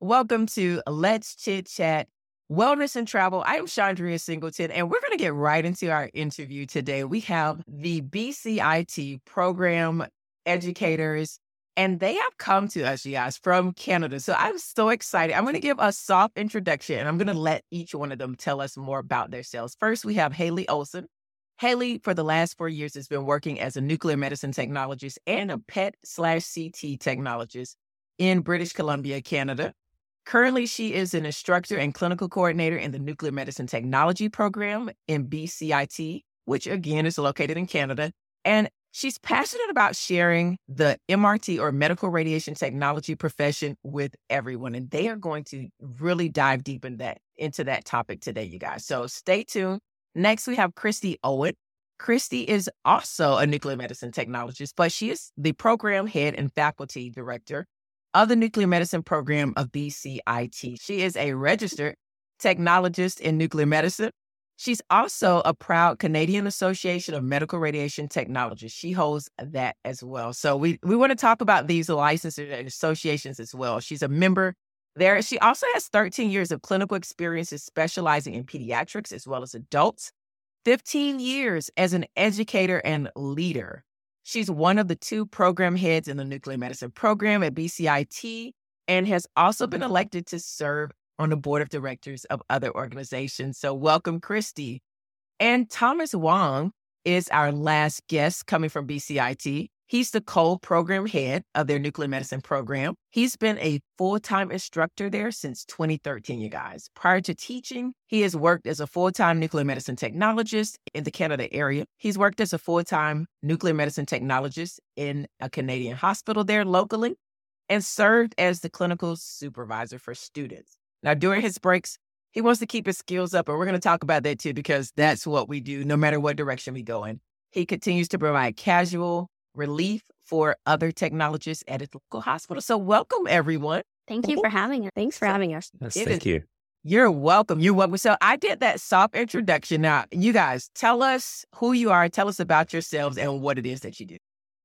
Welcome 0.00 0.44
to 0.48 0.82
Let's 0.86 1.34
Chit 1.36 1.68
Chat 1.68 2.08
Wellness 2.52 2.96
and 2.96 3.08
Travel. 3.08 3.42
I 3.46 3.54
am 3.54 3.64
Chandria 3.64 4.20
Singleton, 4.20 4.70
and 4.70 4.90
we're 4.90 5.00
going 5.00 5.16
to 5.16 5.16
get 5.16 5.32
right 5.32 5.64
into 5.64 5.90
our 5.90 6.10
interview 6.12 6.66
today. 6.66 7.02
We 7.04 7.20
have 7.20 7.62
the 7.66 8.02
BCIT 8.02 9.24
program 9.24 10.04
educators, 10.44 11.38
and 11.78 11.98
they 11.98 12.12
have 12.12 12.36
come 12.36 12.68
to 12.68 12.82
us, 12.82 13.06
guys, 13.06 13.38
from 13.38 13.72
Canada. 13.72 14.20
So 14.20 14.34
I'm 14.36 14.58
so 14.58 14.90
excited. 14.90 15.34
I'm 15.34 15.44
going 15.44 15.54
to 15.54 15.60
give 15.60 15.78
a 15.80 15.92
soft 15.92 16.36
introduction, 16.36 16.98
and 16.98 17.08
I'm 17.08 17.16
going 17.16 17.28
to 17.28 17.32
let 17.32 17.64
each 17.70 17.94
one 17.94 18.12
of 18.12 18.18
them 18.18 18.34
tell 18.34 18.60
us 18.60 18.76
more 18.76 18.98
about 18.98 19.30
themselves. 19.30 19.78
First, 19.80 20.04
we 20.04 20.12
have 20.16 20.34
Haley 20.34 20.68
Olson. 20.68 21.06
Haley, 21.58 22.00
for 22.04 22.12
the 22.12 22.22
last 22.22 22.58
four 22.58 22.68
years, 22.68 22.92
has 22.96 23.08
been 23.08 23.24
working 23.24 23.58
as 23.58 23.78
a 23.78 23.80
nuclear 23.80 24.18
medicine 24.18 24.52
technologist 24.52 25.16
and 25.26 25.50
a 25.50 25.56
PET 25.56 25.94
slash 26.04 26.42
CT 26.42 27.00
technologist 27.00 27.76
in 28.18 28.40
British 28.40 28.74
Columbia, 28.74 29.22
Canada. 29.22 29.72
Currently, 30.26 30.66
she 30.66 30.92
is 30.92 31.14
an 31.14 31.24
instructor 31.24 31.76
and 31.78 31.94
clinical 31.94 32.28
coordinator 32.28 32.76
in 32.76 32.90
the 32.90 32.98
Nuclear 32.98 33.30
Medicine 33.30 33.68
Technology 33.68 34.28
Program 34.28 34.90
in 35.06 35.28
BCIT, 35.28 36.22
which 36.46 36.66
again 36.66 37.06
is 37.06 37.16
located 37.16 37.56
in 37.56 37.68
Canada. 37.68 38.10
And 38.44 38.68
she's 38.90 39.18
passionate 39.18 39.70
about 39.70 39.94
sharing 39.94 40.58
the 40.66 40.98
MRT 41.08 41.60
or 41.60 41.70
medical 41.70 42.08
radiation 42.08 42.54
technology 42.54 43.14
profession 43.14 43.76
with 43.84 44.16
everyone. 44.28 44.74
And 44.74 44.90
they 44.90 45.06
are 45.08 45.16
going 45.16 45.44
to 45.44 45.68
really 45.80 46.28
dive 46.28 46.64
deep 46.64 46.84
in 46.84 46.96
that 46.96 47.18
into 47.36 47.62
that 47.62 47.84
topic 47.84 48.20
today, 48.20 48.44
you 48.44 48.58
guys. 48.58 48.84
So 48.84 49.06
stay 49.06 49.44
tuned. 49.44 49.80
Next, 50.16 50.48
we 50.48 50.56
have 50.56 50.74
Christy 50.74 51.18
Owen. 51.22 51.54
Christy 52.00 52.42
is 52.42 52.68
also 52.84 53.36
a 53.36 53.46
nuclear 53.46 53.76
medicine 53.76 54.10
technologist, 54.10 54.72
but 54.76 54.90
she 54.90 55.10
is 55.10 55.30
the 55.36 55.52
program 55.52 56.08
head 56.08 56.34
and 56.34 56.52
faculty 56.52 57.10
director 57.10 57.64
of 58.16 58.30
the 58.30 58.36
nuclear 58.36 58.66
medicine 58.66 59.02
program 59.02 59.52
of 59.56 59.70
BCIT. 59.70 60.78
She 60.80 61.02
is 61.02 61.16
a 61.16 61.34
registered 61.34 61.96
technologist 62.42 63.20
in 63.20 63.36
nuclear 63.36 63.66
medicine. 63.66 64.10
She's 64.56 64.80
also 64.88 65.42
a 65.44 65.52
proud 65.52 65.98
Canadian 65.98 66.46
Association 66.46 67.12
of 67.12 67.22
Medical 67.22 67.58
Radiation 67.58 68.08
Technologists. 68.08 68.76
She 68.76 68.92
holds 68.92 69.28
that 69.38 69.76
as 69.84 70.02
well. 70.02 70.32
So 70.32 70.56
we, 70.56 70.78
we 70.82 70.96
want 70.96 71.10
to 71.10 71.16
talk 71.16 71.42
about 71.42 71.66
these 71.66 71.90
licenses 71.90 72.50
and 72.50 72.66
associations 72.66 73.38
as 73.38 73.54
well. 73.54 73.80
She's 73.80 74.02
a 74.02 74.08
member 74.08 74.54
there. 74.94 75.20
She 75.20 75.38
also 75.40 75.66
has 75.74 75.88
13 75.88 76.30
years 76.30 76.50
of 76.50 76.62
clinical 76.62 76.96
experiences 76.96 77.64
specializing 77.64 78.32
in 78.32 78.44
pediatrics 78.44 79.12
as 79.12 79.26
well 79.26 79.42
as 79.42 79.54
adults, 79.54 80.10
15 80.64 81.20
years 81.20 81.70
as 81.76 81.92
an 81.92 82.06
educator 82.16 82.80
and 82.82 83.10
leader. 83.14 83.84
She's 84.26 84.50
one 84.50 84.80
of 84.80 84.88
the 84.88 84.96
two 84.96 85.24
program 85.24 85.76
heads 85.76 86.08
in 86.08 86.16
the 86.16 86.24
nuclear 86.24 86.58
medicine 86.58 86.90
program 86.90 87.44
at 87.44 87.54
BCIT 87.54 88.50
and 88.88 89.06
has 89.06 89.24
also 89.36 89.68
been 89.68 89.84
elected 89.84 90.26
to 90.26 90.40
serve 90.40 90.90
on 91.16 91.30
the 91.30 91.36
board 91.36 91.62
of 91.62 91.68
directors 91.68 92.24
of 92.24 92.42
other 92.50 92.74
organizations. 92.74 93.56
So, 93.56 93.72
welcome, 93.72 94.18
Christy. 94.18 94.82
And 95.38 95.70
Thomas 95.70 96.12
Wong 96.12 96.72
is 97.04 97.28
our 97.28 97.52
last 97.52 98.02
guest 98.08 98.48
coming 98.48 98.68
from 98.68 98.88
BCIT. 98.88 99.68
He's 99.88 100.10
the 100.10 100.20
co 100.20 100.58
program 100.58 101.06
head 101.06 101.44
of 101.54 101.68
their 101.68 101.78
nuclear 101.78 102.08
medicine 102.08 102.40
program. 102.40 102.94
He's 103.10 103.36
been 103.36 103.56
a 103.58 103.80
full 103.96 104.18
time 104.18 104.50
instructor 104.50 105.08
there 105.08 105.30
since 105.30 105.64
2013, 105.64 106.40
you 106.40 106.48
guys. 106.48 106.90
Prior 106.96 107.20
to 107.20 107.34
teaching, 107.34 107.92
he 108.08 108.22
has 108.22 108.34
worked 108.34 108.66
as 108.66 108.80
a 108.80 108.86
full 108.88 109.12
time 109.12 109.38
nuclear 109.38 109.64
medicine 109.64 109.94
technologist 109.94 110.74
in 110.92 111.04
the 111.04 111.12
Canada 111.12 111.52
area. 111.54 111.84
He's 111.98 112.18
worked 112.18 112.40
as 112.40 112.52
a 112.52 112.58
full 112.58 112.82
time 112.82 113.26
nuclear 113.44 113.74
medicine 113.74 114.06
technologist 114.06 114.78
in 114.96 115.28
a 115.38 115.48
Canadian 115.48 115.96
hospital 115.96 116.42
there 116.42 116.64
locally 116.64 117.14
and 117.68 117.84
served 117.84 118.34
as 118.38 118.60
the 118.60 118.70
clinical 118.70 119.14
supervisor 119.14 120.00
for 120.00 120.16
students. 120.16 120.78
Now, 121.04 121.14
during 121.14 121.42
his 121.42 121.58
breaks, 121.58 121.96
he 122.32 122.40
wants 122.40 122.58
to 122.58 122.66
keep 122.66 122.86
his 122.86 122.98
skills 122.98 123.34
up, 123.34 123.48
and 123.48 123.56
we're 123.56 123.64
going 123.64 123.74
to 123.74 123.80
talk 123.80 124.02
about 124.02 124.24
that 124.24 124.40
too, 124.40 124.52
because 124.52 124.92
that's 124.96 125.26
what 125.26 125.48
we 125.48 125.60
do 125.60 125.84
no 125.84 125.96
matter 125.96 126.18
what 126.18 126.36
direction 126.36 126.74
we 126.74 126.82
go 126.82 127.04
in. 127.04 127.20
He 127.50 127.64
continues 127.64 128.08
to 128.08 128.18
provide 128.18 128.56
casual, 128.56 129.28
relief 129.56 130.04
for 130.24 130.56
other 130.66 130.92
technologists 130.92 131.64
at 131.68 131.82
its 131.82 131.94
local 131.94 132.20
hospital. 132.20 132.60
So, 132.60 132.76
welcome 132.76 133.26
everyone. 133.28 133.82
Thank 134.06 134.28
you 134.28 134.38
for 134.40 134.48
having 134.48 134.84
us. 134.84 134.90
Thanks 134.94 135.18
for 135.18 135.26
having 135.26 135.54
us. 135.54 135.70
Yes, 135.80 135.94
thank 135.94 136.08
is, 136.08 136.26
you. 136.26 136.42
You're 136.84 137.10
welcome. 137.10 137.58
You're 137.58 137.74
welcome. 137.74 137.96
So, 137.96 138.16
I 138.20 138.36
did 138.36 138.60
that 138.60 138.80
soft 138.80 139.14
introduction. 139.16 139.80
Now, 139.80 140.04
you 140.10 140.32
guys, 140.32 140.70
tell 140.74 141.02
us 141.02 141.44
who 141.56 141.72
you 141.72 141.90
are, 141.90 142.08
tell 142.08 142.28
us 142.28 142.38
about 142.38 142.72
yourselves 142.72 143.18
and 143.18 143.40
what 143.40 143.58
it 143.58 143.66
is 143.66 143.80
that 143.80 143.98
you 143.98 144.06
do. 144.06 144.16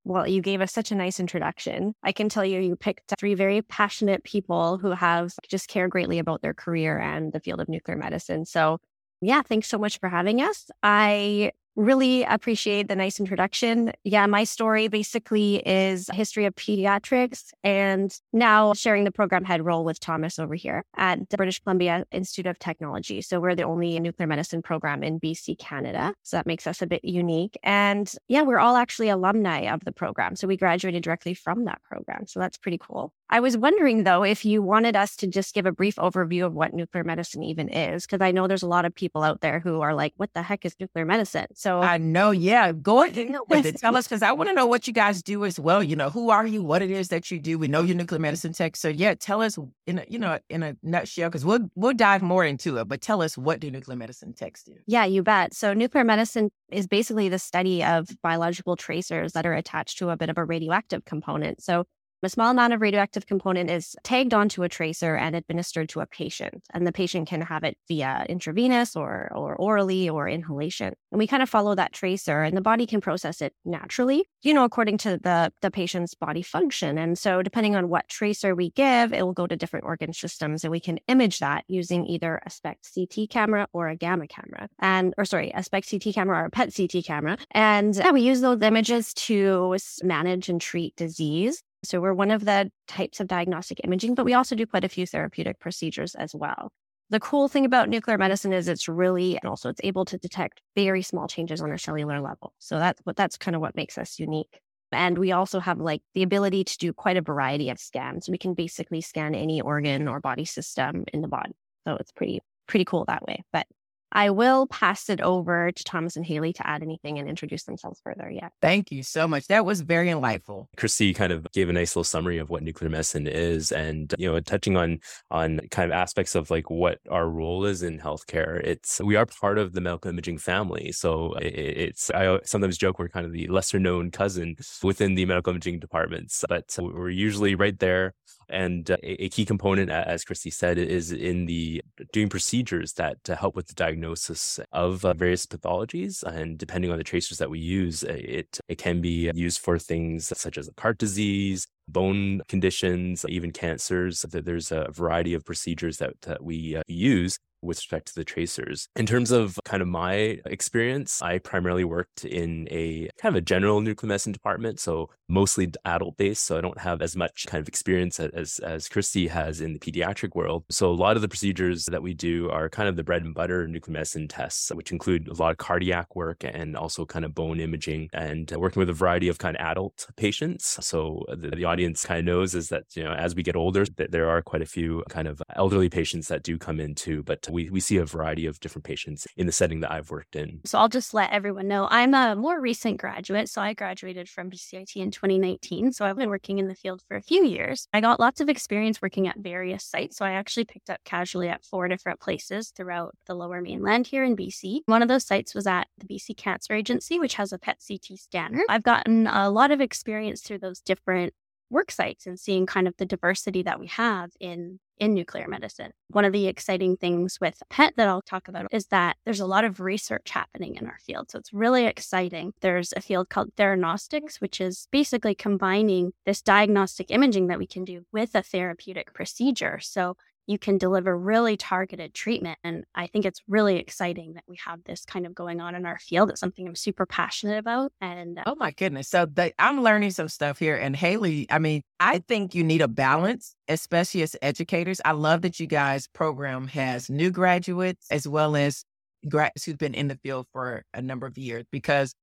Well, 0.04 0.28
you 0.28 0.42
gave 0.42 0.62
us 0.62 0.72
such 0.72 0.92
a 0.92 0.96
nice 0.96 1.20
introduction. 1.20 1.94
I 2.02 2.12
can 2.12 2.28
tell 2.28 2.44
you, 2.44 2.60
you 2.60 2.76
picked 2.76 3.14
three 3.20 3.36
very 3.36 3.62
passionate 3.62 4.24
people 4.24 4.80
who 4.80 4.92
have 4.92 5.34
just 5.48 5.68
care 5.68 5.88
greatly 5.88 6.18
about 6.18 6.42
their 6.42 6.56
career 6.56 6.98
and 6.98 7.32
the 7.32 7.40
field 7.40 7.60
of 7.60 7.70
nuclear 7.70 7.98
medicine. 7.98 8.46
So, 8.46 8.80
yeah, 9.22 9.44
thanks 9.44 9.68
so 9.68 9.78
much 9.78 10.00
for 10.00 10.10
having 10.10 10.42
us. 10.42 10.72
I 10.82 11.52
Really 11.78 12.24
appreciate 12.24 12.90
the 12.90 12.98
nice 12.98 13.20
introduction. 13.20 13.94
Yeah, 14.04 14.26
my 14.26 14.44
story 14.44 14.90
basically 14.90 15.56
is 15.66 16.10
history 16.14 16.46
of 16.46 16.54
pediatrics 16.56 17.54
and 17.64 18.14
now 18.34 18.74
sharing 18.74 19.06
the 19.06 19.12
program 19.12 19.46
head 19.46 19.66
role 19.66 19.86
with 19.86 20.00
Thomas 20.02 20.38
over 20.38 20.54
here 20.54 20.84
at 20.98 21.30
the 21.30 21.38
British 21.38 21.60
Columbia 21.60 22.06
Institute 22.12 22.48
of 22.48 22.60
Technology. 22.60 23.22
So 23.22 23.40
we're 23.40 23.56
the 23.56 23.64
only 23.64 23.98
nuclear 24.02 24.28
medicine 24.28 24.62
program 24.62 25.02
in 25.02 25.20
BC, 25.20 25.58
Canada. 25.60 26.14
So 26.24 26.36
that 26.36 26.46
makes 26.46 26.68
us 26.68 26.82
a 26.82 26.88
bit 26.88 27.06
unique. 27.06 27.58
And 27.64 28.14
yeah, 28.28 28.42
we're 28.42 28.60
all 28.60 28.76
actually 28.76 29.08
alumni 29.08 29.74
of 29.74 29.86
the 29.86 29.94
program. 29.94 30.36
So 30.36 30.48
we 30.48 30.58
graduated 30.58 31.04
directly 31.04 31.34
from 31.34 31.66
that 31.66 31.82
program. 31.84 32.28
So 32.28 32.42
that's 32.42 32.58
pretty 32.58 32.80
cool. 32.80 33.14
I 33.32 33.40
was 33.40 33.56
wondering 33.56 34.04
though, 34.04 34.24
if 34.24 34.44
you 34.44 34.62
wanted 34.62 34.98
us 34.98 35.16
to 35.16 35.28
just 35.28 35.56
give 35.56 35.66
a 35.66 35.72
brief 35.72 35.96
overview 35.96 36.46
of 36.46 36.54
what 36.54 36.74
nuclear 36.74 37.06
medicine 37.06 37.44
even 37.44 37.70
is, 37.70 38.06
because 38.06 38.20
I 38.20 38.32
know 38.32 38.46
there's 38.46 38.62
a 38.62 38.68
lot 38.68 38.84
of 38.84 38.94
people 38.94 39.24
out 39.24 39.40
there 39.40 39.62
who 39.62 39.80
are 39.80 39.96
like, 39.96 40.14
what 40.18 40.34
the 40.34 40.42
heck 40.42 40.66
is 40.66 40.76
nuclear 40.82 41.06
medicine? 41.06 41.48
So 41.56 41.80
I 41.80 41.98
know, 41.98 42.32
yeah. 42.32 42.74
Go 42.74 43.04
ahead 43.04 43.34
with 43.48 43.66
it. 43.66 43.78
Tell 43.78 43.96
us 43.96 44.06
because 44.06 44.22
I 44.22 44.34
want 44.34 44.50
to 44.50 44.54
know 44.54 44.66
what 44.66 44.86
you 44.86 44.92
guys 44.92 45.24
do 45.24 45.46
as 45.46 45.58
well. 45.58 45.82
You 45.82 45.96
know, 45.96 46.10
who 46.10 46.30
are 46.30 46.46
you? 46.46 46.62
What 46.62 46.82
it 46.82 46.92
is 46.92 47.08
that 47.08 47.32
you 47.32 47.40
do? 47.40 47.58
We 47.58 47.70
know 47.70 47.82
you're 47.82 47.96
nuclear 47.96 48.20
medicine 48.20 48.52
tech. 48.52 48.76
So 48.76 48.90
yeah, 48.90 49.14
tell 49.14 49.42
us 49.42 49.58
in 49.88 50.00
a, 50.00 50.06
you 50.10 50.20
know 50.20 50.40
in 50.50 50.62
a 50.62 50.76
nutshell 50.84 51.30
because 51.30 51.46
we'll 51.46 51.70
we'll 51.76 51.94
dive 51.94 52.22
more 52.22 52.44
into 52.44 52.78
it. 52.80 52.90
But 52.90 53.00
tell 53.00 53.22
us 53.22 53.38
what 53.38 53.62
do 53.62 53.72
nuclear 53.72 53.96
medicine 53.96 54.34
techs 54.34 54.64
do? 54.64 54.74
Yeah, 54.88 55.06
you 55.06 55.24
bet. 55.24 55.54
So 55.54 55.74
nuclear 55.74 56.04
medicine 56.04 56.52
is 56.70 56.86
basically 56.86 57.30
the 57.30 57.40
study 57.40 57.82
of 57.82 58.10
biological 58.22 58.76
tracers 58.76 59.32
that 59.34 59.46
are 59.46 59.54
attached 59.54 60.00
to 60.00 60.10
a 60.10 60.18
bit 60.18 60.30
of 60.30 60.38
a 60.38 60.44
radioactive 60.44 61.06
component. 61.06 61.62
So 61.62 61.86
a 62.24 62.30
small 62.30 62.52
amount 62.52 62.74
of 62.74 62.82
radioactive 62.82 63.26
component 63.26 63.70
is 63.70 63.96
tagged 64.04 64.34
onto 64.34 64.64
a 64.64 64.70
tracer 64.70 65.16
and 65.16 65.36
administered 65.36 65.90
to 65.90 66.02
a 66.02 66.06
patient. 66.06 66.64
And 66.74 66.86
the 66.86 66.92
patient 66.92 67.28
can 67.28 67.42
have 67.42 67.64
it 67.64 67.78
via 67.88 68.26
intravenous 68.30 68.96
or, 68.96 69.32
or 69.34 69.56
orally 69.56 70.10
or 70.10 70.28
inhalation. 70.28 70.94
And 71.12 71.20
we 71.20 71.28
kind 71.28 71.44
of 71.44 71.50
follow 71.50 71.76
that 71.76 71.94
tracer 71.94 72.44
and 72.44 72.56
the 72.56 72.62
body 72.62 72.86
can 72.86 73.02
process 73.02 73.42
it 73.42 73.54
naturally, 73.66 74.26
you 74.44 74.54
know, 74.54 74.64
according 74.64 74.98
to 75.00 75.18
the, 75.18 75.52
the 75.62 75.72
patient's 75.72 76.14
body 76.14 76.42
function. 76.42 76.98
And 76.98 77.18
so 77.18 77.42
depending 77.42 77.76
on 77.76 77.90
what 77.90 78.08
tracer 78.08 78.56
we 78.56 78.72
give, 78.72 79.14
it 79.14 79.24
will 79.24 79.34
go 79.34 79.48
to 79.48 79.56
different 79.56 79.86
organ 79.86 80.14
systems 80.14 80.64
and 80.64 80.72
we 80.72 80.80
can 80.80 81.00
image 81.08 81.40
that 81.40 81.64
using 81.68 82.06
either 82.06 82.42
a 82.46 82.50
SPECT 82.50 82.90
CT 82.94 83.30
camera 83.30 83.68
or 83.74 83.88
a 83.88 83.96
gamma 83.96 84.28
camera. 84.28 84.68
And, 84.80 85.14
or 85.18 85.26
sorry, 85.26 85.52
a 85.56 85.64
SPECT 85.64 85.90
CT 85.90 86.14
camera 86.14 86.42
or 86.42 86.46
a 86.46 86.50
PET 86.50 86.74
CT 86.76 87.04
camera. 87.06 87.38
And 87.52 87.96
yeah, 87.96 88.12
we 88.12 88.22
use 88.22 88.42
those 88.42 88.62
images 88.62 89.14
to 89.16 89.76
manage 90.04 90.50
and 90.50 90.62
treat 90.62 90.96
disease. 90.96 91.64
So 91.84 92.00
we're 92.00 92.14
one 92.14 92.32
of 92.32 92.46
the 92.46 92.72
types 92.88 93.20
of 93.20 93.28
diagnostic 93.28 93.82
imaging, 93.84 94.16
but 94.16 94.26
we 94.26 94.34
also 94.34 94.56
do 94.56 94.66
quite 94.66 94.84
a 94.84 94.90
few 94.90 95.06
therapeutic 95.06 95.60
procedures 95.60 96.16
as 96.16 96.36
well. 96.36 96.72
The 97.10 97.20
cool 97.20 97.48
thing 97.48 97.66
about 97.66 97.90
nuclear 97.90 98.18
medicine 98.18 98.54
is 98.54 98.68
it's 98.68 98.88
really 98.88 99.38
and 99.38 99.50
also 99.50 99.70
it's 99.70 99.82
able 99.84 100.06
to 100.06 100.18
detect 100.18 100.62
very 100.76 101.02
small 101.02 101.28
changes 101.28 101.60
on 101.62 101.72
a 101.72 101.78
cellular 101.78 102.22
level. 102.22 102.54
So 102.60 102.80
that's 102.80 103.02
what 103.04 103.18
that's 103.18 103.38
kind 103.38 103.56
of 103.56 103.62
what 103.62 103.76
makes 103.76 103.98
us 103.98 104.20
unique. 104.20 104.60
And 104.94 105.18
we 105.18 105.32
also 105.32 105.60
have 105.60 105.80
like 105.80 106.02
the 106.14 106.24
ability 106.24 106.64
to 106.64 106.78
do 106.78 106.94
quite 106.94 107.18
a 107.18 107.22
variety 107.22 107.70
of 107.70 107.80
scans. 107.80 108.30
We 108.30 108.38
can 108.38 108.54
basically 108.54 109.02
scan 109.02 109.36
any 109.36 109.60
organ 109.60 110.08
or 110.08 110.20
body 110.20 110.46
system 110.46 111.06
in 111.14 111.22
the 111.22 111.28
body. 111.28 111.52
So 111.86 111.96
it's 111.96 112.12
pretty 112.12 112.42
pretty 112.68 112.86
cool 112.86 113.06
that 113.06 113.24
way. 113.24 113.44
But 113.52 113.68
I 114.12 114.30
will 114.30 114.68
pass 114.68 115.10
it 115.10 115.22
over 115.22 115.72
to 115.72 115.84
Thomas 115.84 116.16
and 116.16 116.26
Haley 116.26 116.54
to 116.54 116.68
add 116.68 116.82
anything 116.84 117.18
and 117.20 117.30
introduce 117.30 117.64
themselves 117.64 118.00
further. 118.04 118.30
Yeah. 118.30 118.50
Thank 118.62 118.92
you 118.92 119.04
so 119.04 119.28
much. 119.28 119.48
That 119.48 119.66
was 119.66 119.82
very 119.82 120.10
enlightful. 120.10 120.70
Christy 120.78 121.14
kind 121.14 121.32
of 121.32 121.48
gave 121.54 121.70
a 121.70 121.74
nice 121.74 121.96
little 121.96 122.04
summary 122.04 122.38
of 122.38 122.50
what 122.50 122.64
nuclear 122.64 122.90
medicine 122.90 123.28
is 123.28 123.72
and, 123.72 124.14
you 124.18 124.32
know, 124.32 124.40
touching 124.40 124.78
on 124.78 125.00
on 125.30 125.60
kind 125.72 125.92
of 125.92 125.96
aspects 125.96 126.36
of 126.36 126.50
like 126.50 126.70
what 126.70 127.00
our 127.10 127.30
role 127.30 127.66
is 127.66 127.82
in 127.82 128.00
healthcare. 128.00 128.62
It's 128.64 129.00
we 129.02 129.16
are 129.16 129.26
part 129.26 129.58
of 129.58 129.74
the 129.74 129.82
medical 129.82 130.10
imaging 130.10 130.38
family. 130.38 130.92
So 130.92 131.34
it's 131.42 132.10
I 132.12 132.40
sometimes 132.44 132.78
joke 132.78 133.00
we're 133.00 133.10
kind 133.10 133.26
of 133.26 133.32
the 133.32 133.48
lesser 133.48 133.80
known 133.80 134.12
cousin 134.12 134.56
within 134.84 135.16
the 135.16 135.26
medical 135.26 135.52
imaging 135.52 135.80
departments, 135.80 136.44
but 136.48 136.76
we're 136.80 137.10
usually 137.10 137.56
right 137.56 137.78
there 137.80 138.14
and 138.52 138.90
uh, 138.92 138.98
a 139.04 139.30
key 139.30 139.46
component, 139.46 139.90
as 139.90 140.24
Christy 140.24 140.50
said, 140.50 140.78
is 140.78 141.12
in 141.12 141.46
the 141.46 141.82
doing 142.12 142.30
procedures 142.30 142.94
that 142.94 143.24
to 143.24 143.36
help 143.36 143.56
with 143.56 143.68
the 143.68 143.74
diagnosis 143.74 144.60
of 144.72 145.06
uh, 145.06 145.14
various 145.14 145.46
pathologies. 145.46 146.24
And 146.24 146.58
depending 146.58 146.92
on 146.92 146.98
the 146.98 147.04
tracers 147.04 147.38
that 147.38 147.50
we 147.50 147.60
use, 147.60 148.04
it, 148.04 148.60
it 148.68 148.78
can 148.78 149.02
be 149.02 149.32
used 149.34 149.60
for 149.60 149.80
things 149.80 150.32
such 150.38 150.58
as 150.58 150.70
heart 150.80 150.98
disease, 150.98 151.68
bone 151.88 152.42
conditions, 152.48 153.26
even 153.28 153.52
cancers. 153.52 154.22
There's 154.22 154.72
a 154.72 154.88
variety 154.92 155.34
of 155.34 155.46
procedures 155.46 155.98
that, 155.98 156.14
that 156.22 156.44
we 156.44 156.76
uh, 156.76 156.84
use 156.88 157.38
with 157.62 157.78
respect 157.78 158.08
to 158.08 158.16
the 158.16 158.24
tracers. 158.24 158.88
In 158.96 159.06
terms 159.06 159.32
of 159.32 159.60
kind 159.66 159.82
of 159.82 159.88
my 159.88 160.40
experience, 160.46 161.22
I 161.22 161.38
primarily 161.40 161.84
worked 161.84 162.26
in 162.26 162.68
a 162.72 163.10
kind 163.18 163.36
of 163.36 163.38
a 163.38 163.42
general 163.42 163.82
nuclear 163.82 164.10
medicine 164.10 164.32
department, 164.32 164.80
so 164.80 165.10
mostly 165.28 165.72
adult 165.86 166.18
based. 166.18 166.44
So 166.46 166.58
I 166.58 166.62
don't 166.62 166.80
have 166.80 167.02
as 167.02 167.16
much 167.16 167.46
kind 167.48 167.62
of 167.62 167.68
experience 167.68 168.20
as 168.20 168.60
as 168.60 168.90
Christy 168.90 169.28
has 169.28 169.62
in 169.62 169.74
the 169.74 169.80
pediatric 169.80 170.36
world. 170.36 170.66
So 170.70 170.90
a 170.90 170.94
lot 170.94 171.16
of 171.16 171.22
the 171.22 171.28
procedures 171.28 171.86
that 171.86 172.04
we 172.04 172.14
do 172.14 172.50
are 172.50 172.70
kind 172.70 172.90
of 172.90 172.96
the 172.96 173.04
bread 173.04 173.24
and 173.24 173.34
butter 173.34 173.68
nuclear 173.68 173.94
medicine 173.94 174.28
tests, 174.28 174.70
which 174.74 174.92
include 174.92 175.28
a 175.28 175.34
lot 175.34 175.52
of 175.52 175.58
cardiac 175.58 176.16
work 176.16 176.44
and 176.44 176.76
also 176.76 177.06
kind 177.06 177.26
of 177.26 177.34
bone 177.34 177.60
imaging 177.60 178.10
and 178.14 178.52
working 178.52 178.80
with 178.80 178.90
a 178.90 178.94
variety 178.94 179.28
of 179.28 179.38
kind 179.38 179.56
of 179.56 179.66
adult 179.66 180.08
patients. 180.18 180.78
So 180.82 181.26
the, 181.30 181.52
the 181.52 181.66
audience 181.66 182.06
kind 182.06 182.20
of 182.20 182.26
knows 182.26 182.56
is 182.56 182.70
that 182.70 182.84
you 182.96 183.04
know 183.04 183.14
as 183.14 183.36
we 183.36 183.44
get 183.44 183.56
older, 183.56 183.86
that 183.98 184.12
there 184.12 184.30
are 184.30 184.42
quite 184.42 184.62
a 184.62 184.66
few 184.66 185.04
kind 185.10 185.28
of 185.28 185.42
elderly 185.56 185.90
patients 185.90 186.28
that 186.28 186.44
do 186.44 186.58
come 186.58 186.80
in 186.80 186.96
too, 186.96 187.24
we, 187.52 187.70
we 187.70 187.80
see 187.80 187.98
a 187.98 188.06
variety 188.06 188.46
of 188.46 188.60
different 188.60 188.86
patients 188.86 189.28
in 189.38 189.46
the 189.46 189.52
setting 189.52 189.82
that 189.82 189.92
I've 189.92 190.10
worked 190.10 190.36
in. 190.36 190.62
So 190.66 190.80
I'll 190.80 190.90
just 190.90 191.14
let 191.14 191.32
everyone 191.32 191.68
know 191.68 191.88
I'm 191.90 192.14
a 192.14 192.36
more 192.36 192.60
recent 192.60 193.00
graduate. 193.00 193.50
So 193.50 193.62
I 193.62 193.74
graduated 193.74 194.30
from 194.30 194.50
BCIT 194.50 194.96
in 194.96 195.12
2019. 195.12 195.92
So 195.92 196.06
I've 196.06 196.18
been 196.18 196.30
working 196.30 196.60
in 196.60 196.68
the 196.68 196.76
field 196.76 197.02
for 197.08 197.18
a 197.18 197.22
few 197.22 197.46
years. 197.46 197.88
I 197.94 198.02
got 198.02 198.20
lots 198.20 198.42
of 198.42 198.50
experience 198.50 199.02
working 199.02 199.28
at 199.28 199.38
various 199.38 199.84
sites. 199.84 200.18
So 200.18 200.26
I 200.26 200.32
actually 200.32 200.66
picked 200.66 200.90
up 200.90 201.00
casually 201.06 201.50
at 201.50 201.66
four 201.66 201.88
different 201.88 202.20
places 202.20 202.72
throughout 202.76 203.16
the 203.28 203.36
lower 203.36 203.62
mainland 203.62 204.08
here 204.08 204.24
in 204.24 204.36
BC. 204.36 204.82
One 204.86 205.02
of 205.02 205.08
those 205.08 205.26
sites 205.26 205.54
was 205.54 205.68
at 205.68 205.88
the 205.98 206.08
BC 206.08 206.38
Cancer 206.38 206.74
Agency, 206.74 207.20
which 207.20 207.36
has 207.36 207.52
a 207.52 207.60
PET 207.60 207.80
CT 207.86 208.18
scanner. 208.20 208.64
I've 208.70 208.84
gotten 208.84 209.28
a 209.28 209.50
lot 209.50 209.72
of 209.72 209.82
experience 209.82 210.42
through 210.42 210.60
those 210.60 210.80
different 210.80 211.34
work 211.72 211.92
sites 211.92 212.28
and 212.28 212.40
seeing 212.40 212.66
kind 212.66 212.88
of 212.88 212.96
the 212.98 213.06
diversity 213.06 213.64
that 213.64 213.80
we 213.80 213.88
have 213.88 214.32
in 214.40 214.80
in 215.02 215.16
nuclear 215.16 215.48
medicine. 215.48 215.92
One 216.10 216.26
of 216.26 216.32
the 216.32 216.48
exciting 216.48 216.96
things 216.96 217.40
with 217.42 217.64
PET 217.72 217.94
that 217.98 218.08
I'll 218.08 218.22
talk 218.22 218.48
about 218.48 218.68
is 218.72 218.86
that 218.88 219.18
there's 219.26 219.40
a 219.40 219.48
lot 219.48 219.66
of 219.66 219.80
research 219.80 220.30
happening 220.30 220.76
in 220.76 220.86
our 220.86 221.00
field. 221.00 221.32
So 221.32 221.40
it's 221.40 221.52
really 221.52 221.88
exciting. 221.88 222.54
There's 222.62 222.94
a 222.96 223.02
field 223.02 223.28
called 223.28 223.56
theranostics, 223.56 224.40
which 224.40 224.62
is 224.62 224.88
basically 224.92 225.34
combining 225.34 226.12
this 226.28 226.44
diagnostic 226.44 227.10
imaging 227.10 227.48
that 227.48 227.58
we 227.58 227.66
can 227.66 227.84
do 227.84 228.06
with 228.14 228.36
a 228.36 228.44
therapeutic 228.44 229.12
procedure. 229.16 229.80
So 229.82 230.18
you 230.52 230.60
can 230.60 230.78
deliver 230.78 231.18
really 231.18 231.58
targeted 231.58 232.14
treatment. 232.14 232.60
And 232.64 232.84
I 232.94 233.08
think 233.08 233.26
it's 233.26 233.42
really 233.48 233.78
exciting 233.78 234.34
that 234.34 234.44
we 234.48 234.58
have 234.66 234.84
this 234.84 235.06
kind 235.06 235.26
of 235.26 235.34
going 235.34 235.62
on 235.62 235.76
in 235.76 235.86
our 235.86 235.98
field. 236.00 236.30
It's 236.30 236.40
something 236.40 236.68
I'm 236.68 236.76
super 236.76 237.06
passionate 237.06 237.58
about. 237.58 237.94
And 238.02 238.40
uh, 238.40 238.44
oh 238.46 238.56
my 238.56 238.72
goodness. 238.72 239.08
So 239.08 239.26
the, 239.26 239.54
I'm 239.58 239.82
learning 239.82 240.12
some 240.12 240.28
stuff 240.28 240.60
here. 240.60 240.76
And 240.76 240.96
Haley, 240.96 241.48
I 241.50 241.60
mean, 241.60 241.82
I 242.00 242.20
think 242.20 242.54
you 242.54 242.64
need 242.64 242.82
a 242.82 242.88
balance, 242.88 243.56
especially 243.68 244.22
as 244.22 244.36
educators. 244.42 245.02
I 245.06 245.12
love 245.12 245.42
that 245.42 245.60
you 245.60 245.68
guys 245.68 246.08
program 246.08 246.68
has 246.68 247.10
new 247.10 247.32
graduates 247.32 248.08
as 248.12 248.28
well 248.28 248.56
as 248.56 248.84
grads 249.30 249.64
who've 249.64 249.78
been 249.78 249.94
in 249.94 250.08
the 250.08 250.16
field 250.24 250.48
for 250.52 250.84
a 250.94 251.02
number 251.02 251.28
of 251.28 251.38
years 251.38 251.66
because 251.72 252.14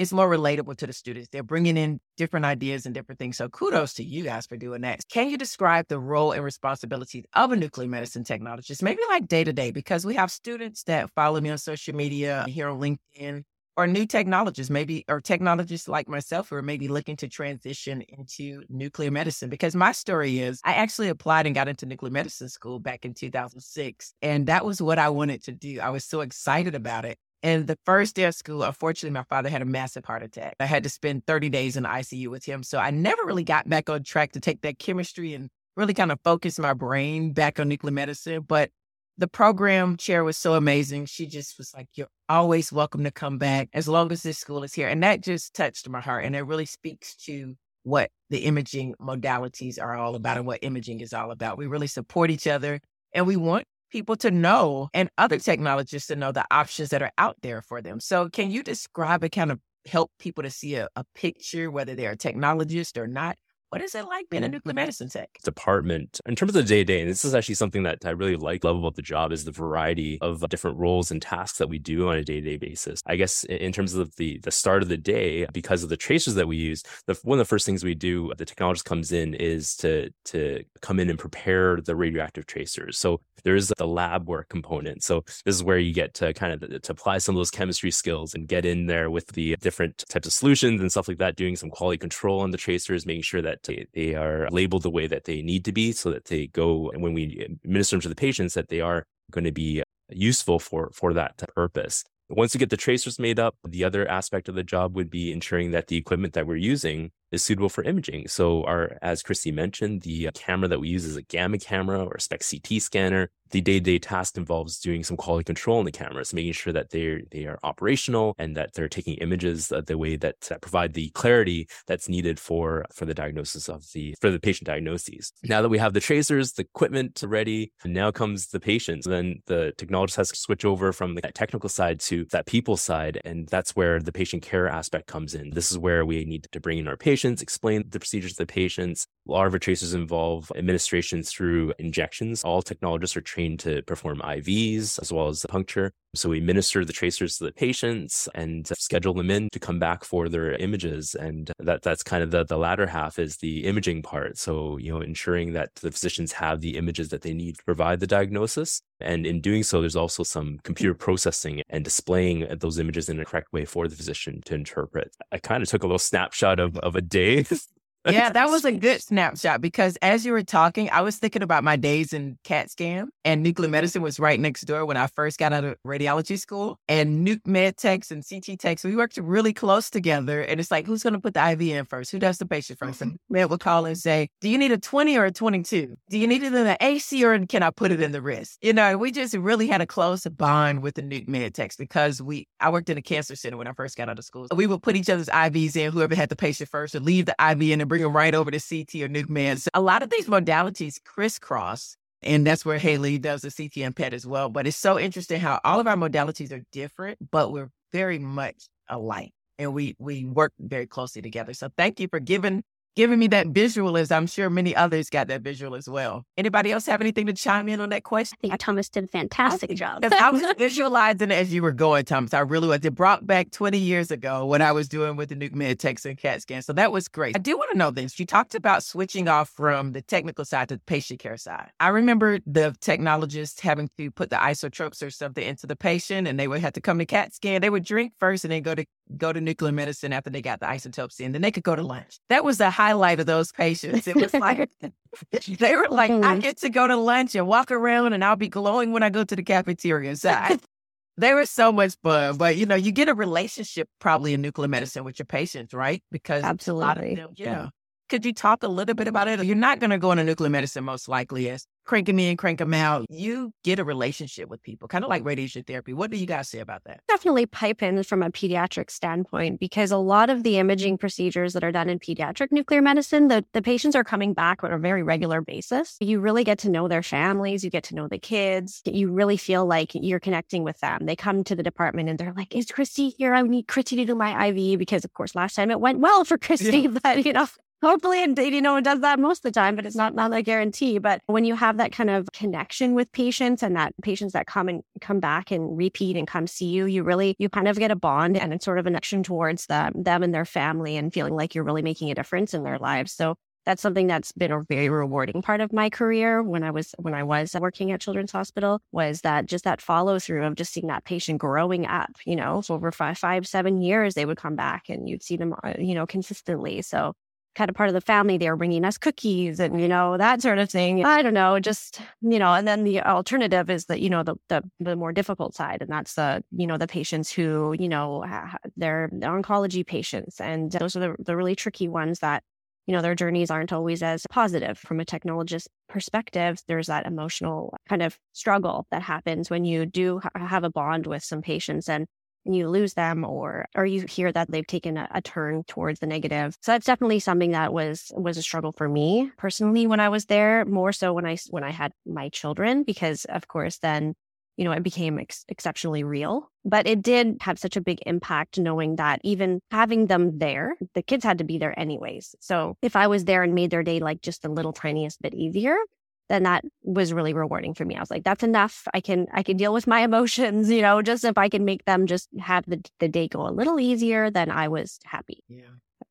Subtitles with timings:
[0.00, 1.28] it's more relatable to the students.
[1.30, 3.36] They're bringing in different ideas and different things.
[3.36, 5.00] So kudos to you guys for doing that.
[5.12, 9.44] Can you describe the role and responsibilities of a nuclear medicine technologist, maybe like day
[9.44, 9.72] to day?
[9.72, 13.42] Because we have students that follow me on social media, here on LinkedIn,
[13.76, 18.62] or new technologists, maybe, or technologists like myself who are maybe looking to transition into
[18.70, 19.50] nuclear medicine.
[19.50, 23.12] Because my story is I actually applied and got into nuclear medicine school back in
[23.12, 24.14] 2006.
[24.22, 25.78] And that was what I wanted to do.
[25.78, 27.18] I was so excited about it.
[27.42, 30.56] And the first day of school, unfortunately, my father had a massive heart attack.
[30.60, 32.62] I had to spend 30 days in the ICU with him.
[32.62, 36.12] So I never really got back on track to take that chemistry and really kind
[36.12, 38.44] of focus my brain back on nuclear medicine.
[38.46, 38.70] But
[39.16, 41.06] the program chair was so amazing.
[41.06, 44.62] She just was like, You're always welcome to come back as long as this school
[44.62, 44.88] is here.
[44.88, 46.24] And that just touched my heart.
[46.24, 51.00] And it really speaks to what the imaging modalities are all about and what imaging
[51.00, 51.56] is all about.
[51.56, 52.80] We really support each other
[53.14, 57.12] and we want people to know and other technologists to know the options that are
[57.18, 58.00] out there for them.
[58.00, 61.94] So, can you describe and kind of help people to see a, a picture, whether
[61.94, 63.36] they're a technologist or not,
[63.70, 65.30] what is it like being a nuclear medicine tech?
[65.44, 66.20] Department.
[66.26, 68.36] In terms of the day to day, and this is actually something that I really
[68.36, 71.68] like, love about the job is the variety of uh, different roles and tasks that
[71.68, 73.00] we do on a day to day basis.
[73.06, 76.34] I guess in terms of the the start of the day, because of the tracers
[76.34, 79.34] that we use, the, one of the first things we do, the technologist comes in,
[79.34, 82.98] is to to come in and prepare the radioactive tracers.
[82.98, 85.02] So there's the lab work component.
[85.02, 87.50] So this is where you get to kind of uh, to apply some of those
[87.50, 91.18] chemistry skills and get in there with the different types of solutions and stuff like
[91.18, 94.90] that, doing some quality control on the tracers, making sure that they are labeled the
[94.90, 97.96] way that they need to be so that they go and when we eh, administer
[97.96, 101.36] them to the patients that they are going to be uh, useful for for that
[101.54, 102.04] purpose.
[102.28, 105.32] Once you get the tracers made up, the other aspect of the job would be
[105.32, 108.28] ensuring that the equipment that we're using is suitable for imaging.
[108.28, 112.04] So our, as Christy mentioned, the uh, camera that we use is a gamma camera
[112.04, 115.92] or a SPECT CT scanner the day-to-day task involves doing some quality control on the
[115.92, 120.16] cameras, making sure that they they are operational and that they're taking images the way
[120.16, 124.40] that, that provide the clarity that's needed for for the diagnosis of the for the
[124.40, 125.32] patient diagnoses.
[125.44, 129.06] Now that we have the tracers, the equipment ready, now comes the patients.
[129.06, 133.20] Then the technologist has to switch over from the technical side to that people side,
[133.24, 135.50] and that's where the patient care aspect comes in.
[135.50, 138.46] This is where we need to bring in our patients, explain the procedures to the
[138.46, 139.06] patients.
[139.28, 142.42] A lot of our tracers involve administrations through injections.
[142.44, 145.92] All technologists are trained to perform IVs as well as puncture.
[146.14, 150.04] So we administer the tracers to the patients and schedule them in to come back
[150.04, 151.14] for their images.
[151.14, 154.38] And that that's kind of the, the latter half is the imaging part.
[154.38, 158.00] So, you know, ensuring that the physicians have the images that they need to provide
[158.00, 158.82] the diagnosis.
[159.00, 163.24] And in doing so, there's also some computer processing and displaying those images in a
[163.24, 165.16] correct way for the physician to interpret.
[165.32, 167.44] I kind of took a little snapshot of, of a day
[168.08, 171.64] yeah, that was a good snapshot because as you were talking, I was thinking about
[171.64, 173.72] my days in CAT scan and nuclear mm-hmm.
[173.72, 176.78] medicine was right next door when I first got out of radiology school.
[176.88, 180.40] And nuke med techs and CT techs, we worked really close together.
[180.40, 182.10] And it's like, who's going to put the IV in first?
[182.10, 183.02] Who does the patient first?
[183.02, 183.34] And mm-hmm.
[183.34, 185.94] med would call and say, do you need a 20 or a 22?
[186.08, 188.58] Do you need it in the AC or can I put it in the wrist?
[188.62, 192.22] You know, we just really had a close bond with the nuke med techs because
[192.22, 194.46] we, I worked in a cancer center when I first got out of school.
[194.54, 197.34] We would put each other's IVs in, whoever had the patient first, or leave the
[197.38, 199.60] IV in and bring them right over to CT or nuke med.
[199.60, 201.96] So a lot of these modalities crisscross.
[202.22, 204.48] And that's where Haley does the CT and PET as well.
[204.48, 208.68] But it's so interesting how all of our modalities are different, but we're very much
[208.88, 209.32] alike.
[209.58, 211.52] And we we work very closely together.
[211.52, 212.62] So thank you for giving
[212.96, 216.24] giving me that visual as I'm sure many others got that visual as well.
[216.36, 218.36] Anybody else have anything to chime in on that question?
[218.42, 220.04] I think Thomas did a fantastic job.
[220.04, 222.34] I was visualizing as you were going, Thomas.
[222.34, 222.80] I really was.
[222.84, 226.04] It brought back 20 years ago when I was doing with the Nuke Med Techs
[226.04, 226.62] and CAT scan.
[226.62, 227.36] So that was great.
[227.36, 228.18] I do want to know this.
[228.18, 231.70] You talked about switching off from the technical side to the patient care side.
[231.78, 236.38] I remember the technologists having to put the isotopes or something into the patient and
[236.38, 237.60] they would have to come to CAT scan.
[237.60, 238.84] They would drink first and then go to
[239.16, 241.32] go to nuclear medicine after they got the isotopes in.
[241.32, 242.18] Then they could go to lunch.
[242.28, 244.06] That was the highlight of those patients.
[244.06, 244.70] It was like
[245.58, 246.40] they were like, I Mm.
[246.42, 249.24] get to go to lunch and walk around and I'll be glowing when I go
[249.24, 250.14] to the cafeteria.
[250.16, 250.58] So I-
[251.16, 252.36] they were so much fun.
[252.36, 256.02] But you know, you get a relationship probably in nuclear medicine with your patients, right?
[256.10, 256.52] Because a lot
[256.98, 257.14] of Absolutely.
[257.16, 257.68] them, yeah.
[258.08, 259.44] Could you talk a little bit about it?
[259.44, 262.60] You're not going to go into nuclear medicine most likely as crank them in, crank
[262.60, 263.04] them out.
[263.10, 265.92] You get a relationship with people, kind of like radiation therapy.
[265.92, 267.00] What do you guys say about that?
[267.20, 271.62] definitely pipe in from a pediatric standpoint because a lot of the imaging procedures that
[271.62, 275.02] are done in pediatric nuclear medicine, the, the patients are coming back on a very
[275.02, 275.96] regular basis.
[276.00, 279.36] You really get to know their families, you get to know the kids, you really
[279.36, 281.04] feel like you're connecting with them.
[281.04, 283.34] They come to the department and they're like, Is Christy here?
[283.34, 286.24] I need Christy to do my IV because, of course, last time it went well
[286.24, 287.48] for Christy, but you know,
[287.82, 290.34] Hopefully, and you know, it does that most of the time, but it's not not
[290.34, 290.98] a guarantee.
[290.98, 294.68] But when you have that kind of connection with patients and that patients that come
[294.68, 297.90] and come back and repeat and come see you, you really you kind of get
[297.90, 301.14] a bond and it's sort of an action towards them, them and their family, and
[301.14, 303.12] feeling like you're really making a difference in their lives.
[303.12, 306.94] So that's something that's been a very rewarding part of my career when I was
[306.98, 310.74] when I was working at Children's Hospital was that just that follow through of just
[310.74, 312.10] seeing that patient growing up.
[312.26, 315.38] You know, so over five, five, seven years, they would come back and you'd see
[315.38, 316.82] them, uh, you know, consistently.
[316.82, 317.14] So
[317.54, 318.38] kind of part of the family.
[318.38, 321.04] They were bringing us cookies and, you know, that sort of thing.
[321.04, 324.36] I don't know, just, you know, and then the alternative is that, you know, the,
[324.48, 325.82] the, the more difficult side.
[325.82, 328.24] And that's the, you know, the patients who, you know,
[328.76, 330.40] they're oncology patients.
[330.40, 332.44] And those are the, the really tricky ones that,
[332.86, 336.60] you know, their journeys aren't always as positive from a technologist perspective.
[336.66, 341.06] There's that emotional kind of struggle that happens when you do ha- have a bond
[341.06, 342.06] with some patients and
[342.44, 346.06] you lose them or or you hear that they've taken a, a turn towards the
[346.06, 346.56] negative.
[346.62, 350.26] So that's definitely something that was was a struggle for me personally when i was
[350.26, 354.14] there more so when i when i had my children because of course then
[354.56, 356.50] you know it became ex- exceptionally real.
[356.64, 361.02] But it did have such a big impact knowing that even having them there the
[361.02, 362.34] kids had to be there anyways.
[362.40, 365.34] So if i was there and made their day like just a little tiniest bit
[365.34, 365.76] easier
[366.30, 367.96] then that was really rewarding for me.
[367.96, 368.86] I was like, that's enough.
[368.94, 371.84] I can I can deal with my emotions, you know, just if I can make
[371.84, 375.42] them just have the, the day go a little easier, then I was happy.
[375.48, 375.62] Yeah.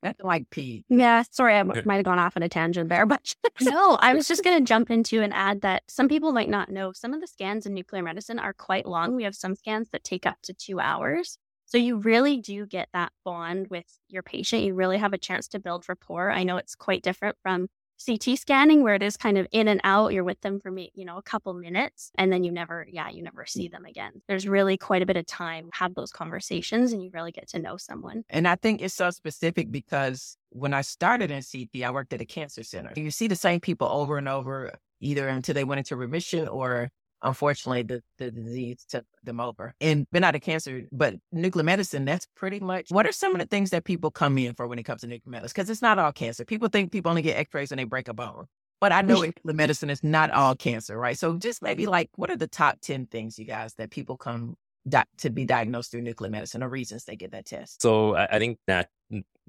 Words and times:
That's 0.01 0.21
like 0.21 0.49
Pete. 0.49 0.85
Yeah, 0.88 1.23
sorry, 1.31 1.55
I 1.55 1.63
might 1.63 1.95
have 1.95 2.05
gone 2.05 2.19
off 2.19 2.38
on 2.38 2.43
a 2.43 2.49
tangent 2.49 2.89
there, 2.89 3.05
but 3.07 3.35
no, 3.59 3.95
I 3.95 4.13
was 4.13 4.27
just 4.27 4.43
going 4.45 4.57
to 4.59 4.65
jump 4.65 4.91
into 4.91 5.21
and 5.21 5.33
add 5.33 5.61
that 5.61 5.83
some 5.88 6.07
people 6.07 6.31
might 6.31 6.49
not 6.49 6.69
know 6.69 6.91
some 6.93 7.13
of 7.13 7.21
the 7.21 7.27
scans 7.27 7.65
in 7.65 7.73
nuclear 7.73 8.03
medicine 8.03 8.39
are 8.39 8.53
quite 8.53 8.85
long. 8.85 9.15
We 9.15 9.23
have 9.23 9.35
some 9.35 9.55
scans 9.55 9.89
that 9.89 10.03
take 10.03 10.25
up 10.25 10.38
to 10.43 10.53
two 10.53 10.79
hours. 10.79 11.38
So 11.65 11.77
you 11.77 11.97
really 11.97 12.38
do 12.38 12.65
get 12.65 12.89
that 12.93 13.11
bond 13.23 13.67
with 13.69 13.85
your 14.07 14.23
patient. 14.23 14.63
You 14.63 14.73
really 14.73 14.97
have 14.97 15.13
a 15.13 15.19
chance 15.19 15.47
to 15.49 15.59
build 15.59 15.88
rapport. 15.88 16.31
I 16.31 16.43
know 16.43 16.57
it's 16.57 16.75
quite 16.75 17.03
different 17.03 17.38
from 17.43 17.67
CT 18.06 18.38
scanning 18.38 18.84
where 18.84 18.96
it 18.96 19.03
is 19.03 19.18
kind 19.18 19.38
of 19.38 19.48
in 19.51 19.68
and 19.68 19.82
out. 19.84 20.13
You're 20.13 20.24
with 20.24 20.41
them 20.41 20.60
for 20.60 20.72
me, 20.72 20.91
you 20.96 21.06
know, 21.06 21.18
a 21.18 21.22
couple 21.22 21.53
minutes 21.53 22.12
and 22.15 22.32
then 22.32 22.44
you 22.44 22.51
never, 22.51 22.88
yeah, 22.89 23.10
you 23.10 23.24
never 23.24 23.46
see 23.46 23.68
mm. 23.68 23.72
them 23.72 23.86
again. 23.86 24.22
There's 24.27 24.48
really 24.48 24.77
quite 24.77 25.01
a 25.01 25.06
bit 25.06 25.18
of 25.18 25.25
time 25.25 25.70
have 25.74 25.96
those 25.96 26.12
conversations 26.12 26.94
and 26.94 27.03
you 27.03 27.10
really 27.13 27.32
get 27.32 27.50
to 27.50 27.60
know 27.60 27.77
someone. 27.77 28.24
And 28.29 28.48
I 28.48 28.56
think 28.56 28.82
it's 28.82 28.94
so 28.94 29.10
specific 29.10 29.72
because 29.72 30.38
when 30.50 30.74
I 30.74 30.82
started 30.82 31.32
in 31.32 31.41
CT, 31.41 31.84
I 31.84 31.91
worked 31.91 32.13
at 32.13 32.22
a 32.22 32.25
cancer 32.25 32.63
center. 32.63 32.91
You 32.96 33.12
see 33.12 33.27
the 33.27 33.36
same 33.36 33.60
people 33.60 33.88
over 33.88 34.18
and 34.18 34.27
over, 34.27 34.74
either 35.00 35.27
until 35.27 35.53
they 35.53 35.63
went 35.63 35.79
into 35.79 35.96
remission 35.96 36.48
or 36.48 36.89
unfortunately 37.21 37.83
the, 37.83 38.01
the 38.17 38.31
disease 38.31 38.85
took 38.88 39.05
them 39.23 39.39
over. 39.39 39.73
And 39.81 40.09
been 40.11 40.23
out 40.23 40.35
of 40.35 40.41
cancer, 40.41 40.83
but 40.91 41.15
nuclear 41.31 41.63
medicine, 41.63 42.05
that's 42.05 42.27
pretty 42.35 42.59
much 42.59 42.88
what 42.89 43.05
are 43.05 43.11
some 43.11 43.33
of 43.33 43.39
the 43.39 43.47
things 43.47 43.71
that 43.71 43.83
people 43.83 44.11
come 44.11 44.38
in 44.38 44.53
for 44.55 44.67
when 44.67 44.79
it 44.79 44.83
comes 44.83 45.01
to 45.01 45.07
nuclear 45.07 45.31
medicine? 45.31 45.53
Because 45.55 45.69
it's 45.69 45.81
not 45.81 45.99
all 45.99 46.11
cancer. 46.11 46.45
People 46.45 46.69
think 46.69 46.91
people 46.91 47.09
only 47.09 47.21
get 47.21 47.38
x-rays 47.38 47.71
when 47.71 47.77
they 47.77 47.83
break 47.83 48.07
a 48.07 48.13
bone. 48.13 48.45
But 48.81 48.91
I 48.91 49.01
know 49.01 49.21
nuclear 49.21 49.55
medicine 49.55 49.89
is 49.89 50.03
not 50.03 50.31
all 50.31 50.55
cancer, 50.55 50.97
right? 50.97 51.17
So 51.17 51.38
just 51.38 51.61
maybe 51.61 51.85
like 51.85 52.09
what 52.15 52.29
are 52.29 52.38
the 52.38 52.47
top 52.47 52.79
10 52.81 53.07
things, 53.07 53.38
you 53.38 53.45
guys, 53.45 53.73
that 53.75 53.91
people 53.91 54.17
come 54.17 54.55
di- 54.88 55.05
to 55.17 55.29
be 55.29 55.45
diagnosed 55.45 55.91
through 55.91 56.01
nuclear 56.01 56.31
medicine 56.31 56.63
or 56.63 56.69
reasons 56.69 57.03
they 57.03 57.15
get 57.15 57.31
that 57.31 57.45
test? 57.45 57.81
So 57.81 58.15
I, 58.15 58.39
think 58.39 58.57
nat- 58.67 58.89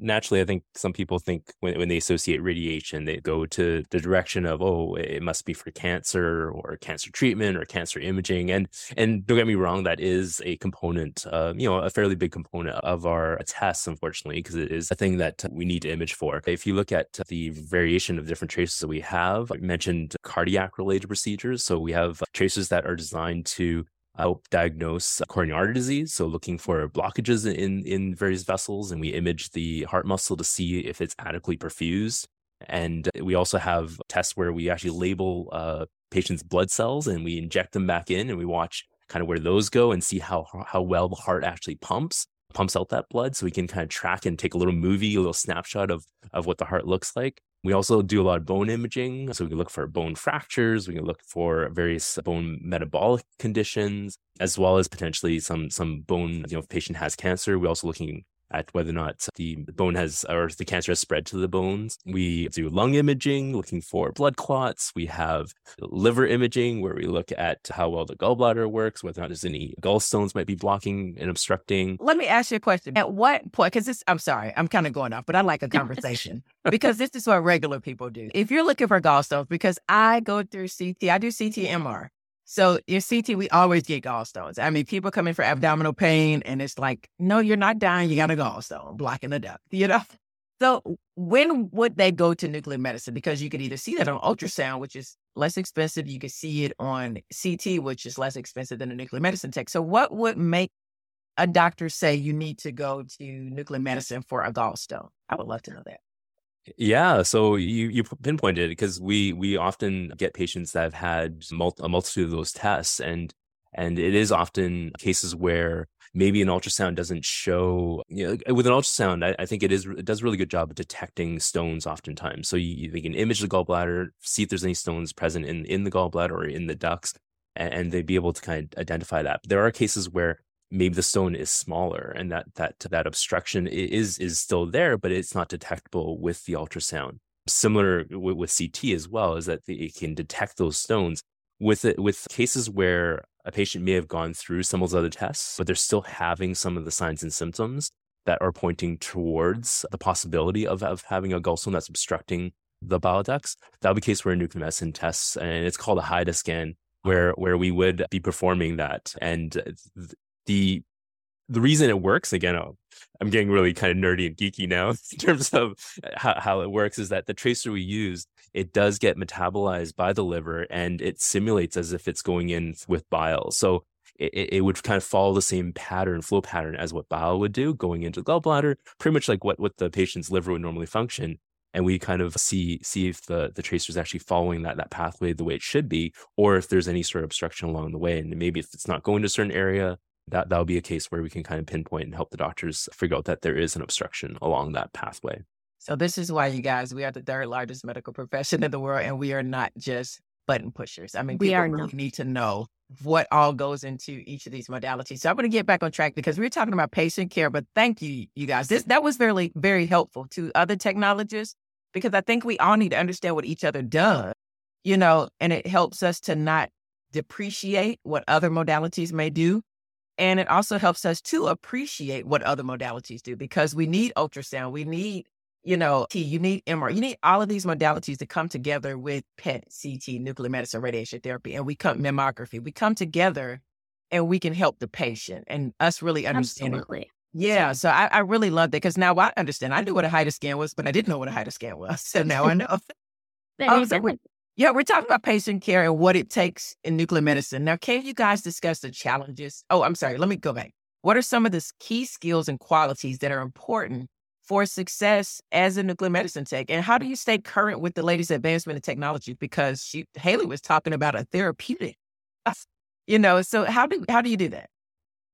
naturally, 0.00 0.40
I 0.40 0.44
think 0.44 0.64
some 0.74 0.92
people 0.92 1.18
think 1.18 1.52
when, 1.60 1.78
when 1.78 1.88
they 1.88 1.98
associate 1.98 2.42
radiation, 2.42 3.04
they 3.04 3.18
go 3.18 3.46
to 3.46 3.84
the 3.90 4.00
direction 4.00 4.46
of, 4.46 4.62
oh, 4.62 4.94
it 4.96 5.22
must 5.22 5.44
be 5.44 5.52
for 5.52 5.70
cancer 5.70 6.50
or 6.50 6.78
cancer 6.80 7.10
treatment 7.12 7.56
or 7.56 7.64
cancer 7.64 8.00
imaging. 8.00 8.50
And 8.50 8.68
and 8.96 9.26
don't 9.26 9.36
get 9.36 9.46
me 9.46 9.54
wrong, 9.54 9.84
that 9.84 10.00
is 10.00 10.40
a 10.44 10.56
component, 10.56 11.26
uh, 11.30 11.52
you 11.56 11.68
know, 11.68 11.78
a 11.78 11.90
fairly 11.90 12.14
big 12.14 12.32
component 12.32 12.76
of 12.76 13.06
our 13.06 13.38
tests, 13.46 13.86
unfortunately, 13.86 14.40
because 14.40 14.56
it 14.56 14.72
is 14.72 14.90
a 14.90 14.94
thing 14.94 15.18
that 15.18 15.44
we 15.50 15.64
need 15.64 15.82
to 15.82 15.90
image 15.90 16.14
for. 16.14 16.42
If 16.46 16.66
you 16.66 16.74
look 16.74 16.92
at 16.92 17.18
the 17.28 17.50
variation 17.50 18.18
of 18.18 18.26
different 18.26 18.50
traces 18.50 18.80
that 18.80 18.88
we 18.88 19.00
have, 19.00 19.52
I 19.52 19.56
mentioned 19.56 20.16
cardiac 20.22 20.78
related 20.78 21.08
procedures. 21.08 21.64
So 21.64 21.78
we 21.78 21.92
have 21.92 22.22
tracers 22.32 22.68
that 22.68 22.86
are 22.86 22.96
designed 22.96 23.46
to 23.46 23.84
help 24.16 24.48
diagnose 24.50 25.20
coronary 25.28 25.56
artery 25.56 25.74
disease. 25.74 26.12
So 26.12 26.26
looking 26.26 26.58
for 26.58 26.88
blockages 26.88 27.52
in, 27.52 27.84
in 27.86 28.14
various 28.14 28.42
vessels, 28.42 28.92
and 28.92 29.00
we 29.00 29.08
image 29.08 29.50
the 29.50 29.84
heart 29.84 30.06
muscle 30.06 30.36
to 30.36 30.44
see 30.44 30.80
if 30.80 31.00
it's 31.00 31.14
adequately 31.18 31.56
perfused. 31.56 32.26
And 32.68 33.08
we 33.22 33.34
also 33.34 33.58
have 33.58 34.00
tests 34.08 34.36
where 34.36 34.52
we 34.52 34.68
actually 34.68 34.90
label 34.90 35.48
uh, 35.52 35.86
patients' 36.10 36.42
blood 36.42 36.70
cells 36.70 37.06
and 37.06 37.24
we 37.24 37.38
inject 37.38 37.72
them 37.72 37.86
back 37.86 38.10
in 38.10 38.28
and 38.28 38.38
we 38.38 38.44
watch 38.44 38.86
kind 39.08 39.22
of 39.22 39.28
where 39.28 39.38
those 39.38 39.68
go 39.68 39.92
and 39.92 40.02
see 40.04 40.18
how 40.18 40.46
how 40.66 40.82
well 40.82 41.08
the 41.08 41.16
heart 41.16 41.44
actually 41.44 41.76
pumps 41.76 42.26
pumps 42.52 42.76
out 42.76 42.88
that 42.88 43.08
blood 43.10 43.34
so 43.34 43.44
we 43.44 43.50
can 43.50 43.66
kind 43.66 43.82
of 43.82 43.88
track 43.88 44.26
and 44.26 44.38
take 44.38 44.54
a 44.54 44.58
little 44.58 44.74
movie 44.74 45.14
a 45.14 45.18
little 45.18 45.32
snapshot 45.32 45.90
of 45.90 46.04
of 46.32 46.46
what 46.46 46.58
the 46.58 46.64
heart 46.64 46.86
looks 46.86 47.14
like 47.16 47.40
we 47.62 47.72
also 47.72 48.02
do 48.02 48.22
a 48.22 48.24
lot 48.24 48.38
of 48.38 48.46
bone 48.46 48.70
imaging. 48.70 49.32
So 49.34 49.44
we 49.44 49.50
can 49.50 49.58
look 49.58 49.70
for 49.70 49.86
bone 49.86 50.14
fractures, 50.14 50.88
we 50.88 50.94
can 50.94 51.04
look 51.04 51.22
for 51.22 51.68
various 51.70 52.18
bone 52.24 52.58
metabolic 52.62 53.24
conditions, 53.38 54.16
as 54.40 54.58
well 54.58 54.78
as 54.78 54.88
potentially 54.88 55.40
some 55.40 55.70
some 55.70 56.00
bone, 56.02 56.44
you 56.48 56.56
know, 56.56 56.58
if 56.60 56.68
patient 56.68 56.98
has 56.98 57.16
cancer. 57.16 57.58
We're 57.58 57.68
also 57.68 57.86
looking 57.86 58.24
at 58.50 58.72
whether 58.72 58.90
or 58.90 58.94
not 58.94 59.26
the 59.36 59.56
bone 59.56 59.94
has 59.94 60.24
or 60.28 60.48
the 60.48 60.64
cancer 60.64 60.92
has 60.92 61.00
spread 61.00 61.26
to 61.26 61.36
the 61.36 61.48
bones. 61.48 61.98
We 62.04 62.48
do 62.48 62.68
lung 62.68 62.94
imaging, 62.94 63.56
looking 63.56 63.80
for 63.80 64.12
blood 64.12 64.36
clots. 64.36 64.92
We 64.94 65.06
have 65.06 65.52
liver 65.78 66.26
imaging, 66.26 66.80
where 66.80 66.94
we 66.94 67.06
look 67.06 67.32
at 67.36 67.68
how 67.72 67.88
well 67.90 68.04
the 68.04 68.16
gallbladder 68.16 68.70
works, 68.70 69.02
whether 69.02 69.20
or 69.20 69.22
not 69.22 69.28
there's 69.28 69.44
any 69.44 69.74
gallstones 69.80 70.34
might 70.34 70.46
be 70.46 70.54
blocking 70.54 71.16
and 71.18 71.30
obstructing. 71.30 71.98
Let 72.00 72.16
me 72.16 72.26
ask 72.26 72.50
you 72.50 72.56
a 72.56 72.60
question. 72.60 72.96
At 72.96 73.12
what 73.12 73.52
point, 73.52 73.72
because 73.72 73.86
this, 73.86 74.02
I'm 74.06 74.18
sorry, 74.18 74.52
I'm 74.56 74.68
kind 74.68 74.86
of 74.86 74.92
going 74.92 75.12
off, 75.12 75.26
but 75.26 75.36
I 75.36 75.40
like 75.42 75.62
a 75.62 75.68
conversation 75.80 76.42
because 76.70 76.98
this 76.98 77.10
is 77.14 77.26
what 77.26 77.42
regular 77.42 77.80
people 77.80 78.10
do. 78.10 78.30
If 78.34 78.50
you're 78.50 78.64
looking 78.64 78.88
for 78.88 79.00
gallstones, 79.00 79.48
because 79.48 79.78
I 79.88 80.20
go 80.20 80.42
through 80.42 80.68
CT, 80.68 81.04
I 81.04 81.18
do 81.18 81.30
CT 81.30 81.68
MR. 81.70 82.08
So 82.52 82.80
your 82.88 83.00
CT, 83.00 83.38
we 83.38 83.48
always 83.50 83.84
get 83.84 84.02
gallstones. 84.02 84.58
I 84.58 84.70
mean, 84.70 84.84
people 84.84 85.12
come 85.12 85.28
in 85.28 85.34
for 85.34 85.44
abdominal 85.44 85.92
pain 85.92 86.42
and 86.44 86.60
it's 86.60 86.80
like, 86.80 87.08
no, 87.16 87.38
you're 87.38 87.56
not 87.56 87.78
dying. 87.78 88.10
You 88.10 88.16
got 88.16 88.32
a 88.32 88.34
gallstone 88.34 88.96
blocking 88.96 89.30
the 89.30 89.38
duct, 89.38 89.60
you 89.70 89.86
know? 89.86 90.00
So 90.60 90.98
when 91.14 91.70
would 91.70 91.96
they 91.96 92.10
go 92.10 92.34
to 92.34 92.48
nuclear 92.48 92.76
medicine? 92.76 93.14
Because 93.14 93.40
you 93.40 93.50
could 93.50 93.62
either 93.62 93.76
see 93.76 93.94
that 93.94 94.08
on 94.08 94.18
ultrasound, 94.18 94.80
which 94.80 94.96
is 94.96 95.16
less 95.36 95.56
expensive. 95.56 96.08
You 96.08 96.18
could 96.18 96.32
see 96.32 96.64
it 96.64 96.72
on 96.80 97.18
CT, 97.40 97.84
which 97.84 98.04
is 98.04 98.18
less 98.18 98.34
expensive 98.34 98.80
than 98.80 98.90
a 98.90 98.96
nuclear 98.96 99.20
medicine 99.20 99.52
tech. 99.52 99.68
So 99.68 99.80
what 99.80 100.12
would 100.12 100.36
make 100.36 100.72
a 101.36 101.46
doctor 101.46 101.88
say 101.88 102.16
you 102.16 102.32
need 102.32 102.58
to 102.58 102.72
go 102.72 103.04
to 103.04 103.24
nuclear 103.24 103.80
medicine 103.80 104.24
for 104.28 104.42
a 104.42 104.52
gallstone? 104.52 105.10
I 105.28 105.36
would 105.36 105.46
love 105.46 105.62
to 105.62 105.70
know 105.70 105.82
that. 105.86 106.00
Yeah, 106.76 107.22
so 107.22 107.56
you 107.56 107.88
you 107.88 108.04
pinpointed 108.04 108.64
it 108.66 108.68
because 108.68 109.00
we 109.00 109.32
we 109.32 109.56
often 109.56 110.12
get 110.16 110.34
patients 110.34 110.72
that 110.72 110.82
have 110.82 110.94
had 110.94 111.42
mul- 111.50 111.74
a 111.80 111.88
multitude 111.88 112.26
of 112.26 112.30
those 112.30 112.52
tests, 112.52 113.00
and 113.00 113.32
and 113.72 113.98
it 113.98 114.14
is 114.14 114.30
often 114.30 114.92
cases 114.98 115.34
where 115.34 115.88
maybe 116.12 116.42
an 116.42 116.48
ultrasound 116.48 116.96
doesn't 116.96 117.24
show. 117.24 118.02
You 118.08 118.38
know, 118.46 118.54
with 118.54 118.66
an 118.66 118.72
ultrasound, 118.72 119.24
I, 119.24 119.34
I 119.42 119.46
think 119.46 119.62
it 119.62 119.72
is 119.72 119.86
it 119.86 120.04
does 120.04 120.20
a 120.20 120.24
really 120.24 120.36
good 120.36 120.50
job 120.50 120.70
of 120.70 120.76
detecting 120.76 121.40
stones. 121.40 121.86
Oftentimes, 121.86 122.48
so 122.48 122.56
you, 122.56 122.90
they 122.90 123.00
can 123.00 123.14
image 123.14 123.40
the 123.40 123.48
gallbladder, 123.48 124.08
see 124.20 124.42
if 124.42 124.50
there's 124.50 124.64
any 124.64 124.74
stones 124.74 125.12
present 125.14 125.46
in 125.46 125.64
in 125.64 125.84
the 125.84 125.90
gallbladder 125.90 126.30
or 126.32 126.44
in 126.44 126.66
the 126.66 126.74
ducts, 126.74 127.14
and, 127.56 127.72
and 127.72 127.92
they'd 127.92 128.06
be 128.06 128.16
able 128.16 128.34
to 128.34 128.42
kind 128.42 128.72
of 128.72 128.78
identify 128.78 129.22
that. 129.22 129.40
But 129.42 129.48
there 129.48 129.64
are 129.64 129.70
cases 129.70 130.10
where 130.10 130.40
maybe 130.70 130.94
the 130.94 131.02
stone 131.02 131.34
is 131.34 131.50
smaller 131.50 132.12
and 132.16 132.30
that 132.30 132.46
that 132.54 132.78
that 132.90 133.06
obstruction 133.06 133.66
is 133.66 134.18
is 134.18 134.38
still 134.38 134.66
there 134.66 134.96
but 134.96 135.10
it's 135.10 135.34
not 135.34 135.48
detectable 135.48 136.18
with 136.18 136.44
the 136.44 136.52
ultrasound. 136.54 137.18
Similar 137.48 138.04
with, 138.10 138.36
with 138.36 138.56
ct 138.56 138.84
as 138.84 139.08
well 139.08 139.36
is 139.36 139.46
that 139.46 139.60
it 139.66 139.94
can 139.94 140.14
detect 140.14 140.56
those 140.56 140.78
stones 140.78 141.22
with 141.58 141.84
it 141.84 141.98
with 141.98 142.26
cases 142.30 142.70
where 142.70 143.24
a 143.44 143.52
patient 143.52 143.84
may 143.84 143.92
have 143.92 144.08
gone 144.08 144.34
through 144.34 144.62
some 144.62 144.82
of 144.82 144.90
those 144.90 144.98
other 144.98 145.08
tests 145.10 145.56
but 145.56 145.66
they're 145.66 145.76
still 145.76 146.02
having 146.02 146.54
some 146.54 146.76
of 146.76 146.84
the 146.84 146.90
signs 146.90 147.22
and 147.22 147.32
symptoms 147.32 147.90
that 148.26 148.38
are 148.40 148.52
pointing 148.52 148.98
towards 148.98 149.84
the 149.90 149.98
possibility 149.98 150.66
of, 150.66 150.82
of 150.82 151.02
having 151.08 151.32
a 151.32 151.40
gallstone 151.40 151.72
that's 151.72 151.88
obstructing 151.88 152.52
the 152.82 152.98
bile 152.98 153.22
ducts. 153.22 153.56
That 153.80 153.90
would 153.90 153.96
be 153.96 154.04
a 154.04 154.10
case 154.12 154.24
where 154.24 154.34
a 154.34 154.36
nuclear 154.36 154.60
medicine 154.60 154.92
tests 154.92 155.36
and 155.36 155.64
it's 155.66 155.76
called 155.76 155.98
a 155.98 156.02
HIDA 156.02 156.34
scan 156.34 156.74
where 157.02 157.32
where 157.32 157.56
we 157.56 157.70
would 157.70 158.04
be 158.10 158.20
performing 158.20 158.76
that 158.76 159.14
and 159.20 159.62
the 160.50 160.82
the 161.48 161.60
reason 161.60 161.90
it 161.90 162.00
works 162.00 162.32
again 162.32 162.56
oh, 162.56 162.76
i'm 163.20 163.30
getting 163.30 163.50
really 163.50 163.72
kind 163.72 163.92
of 163.92 163.98
nerdy 163.98 164.26
and 164.26 164.36
geeky 164.36 164.68
now 164.68 164.90
in 165.12 165.18
terms 165.18 165.50
of 165.50 165.72
uh, 166.04 166.08
how, 166.16 166.34
how 166.38 166.60
it 166.60 166.70
works 166.70 166.98
is 166.98 167.08
that 167.08 167.26
the 167.26 167.34
tracer 167.34 167.72
we 167.72 167.82
use 167.82 168.26
it 168.52 168.72
does 168.72 168.98
get 168.98 169.16
metabolized 169.16 169.96
by 169.96 170.12
the 170.12 170.24
liver 170.24 170.62
and 170.70 171.00
it 171.00 171.20
simulates 171.20 171.76
as 171.76 171.92
if 171.92 172.08
it's 172.08 172.22
going 172.22 172.50
in 172.50 172.74
with 172.88 173.08
bile. 173.10 173.50
So 173.50 173.84
it, 174.18 174.54
it 174.54 174.60
would 174.64 174.82
kind 174.82 174.96
of 174.96 175.04
follow 175.04 175.32
the 175.32 175.42
same 175.42 175.72
pattern 175.72 176.20
flow 176.22 176.42
pattern 176.42 176.76
as 176.76 176.92
what 176.92 177.08
bile 177.08 177.38
would 177.38 177.52
do 177.52 177.74
going 177.74 178.02
into 178.02 178.20
the 178.20 178.24
gallbladder 178.24 178.76
pretty 178.98 179.14
much 179.14 179.28
like 179.28 179.44
what, 179.44 179.60
what 179.60 179.76
the 179.78 179.90
patient's 179.90 180.30
liver 180.30 180.52
would 180.52 180.62
normally 180.62 180.86
function. 180.86 181.38
And 181.72 181.84
we 181.84 182.00
kind 182.00 182.20
of 182.20 182.34
see 182.34 182.80
see 182.82 183.08
if 183.08 183.26
the 183.26 183.52
the 183.54 183.62
tracer 183.62 183.92
is 183.92 183.96
actually 183.96 184.20
following 184.20 184.62
that 184.62 184.76
that 184.78 184.90
pathway 184.90 185.32
the 185.32 185.44
way 185.44 185.54
it 185.54 185.62
should 185.62 185.88
be 185.88 186.12
or 186.36 186.56
if 186.56 186.68
there's 186.68 186.88
any 186.88 187.04
sort 187.04 187.22
of 187.22 187.28
obstruction 187.28 187.68
along 187.68 187.92
the 187.92 187.98
way. 187.98 188.18
And 188.18 188.36
maybe 188.36 188.58
if 188.58 188.74
it's 188.74 188.88
not 188.88 189.04
going 189.04 189.22
to 189.22 189.26
a 189.26 189.28
certain 189.28 189.52
area 189.52 189.96
that 190.30 190.48
that'll 190.48 190.64
be 190.64 190.76
a 190.76 190.82
case 190.82 191.06
where 191.06 191.22
we 191.22 191.30
can 191.30 191.42
kind 191.42 191.60
of 191.60 191.66
pinpoint 191.66 192.06
and 192.06 192.14
help 192.14 192.30
the 192.30 192.36
doctors 192.36 192.88
figure 192.92 193.16
out 193.16 193.24
that 193.26 193.42
there 193.42 193.56
is 193.56 193.76
an 193.76 193.82
obstruction 193.82 194.38
along 194.40 194.72
that 194.72 194.92
pathway. 194.92 195.42
So 195.78 195.96
this 195.96 196.18
is 196.18 196.30
why 196.30 196.48
you 196.48 196.60
guys, 196.60 196.94
we 196.94 197.04
are 197.04 197.10
the 197.10 197.22
third 197.22 197.46
largest 197.46 197.84
medical 197.86 198.12
profession 198.12 198.62
in 198.62 198.70
the 198.70 198.78
world, 198.78 199.02
and 199.02 199.18
we 199.18 199.32
are 199.32 199.42
not 199.42 199.72
just 199.78 200.20
button 200.46 200.72
pushers. 200.72 201.14
I 201.14 201.22
mean, 201.22 201.38
we 201.38 201.54
are 201.54 201.68
really 201.68 201.90
need 201.92 202.14
to 202.14 202.24
know 202.24 202.66
what 203.02 203.28
all 203.30 203.52
goes 203.52 203.84
into 203.84 204.22
each 204.26 204.46
of 204.46 204.52
these 204.52 204.68
modalities. 204.68 205.20
So 205.20 205.30
I'm 205.30 205.36
going 205.36 205.48
to 205.48 205.48
get 205.48 205.64
back 205.64 205.82
on 205.82 205.92
track 205.92 206.14
because 206.14 206.38
we 206.38 206.46
are 206.46 206.50
talking 206.50 206.74
about 206.74 206.90
patient 206.90 207.30
care, 207.30 207.48
but 207.48 207.64
thank 207.74 208.02
you, 208.02 208.26
you 208.34 208.46
guys. 208.46 208.68
This 208.68 208.82
that 208.84 209.02
was 209.02 209.16
very, 209.16 209.52
very 209.54 209.86
helpful 209.86 210.26
to 210.30 210.50
other 210.54 210.76
technologists 210.76 211.54
because 211.94 212.14
I 212.14 212.20
think 212.20 212.44
we 212.44 212.58
all 212.58 212.76
need 212.76 212.90
to 212.90 212.98
understand 212.98 213.34
what 213.36 213.44
each 213.44 213.64
other 213.64 213.80
does, 213.80 214.34
you 214.84 214.96
know, 214.96 215.28
and 215.38 215.52
it 215.52 215.66
helps 215.66 216.02
us 216.02 216.20
to 216.22 216.34
not 216.34 216.70
depreciate 217.12 218.00
what 218.02 218.24
other 218.28 218.50
modalities 218.50 219.12
may 219.12 219.30
do 219.30 219.62
and 220.20 220.38
it 220.38 220.48
also 220.48 220.78
helps 220.78 221.06
us 221.06 221.20
to 221.22 221.46
appreciate 221.46 222.26
what 222.26 222.42
other 222.42 222.62
modalities 222.62 223.22
do 223.22 223.34
because 223.36 223.74
we 223.74 223.86
need 223.86 224.12
ultrasound, 224.16 224.70
we 224.70 224.84
need, 224.84 225.26
you 225.64 225.78
know, 225.78 226.06
T, 226.10 226.20
you 226.20 226.38
need 226.38 226.62
MR, 226.66 226.94
you 226.94 227.00
need 227.00 227.16
all 227.22 227.40
of 227.40 227.48
these 227.48 227.64
modalities 227.64 228.18
to 228.18 228.26
come 228.26 228.48
together 228.48 228.98
with 228.98 229.24
PET, 229.38 229.64
CT, 229.82 230.20
nuclear 230.20 230.50
medicine, 230.50 230.82
radiation 230.82 231.20
therapy, 231.20 231.54
and 231.54 231.64
we 231.64 231.74
come 231.74 232.00
mammography. 232.00 232.62
We 232.62 232.70
come 232.70 232.94
together 232.94 233.62
and 234.10 234.28
we 234.28 234.38
can 234.38 234.52
help 234.52 234.78
the 234.78 234.88
patient 234.88 235.44
and 235.46 235.72
us 235.80 236.02
really 236.02 236.26
understanding. 236.26 236.80
Absolutely. 236.80 237.10
Yeah, 237.32 237.72
so 237.72 237.88
I, 237.88 238.08
I 238.12 238.18
really 238.18 238.50
love 238.50 238.72
that 238.72 238.76
because 238.76 238.98
now 238.98 239.16
I 239.16 239.32
understand. 239.38 239.72
I 239.72 239.80
knew 239.80 239.94
what 239.94 240.04
a 240.04 240.08
HIDA 240.08 240.32
scan 240.32 240.58
was, 240.58 240.74
but 240.74 240.86
I 240.86 240.92
didn't 240.92 241.08
know 241.08 241.18
what 241.18 241.28
a 241.28 241.32
HIDA 241.32 241.52
scan 241.52 241.78
was. 241.78 242.00
So 242.06 242.22
now 242.22 242.44
I 242.44 242.54
know. 242.54 242.66
oh, 243.60 243.84
so 243.84 244.00
yeah, 244.60 244.72
we're 244.72 244.82
talking 244.82 245.06
about 245.06 245.22
patient 245.22 245.62
care 245.62 245.84
and 245.84 245.98
what 245.98 246.16
it 246.16 246.28
takes 246.28 246.76
in 246.84 246.94
nuclear 246.94 247.22
medicine. 247.22 247.64
Now, 247.64 247.78
can 247.78 248.04
you 248.04 248.12
guys 248.12 248.42
discuss 248.42 248.80
the 248.80 248.90
challenges? 248.90 249.64
Oh, 249.70 249.84
I'm 249.84 249.94
sorry. 249.94 250.18
Let 250.18 250.28
me 250.28 250.36
go 250.36 250.52
back. 250.52 250.72
What 251.00 251.16
are 251.16 251.22
some 251.22 251.46
of 251.46 251.52
the 251.52 251.66
key 251.78 252.04
skills 252.04 252.46
and 252.46 252.60
qualities 252.60 253.20
that 253.20 253.32
are 253.32 253.40
important 253.40 254.10
for 254.42 254.66
success 254.66 255.40
as 255.50 255.78
a 255.78 255.82
nuclear 255.82 256.10
medicine 256.10 256.44
tech? 256.44 256.66
And 256.68 256.84
how 256.84 256.98
do 256.98 257.06
you 257.06 257.16
stay 257.16 257.38
current 257.38 257.80
with 257.80 257.94
the 257.94 258.02
latest 258.02 258.30
advancement 258.30 258.76
in 258.76 258.82
technology? 258.82 259.32
Because 259.32 259.82
she, 259.82 260.04
Haley 260.12 260.44
was 260.44 260.60
talking 260.60 260.92
about 260.92 261.14
a 261.14 261.24
therapeutic, 261.32 261.96
you 263.06 263.18
know. 263.18 263.40
So 263.40 263.64
how 263.64 263.86
do 263.86 264.04
how 264.10 264.20
do 264.20 264.28
you 264.28 264.36
do 264.36 264.50
that? 264.50 264.68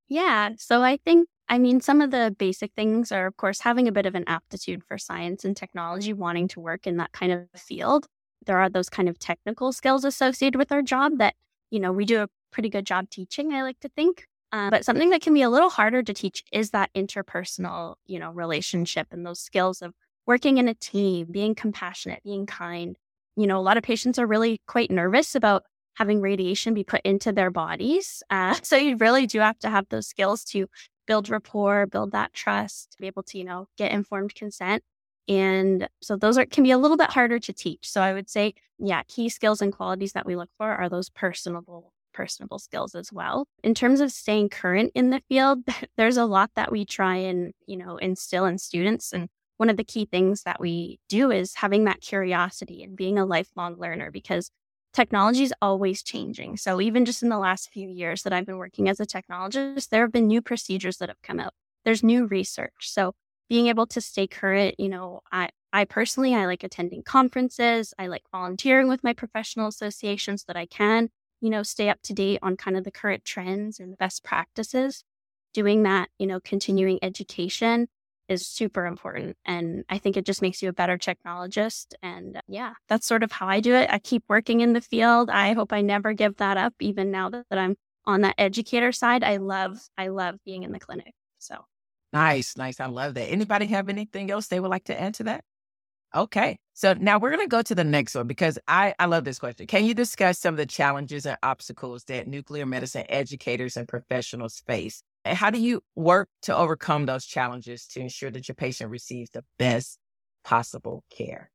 Yeah. 0.07 0.51
So 0.57 0.85
I 0.85 0.99
think 1.05 1.27
I 1.49 1.59
mean, 1.59 1.81
some 1.81 2.01
of 2.01 2.13
the 2.13 2.33
basic 2.39 2.75
things 2.75 3.11
are, 3.11 3.27
of 3.27 3.37
course, 3.37 3.59
having 3.59 3.89
a 3.89 3.93
bit 3.93 4.07
of 4.07 4.15
an 4.15 4.23
aptitude 4.29 4.85
for 4.85 4.99
science 4.99 5.45
and 5.45 5.57
technology, 5.57 6.13
wanting 6.13 6.47
to 6.47 6.61
work 6.61 6.87
in 6.87 6.99
that 6.99 7.11
kind 7.11 7.33
of 7.33 7.49
field 7.57 8.07
there 8.47 8.59
are 8.59 8.69
those 8.69 8.89
kind 8.89 9.09
of 9.09 9.19
technical 9.19 9.73
skills 9.73 10.05
associated 10.05 10.59
with 10.59 10.73
our 10.73 10.83
job 10.83 11.19
that, 11.19 11.35
you 11.71 11.81
know, 11.81 11.93
we 11.93 12.05
do 12.05 12.23
a 12.23 12.29
pretty 12.51 12.69
good 12.69 12.87
job 12.87 13.11
teaching, 13.11 13.53
I 13.53 13.63
like 13.63 13.81
to 13.81 13.89
think. 13.89 14.27
Uh, 14.53 14.71
but 14.71 14.85
something 14.85 15.11
that 15.11 15.21
can 15.21 15.35
be 15.35 15.43
a 15.43 15.51
little 15.51 15.71
harder 15.71 16.03
to 16.03 16.15
teach 16.15 16.45
is 16.53 16.71
that 16.71 16.91
interpersonal, 16.95 17.97
you 18.07 18.19
know, 18.19 18.31
relationship 18.31 19.09
and 19.11 19.27
those 19.27 19.41
skills 19.41 19.83
of 19.83 19.93
working 20.27 20.59
in 20.59 20.69
a 20.69 20.75
team, 20.75 21.29
being 21.31 21.55
compassionate, 21.55 22.23
being 22.25 22.47
kind. 22.47 22.97
You 23.37 23.47
know, 23.47 23.59
a 23.59 23.63
lot 23.63 23.77
of 23.77 23.83
patients 23.83 24.19
are 24.19 24.27
really 24.27 24.61
quite 24.67 24.91
nervous 24.91 25.35
about 25.35 25.65
having 25.95 26.21
radiation 26.21 26.75
be 26.75 26.85
put 26.85 27.01
into 27.03 27.33
their 27.33 27.51
bodies. 27.51 28.23
Uh, 28.31 28.55
so 28.63 28.77
you 28.77 28.97
really 28.97 29.27
do 29.27 29.41
have 29.41 29.59
to 29.61 29.71
have 29.71 29.87
those 29.89 30.07
skills 30.07 30.45
to 30.45 30.67
build 31.07 31.29
rapport, 31.29 31.87
build 31.87 32.13
that 32.13 32.33
trust, 32.33 32.93
to 32.93 32.99
be 32.99 33.07
able 33.07 33.23
to, 33.25 33.39
you 33.39 33.45
know, 33.45 33.67
get 33.77 33.93
informed 33.93 34.35
consent. 34.35 34.83
And 35.29 35.89
so 36.03 36.17
those 36.17 36.39
are 36.39 36.47
can 36.47 36.65
be 36.65 36.71
a 36.71 36.79
little 36.79 36.97
bit 36.97 37.11
harder 37.11 37.39
to 37.39 37.53
teach. 37.53 37.89
So 37.89 38.01
I 38.01 38.13
would 38.13 38.31
say, 38.31 38.55
yeah, 38.79 39.03
key 39.09 39.29
skills 39.29 39.61
and 39.61 39.73
qualities 39.73 40.13
that 40.13 40.27
we 40.27 40.37
look 40.37 40.51
for 40.57 40.71
are 40.71 40.89
those 40.89 41.11
personable 41.11 41.93
personable 42.13 42.59
skills 42.59 42.95
as 42.95 43.13
well. 43.13 43.47
In 43.63 43.75
terms 43.75 44.01
of 44.01 44.11
staying 44.11 44.49
current 44.49 44.91
in 44.95 45.11
the 45.11 45.21
field, 45.29 45.65
there's 45.97 46.17
a 46.17 46.25
lot 46.25 46.51
that 46.57 46.73
we 46.73 46.85
try 46.85 47.17
and, 47.17 47.53
you 47.67 47.77
know, 47.77 47.99
instill 47.99 48.47
in 48.47 48.59
students 48.59 49.13
and 49.13 49.29
one 49.59 49.71
of 49.71 49.77
the 49.77 49.85
key 49.85 50.07
things 50.07 50.43
that 50.43 50.61
we 50.61 50.99
do 51.09 51.31
is 51.31 51.55
having 51.55 51.85
that 51.85 52.01
curiosity 52.01 52.83
and 52.83 52.97
being 52.97 53.19
a 53.19 53.25
lifelong 53.25 53.77
learner 53.79 54.11
because 54.11 54.51
technology 54.93 55.43
is 55.43 55.55
always 55.63 56.03
changing. 56.03 56.57
So 56.57 56.81
even 56.81 57.05
just 57.05 57.23
in 57.23 57.29
the 57.29 57.39
last 57.39 57.71
few 57.71 57.89
years 57.89 58.23
that 58.23 58.33
I've 58.33 58.47
been 58.47 58.59
working 58.59 58.89
as 58.89 59.01
a 59.01 59.07
technologist, 59.07 59.89
there 59.89 60.03
have 60.03 60.13
been 60.13 60.27
new 60.27 60.43
procedures 60.43 60.99
that 60.99 61.09
have 61.09 61.23
come 61.23 61.41
out. 61.41 61.53
There's 61.85 62.03
new 62.03 62.27
research. 62.27 62.73
So 62.81 63.15
being 63.49 63.69
able 63.69 63.87
to 63.89 64.01
stay 64.01 64.27
current, 64.27 64.75
you 64.79 64.89
know, 64.89 65.21
I, 65.31 65.51
I 65.73 65.85
personally, 65.85 66.35
I 66.35 66.47
like 66.47 66.65
attending 66.65 67.03
conferences. 67.03 67.95
I 67.99 68.07
like 68.09 68.25
volunteering 68.33 68.89
with 68.89 69.05
my 69.05 69.13
professional 69.13 69.69
associations 69.69 70.43
so 70.43 70.45
that 70.49 70.57
I 70.57 70.67
can, 70.67 71.11
you 71.41 71.51
know, 71.51 71.63
stay 71.63 71.89
up 71.89 71.99
to 72.05 72.13
date 72.13 72.41
on 72.43 72.57
kind 72.57 72.77
of 72.77 72.85
the 72.85 72.91
current 72.91 73.25
trends 73.25 73.79
and 73.79 73.93
the 73.93 73.97
best 73.97 74.25
practices. 74.25 75.05
Doing 75.55 75.85
that, 75.85 76.09
you 76.19 76.27
know, 76.27 76.41
continuing 76.41 76.99
education 77.03 77.89
is 78.29 78.47
super 78.47 78.87
important. 78.87 79.37
And 79.45 79.85
I 79.89 79.99
think 79.99 80.17
it 80.17 80.27
just 80.27 80.43
makes 80.43 80.61
you 80.61 80.69
a 80.69 80.73
better 80.73 80.99
technologist. 80.99 81.95
And 82.03 82.41
yeah, 82.49 82.73
that's 82.89 83.07
sort 83.07 83.23
of 83.23 83.31
how 83.31 83.47
I 83.47 83.61
do 83.61 83.75
it. 83.75 83.89
I 83.91 83.99
keep 83.99 84.25
working 84.29 84.61
in 84.61 84.73
the 84.73 84.81
field. 84.81 85.31
I 85.31 85.53
hope 85.53 85.73
I 85.73 85.83
never 85.83 86.13
give 86.13 86.37
that 86.39 86.57
up, 86.57 86.75
even 86.81 87.11
now 87.11 87.31
that, 87.31 87.47
that 87.51 87.59
I'm 87.59 87.77
on 88.05 88.23
that 88.23 88.35
educator 88.39 88.93
side. 88.93 89.23
I 89.23 89.37
love, 89.37 89.79
I 89.97 90.09
love 90.09 90.37
being 90.45 90.65
in 90.65 90.73
the 90.73 90.81
clinic. 90.81 91.15
So 91.39 91.65
nice, 92.17 92.57
nice. 92.57 92.81
I 92.81 92.87
love 92.87 93.15
that. 93.15 93.31
Anybody 93.31 93.67
have 93.67 93.89
anything 93.89 94.31
else 94.31 94.47
they 94.47 94.61
would 94.61 94.71
like 94.71 94.85
to 94.85 95.01
add 95.01 95.15
to 95.15 95.25
that? 95.25 95.45
Okay. 96.15 96.59
So 96.73 96.95
now 96.95 97.19
we're 97.19 97.31
going 97.31 97.45
to 97.45 97.49
go 97.49 97.63
to 97.63 97.75
the 97.75 97.85
next 97.85 98.15
one 98.15 98.27
because 98.27 98.59
I, 98.67 98.95
I 98.99 99.07
love 99.07 99.25
this 99.25 99.39
question. 99.39 99.67
Can 99.67 99.85
you 99.85 99.93
discuss 99.93 100.39
some 100.39 100.55
of 100.55 100.59
the 100.59 100.67
challenges 100.67 101.27
and 101.27 101.37
obstacles 101.43 102.05
that 102.05 102.27
nuclear 102.27 102.65
medicine 102.65 103.05
educators 103.09 103.77
and 103.77 103.87
professionals 103.87 104.63
face 104.67 105.03
and 105.27 105.37
how 105.37 105.51
do 105.51 105.59
you 105.59 105.83
work 105.97 106.29
to 106.43 106.57
overcome 106.57 107.05
those 107.05 107.27
challenges 107.27 107.87
to 107.89 108.01
ensure 108.01 108.31
that 108.31 108.47
your 108.49 108.55
patient 108.55 108.91
receives 108.91 109.31
the 109.31 109.45
best 109.59 109.99
possible 110.45 111.05
care? 111.11 111.51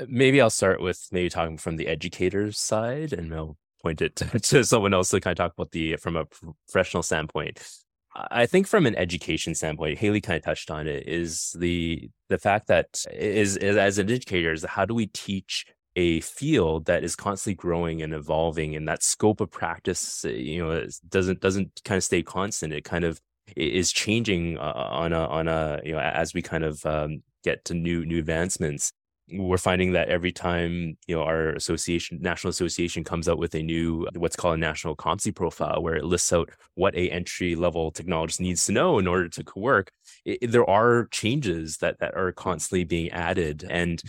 Uh, 0.00 0.06
maybe 0.08 0.40
I'll 0.40 0.50
start 0.50 0.80
with 0.80 1.06
maybe 1.12 1.28
talking 1.28 1.58
from 1.58 1.76
the 1.76 1.86
educator's 1.86 2.58
side 2.58 3.12
and 3.12 3.32
I'll 3.34 3.58
point 3.82 4.00
it 4.00 4.16
to, 4.16 4.40
to 4.40 4.64
someone 4.64 4.94
else 4.94 5.10
to 5.10 5.20
kind 5.20 5.38
of 5.38 5.44
talk 5.44 5.52
about 5.52 5.72
the 5.72 5.96
from 5.96 6.16
a 6.16 6.24
professional 6.66 7.02
standpoint. 7.02 7.60
I 8.14 8.46
think 8.46 8.66
from 8.66 8.86
an 8.86 8.94
education 8.96 9.54
standpoint, 9.54 9.98
Haley 9.98 10.20
kind 10.20 10.36
of 10.36 10.44
touched 10.44 10.70
on 10.70 10.86
it, 10.86 11.08
is 11.08 11.54
the 11.58 12.10
the 12.28 12.38
fact 12.38 12.66
that 12.68 13.04
is, 13.12 13.56
is 13.56 13.76
as 13.76 13.98
is 13.98 14.64
how 14.64 14.84
do 14.84 14.94
we 14.94 15.06
teach 15.06 15.66
a 15.96 16.20
field 16.20 16.86
that 16.86 17.04
is 17.04 17.14
constantly 17.16 17.54
growing 17.54 18.02
and 18.02 18.14
evolving 18.14 18.74
and 18.74 18.88
that 18.88 19.02
scope 19.02 19.40
of 19.40 19.50
practice 19.50 20.24
you 20.24 20.64
know 20.64 20.86
doesn't 21.10 21.40
doesn't 21.40 21.82
kind 21.84 21.98
of 21.98 22.04
stay 22.04 22.22
constant 22.22 22.72
it 22.72 22.82
kind 22.82 23.04
of 23.04 23.20
is 23.56 23.92
changing 23.92 24.56
uh, 24.56 24.72
on 24.90 25.12
a 25.12 25.26
on 25.26 25.48
a 25.48 25.80
you 25.84 25.92
know 25.92 25.98
as 25.98 26.32
we 26.32 26.40
kind 26.40 26.64
of 26.64 26.84
um, 26.86 27.22
get 27.44 27.64
to 27.64 27.74
new 27.74 28.06
new 28.06 28.18
advancements 28.18 28.92
we're 29.32 29.58
finding 29.58 29.92
that 29.92 30.08
every 30.08 30.32
time 30.32 30.96
you 31.06 31.16
know 31.16 31.22
our 31.22 31.50
association 31.50 32.18
national 32.20 32.50
association 32.50 33.04
comes 33.04 33.28
out 33.28 33.38
with 33.38 33.54
a 33.54 33.62
new 33.62 34.06
what's 34.14 34.36
called 34.36 34.54
a 34.54 34.58
national 34.58 34.94
competency 34.94 35.32
profile 35.32 35.82
where 35.82 35.96
it 35.96 36.04
lists 36.04 36.32
out 36.32 36.50
what 36.74 36.94
a 36.94 37.10
entry 37.10 37.54
level 37.54 37.92
technologist 37.92 38.40
needs 38.40 38.66
to 38.66 38.72
know 38.72 38.98
in 38.98 39.06
order 39.06 39.28
to 39.28 39.44
work 39.56 39.90
it, 40.24 40.50
there 40.50 40.68
are 40.68 41.06
changes 41.06 41.78
that 41.78 41.98
that 42.00 42.14
are 42.14 42.32
constantly 42.32 42.84
being 42.84 43.10
added. 43.10 43.64
And 43.68 44.02